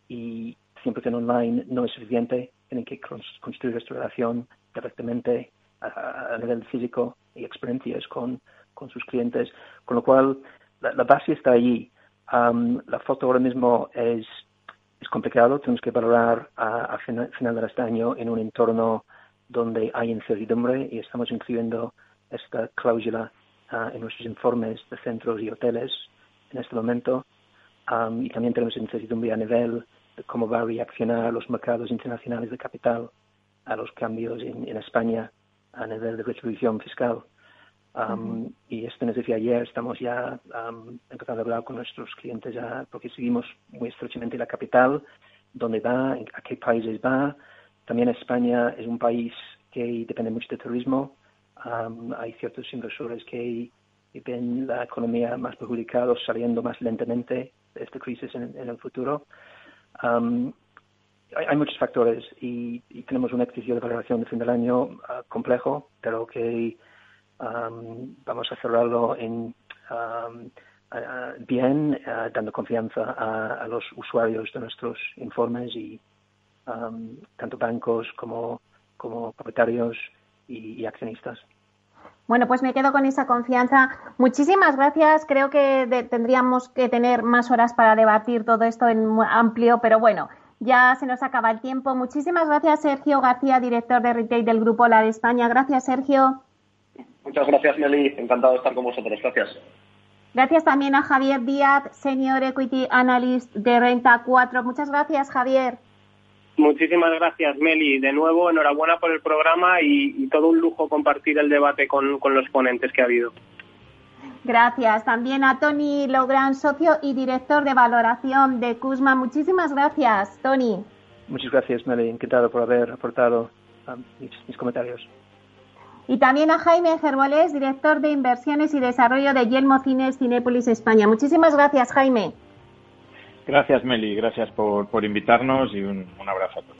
y 0.08 0.56
siempre 0.82 1.02
que 1.02 1.08
online 1.08 1.64
no 1.68 1.84
es 1.84 1.92
suficiente, 1.92 2.50
tienen 2.68 2.84
que 2.84 3.00
construir 3.40 3.76
esta 3.76 3.94
relación 3.94 4.46
directamente 4.74 5.50
a, 5.80 6.36
nivel 6.38 6.64
físico 6.66 7.16
y 7.34 7.44
experiencias 7.44 8.06
con, 8.08 8.40
con 8.74 8.88
sus 8.90 9.04
clientes, 9.04 9.48
con 9.84 9.96
lo 9.96 10.02
cual 10.02 10.38
la, 10.80 11.04
base 11.04 11.32
está 11.32 11.52
allí. 11.52 11.90
la 12.32 13.00
foto 13.06 13.26
ahora 13.26 13.38
mismo 13.38 13.90
es 13.94 14.26
es 15.00 15.08
complicado, 15.08 15.58
tenemos 15.58 15.80
que 15.80 15.90
valorar 15.90 16.50
a, 16.56 16.98
final, 16.98 17.30
de 17.54 17.66
este 17.66 17.82
año 17.82 18.14
en 18.16 18.28
un 18.28 18.38
entorno 18.38 19.04
donde 19.48 19.90
hay 19.94 20.10
incertidumbre 20.10 20.88
y 20.92 20.98
estamos 20.98 21.30
incluyendo 21.30 21.94
esta 22.30 22.68
cláusula 22.74 23.32
ah, 23.70 23.90
en 23.94 24.02
nuestros 24.02 24.26
informes 24.26 24.78
de 24.90 24.98
centros 24.98 25.40
y 25.40 25.50
hoteles 25.50 25.90
en 26.52 26.60
este 26.60 26.74
momento. 26.74 27.24
y 28.20 28.28
también 28.28 28.54
tenemos 28.54 28.76
incertidumbre 28.76 29.32
a 29.32 29.36
nivel 29.36 29.84
de 30.16 30.22
cómo 30.24 30.48
va 30.48 30.60
a 30.60 30.64
reaccionar 30.64 31.32
los 31.32 31.48
mercados 31.48 31.90
internacionales 31.90 32.50
de 32.50 32.58
capital 32.58 33.10
a 33.64 33.76
los 33.76 33.90
cambios 33.92 34.42
en, 34.42 34.76
España 34.76 35.32
a 35.72 35.86
nivel 35.86 36.16
de 36.16 36.22
retribución 36.22 36.78
fiscal. 36.80 37.22
Y 38.68 38.86
esto 38.86 39.04
nos 39.04 39.16
decía 39.16 39.36
ayer, 39.36 39.62
estamos 39.62 39.98
ya 39.98 40.38
empezando 41.10 41.40
a 41.40 41.44
hablar 41.44 41.64
con 41.64 41.76
nuestros 41.76 42.14
clientes 42.14 42.54
ya, 42.54 42.86
porque 42.90 43.10
seguimos 43.10 43.44
muy 43.68 43.88
estrechamente 43.88 44.38
la 44.38 44.46
capital, 44.46 45.02
dónde 45.52 45.80
va, 45.80 46.12
a 46.12 46.42
qué 46.42 46.56
países 46.56 47.00
va. 47.00 47.36
También 47.86 48.08
España 48.10 48.70
es 48.78 48.86
un 48.86 48.98
país 48.98 49.32
que 49.72 50.04
depende 50.06 50.30
mucho 50.30 50.46
del 50.48 50.58
turismo. 50.58 51.16
hay 52.16 52.32
ciertos 52.34 52.72
inversores 52.72 53.24
que 53.24 53.70
ven 54.24 54.66
la 54.66 54.84
economía 54.84 55.36
más 55.36 55.56
perjudicada, 55.56 56.14
saliendo 56.24 56.62
más 56.62 56.80
lentamente 56.80 57.52
de 57.74 57.84
esta 57.84 57.98
crisis 57.98 58.32
en, 58.34 58.56
el 58.56 58.78
futuro. 58.78 59.26
hay, 60.00 61.56
muchos 61.56 61.78
factores 61.78 62.24
y, 62.40 62.80
tenemos 63.06 63.32
un 63.32 63.42
ejercicio 63.42 63.74
de 63.74 63.80
valoración 63.80 64.20
de 64.20 64.26
fin 64.26 64.38
del 64.38 64.50
año 64.50 65.00
ah, 65.08 65.22
complejo, 65.28 65.90
pero 66.00 66.26
que 66.26 66.76
vamos 67.40 68.52
a 68.52 68.56
cerrarlo 68.56 69.16
en 69.16 69.54
bien, 71.46 72.00
dando 72.34 72.52
confianza 72.52 73.02
a, 73.12 73.68
los 73.68 73.84
usuarios 73.96 74.50
de 74.52 74.60
nuestros 74.60 74.98
informes 75.16 75.74
y 75.74 76.00
tanto 77.36 77.58
bancos 77.58 78.06
como, 78.16 78.60
como 78.96 79.32
propietarios 79.32 79.96
y, 80.48 80.84
accionistas. 80.84 81.38
Bueno, 82.26 82.46
pues 82.46 82.62
me 82.62 82.72
quedo 82.72 82.92
con 82.92 83.06
esa 83.06 83.26
confianza. 83.26 83.90
Muchísimas 84.18 84.76
gracias. 84.76 85.24
Creo 85.26 85.50
que 85.50 86.06
tendríamos 86.10 86.68
que 86.68 86.88
tener 86.88 87.22
más 87.22 87.50
horas 87.50 87.74
para 87.74 87.96
debatir 87.96 88.44
todo 88.44 88.64
esto 88.64 88.88
en 88.88 89.18
amplio, 89.28 89.78
pero 89.80 89.98
bueno, 89.98 90.28
ya 90.60 90.94
se 90.96 91.06
nos 91.06 91.22
acaba 91.22 91.50
el 91.50 91.60
tiempo. 91.60 91.94
Muchísimas 91.96 92.46
gracias, 92.46 92.82
Sergio 92.82 93.20
García, 93.20 93.58
director 93.58 94.00
de 94.00 94.12
retail 94.12 94.44
del 94.44 94.60
Grupo 94.60 94.86
LAR 94.86 95.04
España. 95.06 95.48
Gracias, 95.48 95.84
Sergio. 95.84 96.42
Muchas 97.24 97.46
gracias, 97.46 97.78
Meli. 97.78 98.14
Encantado 98.16 98.54
de 98.54 98.58
estar 98.58 98.74
con 98.74 98.84
vosotros. 98.84 99.18
Gracias. 99.22 99.58
Gracias 100.32 100.64
también 100.64 100.94
a 100.94 101.02
Javier 101.02 101.40
Díaz, 101.40 101.84
Senior 101.90 102.42
Equity 102.42 102.86
Analyst 102.90 103.52
de 103.54 103.80
Renta 103.80 104.22
4. 104.24 104.62
Muchas 104.62 104.90
gracias, 104.90 105.30
Javier. 105.30 105.78
Muchísimas 106.56 107.10
gracias, 107.18 107.56
Meli. 107.58 107.98
De 107.98 108.12
nuevo, 108.12 108.50
enhorabuena 108.50 108.98
por 108.98 109.10
el 109.10 109.20
programa 109.20 109.80
y, 109.80 110.28
todo 110.28 110.48
un 110.48 110.60
lujo 110.60 110.88
compartir 110.88 111.38
el 111.38 111.48
debate 111.48 111.88
con, 111.88 112.20
los 112.22 112.48
ponentes 112.50 112.92
que 112.92 113.00
ha 113.00 113.06
habido. 113.06 113.32
Gracias. 114.44 115.04
También 115.04 115.42
a 115.42 115.58
Tony 115.58 116.06
Logran, 116.06 116.54
socio 116.54 116.98
y 117.02 117.14
director 117.14 117.64
de 117.64 117.74
valoración 117.74 118.60
de 118.60 118.76
CUSMA. 118.76 119.14
Muchísimas 119.16 119.72
gracias, 119.74 120.38
Tony. 120.42 120.84
Muchas 121.28 121.50
gracias, 121.50 121.86
Meli. 121.86 122.08
Encantado 122.08 122.50
por 122.50 122.62
haber 122.62 122.90
aportado 122.92 123.50
um, 123.88 124.02
mis 124.20 124.56
comentarios. 124.56 125.00
Y 126.10 126.18
también 126.18 126.50
a 126.50 126.58
Jaime 126.58 126.98
Gerbolés, 126.98 127.52
director 127.52 128.00
de 128.00 128.10
inversiones 128.10 128.74
y 128.74 128.80
desarrollo 128.80 129.32
de 129.32 129.46
Yelmo 129.46 129.78
Cines 129.78 130.18
Cinépolis 130.18 130.66
España. 130.66 131.06
Muchísimas 131.06 131.54
gracias, 131.54 131.92
Jaime. 131.92 132.32
Gracias, 133.46 133.84
Meli. 133.84 134.16
Gracias 134.16 134.50
por, 134.50 134.88
por 134.88 135.04
invitarnos 135.04 135.72
y 135.72 135.82
un 135.82 136.08
abrazo 136.26 136.58
a 136.58 136.62
todos. 136.62 136.79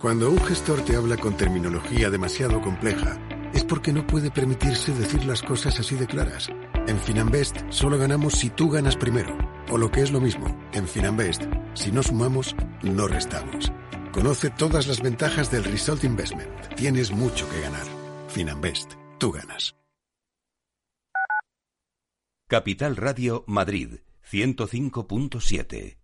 Cuando 0.00 0.30
un 0.30 0.38
gestor 0.44 0.84
te 0.84 0.96
habla 0.96 1.16
con 1.16 1.36
terminología 1.36 2.10
demasiado 2.10 2.60
compleja, 2.60 3.18
es 3.54 3.64
porque 3.64 3.92
no 3.92 4.06
puede 4.06 4.30
permitirse 4.30 4.92
decir 4.92 5.24
las 5.24 5.42
cosas 5.42 5.78
así 5.80 5.94
de 5.96 6.06
claras. 6.06 6.48
En 6.86 6.98
Finanbest 6.98 7.56
solo 7.70 7.96
ganamos 7.96 8.34
si 8.34 8.50
tú 8.50 8.68
ganas 8.68 8.96
primero. 8.96 9.36
O 9.70 9.78
lo 9.78 9.90
que 9.90 10.02
es 10.02 10.10
lo 10.10 10.20
mismo, 10.20 10.46
en 10.72 10.86
Finanbest, 10.86 11.44
si 11.74 11.90
no 11.90 12.02
sumamos, 12.02 12.54
no 12.82 13.06
restamos. 13.08 13.72
Conoce 14.12 14.50
todas 14.50 14.86
las 14.86 15.00
ventajas 15.00 15.50
del 15.50 15.64
Result 15.64 16.04
Investment. 16.04 16.74
Tienes 16.76 17.10
mucho 17.10 17.48
que 17.48 17.60
ganar. 17.60 17.86
Finanbest, 18.28 18.92
tú 19.18 19.32
ganas. 19.32 19.74
Capital 22.46 22.96
Radio 22.96 23.44
Madrid, 23.46 24.00
105.7. 24.30 26.03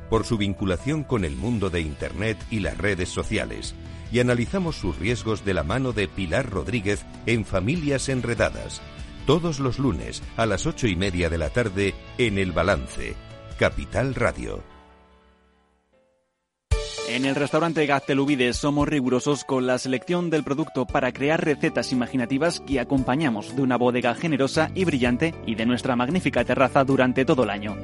por 0.11 0.25
su 0.25 0.37
vinculación 0.37 1.05
con 1.05 1.23
el 1.23 1.37
mundo 1.37 1.69
de 1.69 1.79
Internet 1.79 2.37
y 2.51 2.59
las 2.59 2.77
redes 2.77 3.07
sociales, 3.07 3.73
y 4.11 4.19
analizamos 4.19 4.75
sus 4.75 4.99
riesgos 4.99 5.45
de 5.45 5.53
la 5.53 5.63
mano 5.63 5.93
de 5.93 6.09
Pilar 6.09 6.49
Rodríguez 6.49 7.05
en 7.25 7.45
Familias 7.45 8.09
Enredadas, 8.09 8.81
todos 9.25 9.61
los 9.61 9.79
lunes 9.79 10.21
a 10.35 10.45
las 10.45 10.65
ocho 10.65 10.87
y 10.87 10.97
media 10.97 11.29
de 11.29 11.37
la 11.37 11.49
tarde 11.49 11.95
en 12.17 12.37
el 12.37 12.51
balance, 12.51 13.15
Capital 13.57 14.13
Radio. 14.13 14.61
En 17.07 17.23
el 17.23 17.35
restaurante 17.35 17.85
Gaztelubides 17.85 18.57
somos 18.57 18.89
rigurosos 18.89 19.45
con 19.45 19.65
la 19.65 19.77
selección 19.77 20.29
del 20.29 20.43
producto 20.43 20.85
para 20.85 21.13
crear 21.13 21.41
recetas 21.41 21.93
imaginativas 21.93 22.59
que 22.59 22.81
acompañamos 22.81 23.55
de 23.55 23.61
una 23.61 23.77
bodega 23.77 24.13
generosa 24.13 24.71
y 24.75 24.83
brillante 24.83 25.33
y 25.45 25.55
de 25.55 25.65
nuestra 25.65 25.95
magnífica 25.95 26.43
terraza 26.43 26.83
durante 26.83 27.23
todo 27.23 27.43
el 27.43 27.49
año. 27.49 27.77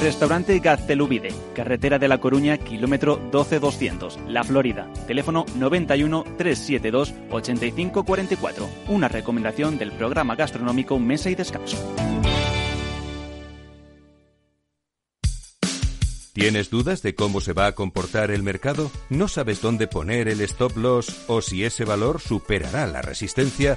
Restaurante 0.00 0.60
Gaztelubide, 0.60 1.30
carretera 1.54 1.98
de 1.98 2.06
La 2.06 2.18
Coruña, 2.18 2.56
kilómetro 2.56 3.16
12200, 3.32 4.18
La 4.28 4.44
Florida. 4.44 4.86
Teléfono 5.08 5.44
91 5.56 6.24
372 6.36 7.14
8544. 7.30 8.68
Una 8.88 9.08
recomendación 9.08 9.76
del 9.76 9.90
programa 9.92 10.36
gastronómico 10.36 10.98
Mesa 11.00 11.30
y 11.30 11.34
Descanso. 11.34 11.76
¿Tienes 16.32 16.70
dudas 16.70 17.02
de 17.02 17.16
cómo 17.16 17.40
se 17.40 17.52
va 17.52 17.66
a 17.66 17.72
comportar 17.72 18.30
el 18.30 18.44
mercado? 18.44 18.92
¿No 19.10 19.26
sabes 19.26 19.60
dónde 19.60 19.88
poner 19.88 20.28
el 20.28 20.40
stop 20.42 20.76
loss 20.76 21.24
o 21.26 21.42
si 21.42 21.64
ese 21.64 21.84
valor 21.84 22.20
superará 22.20 22.86
la 22.86 23.02
resistencia? 23.02 23.76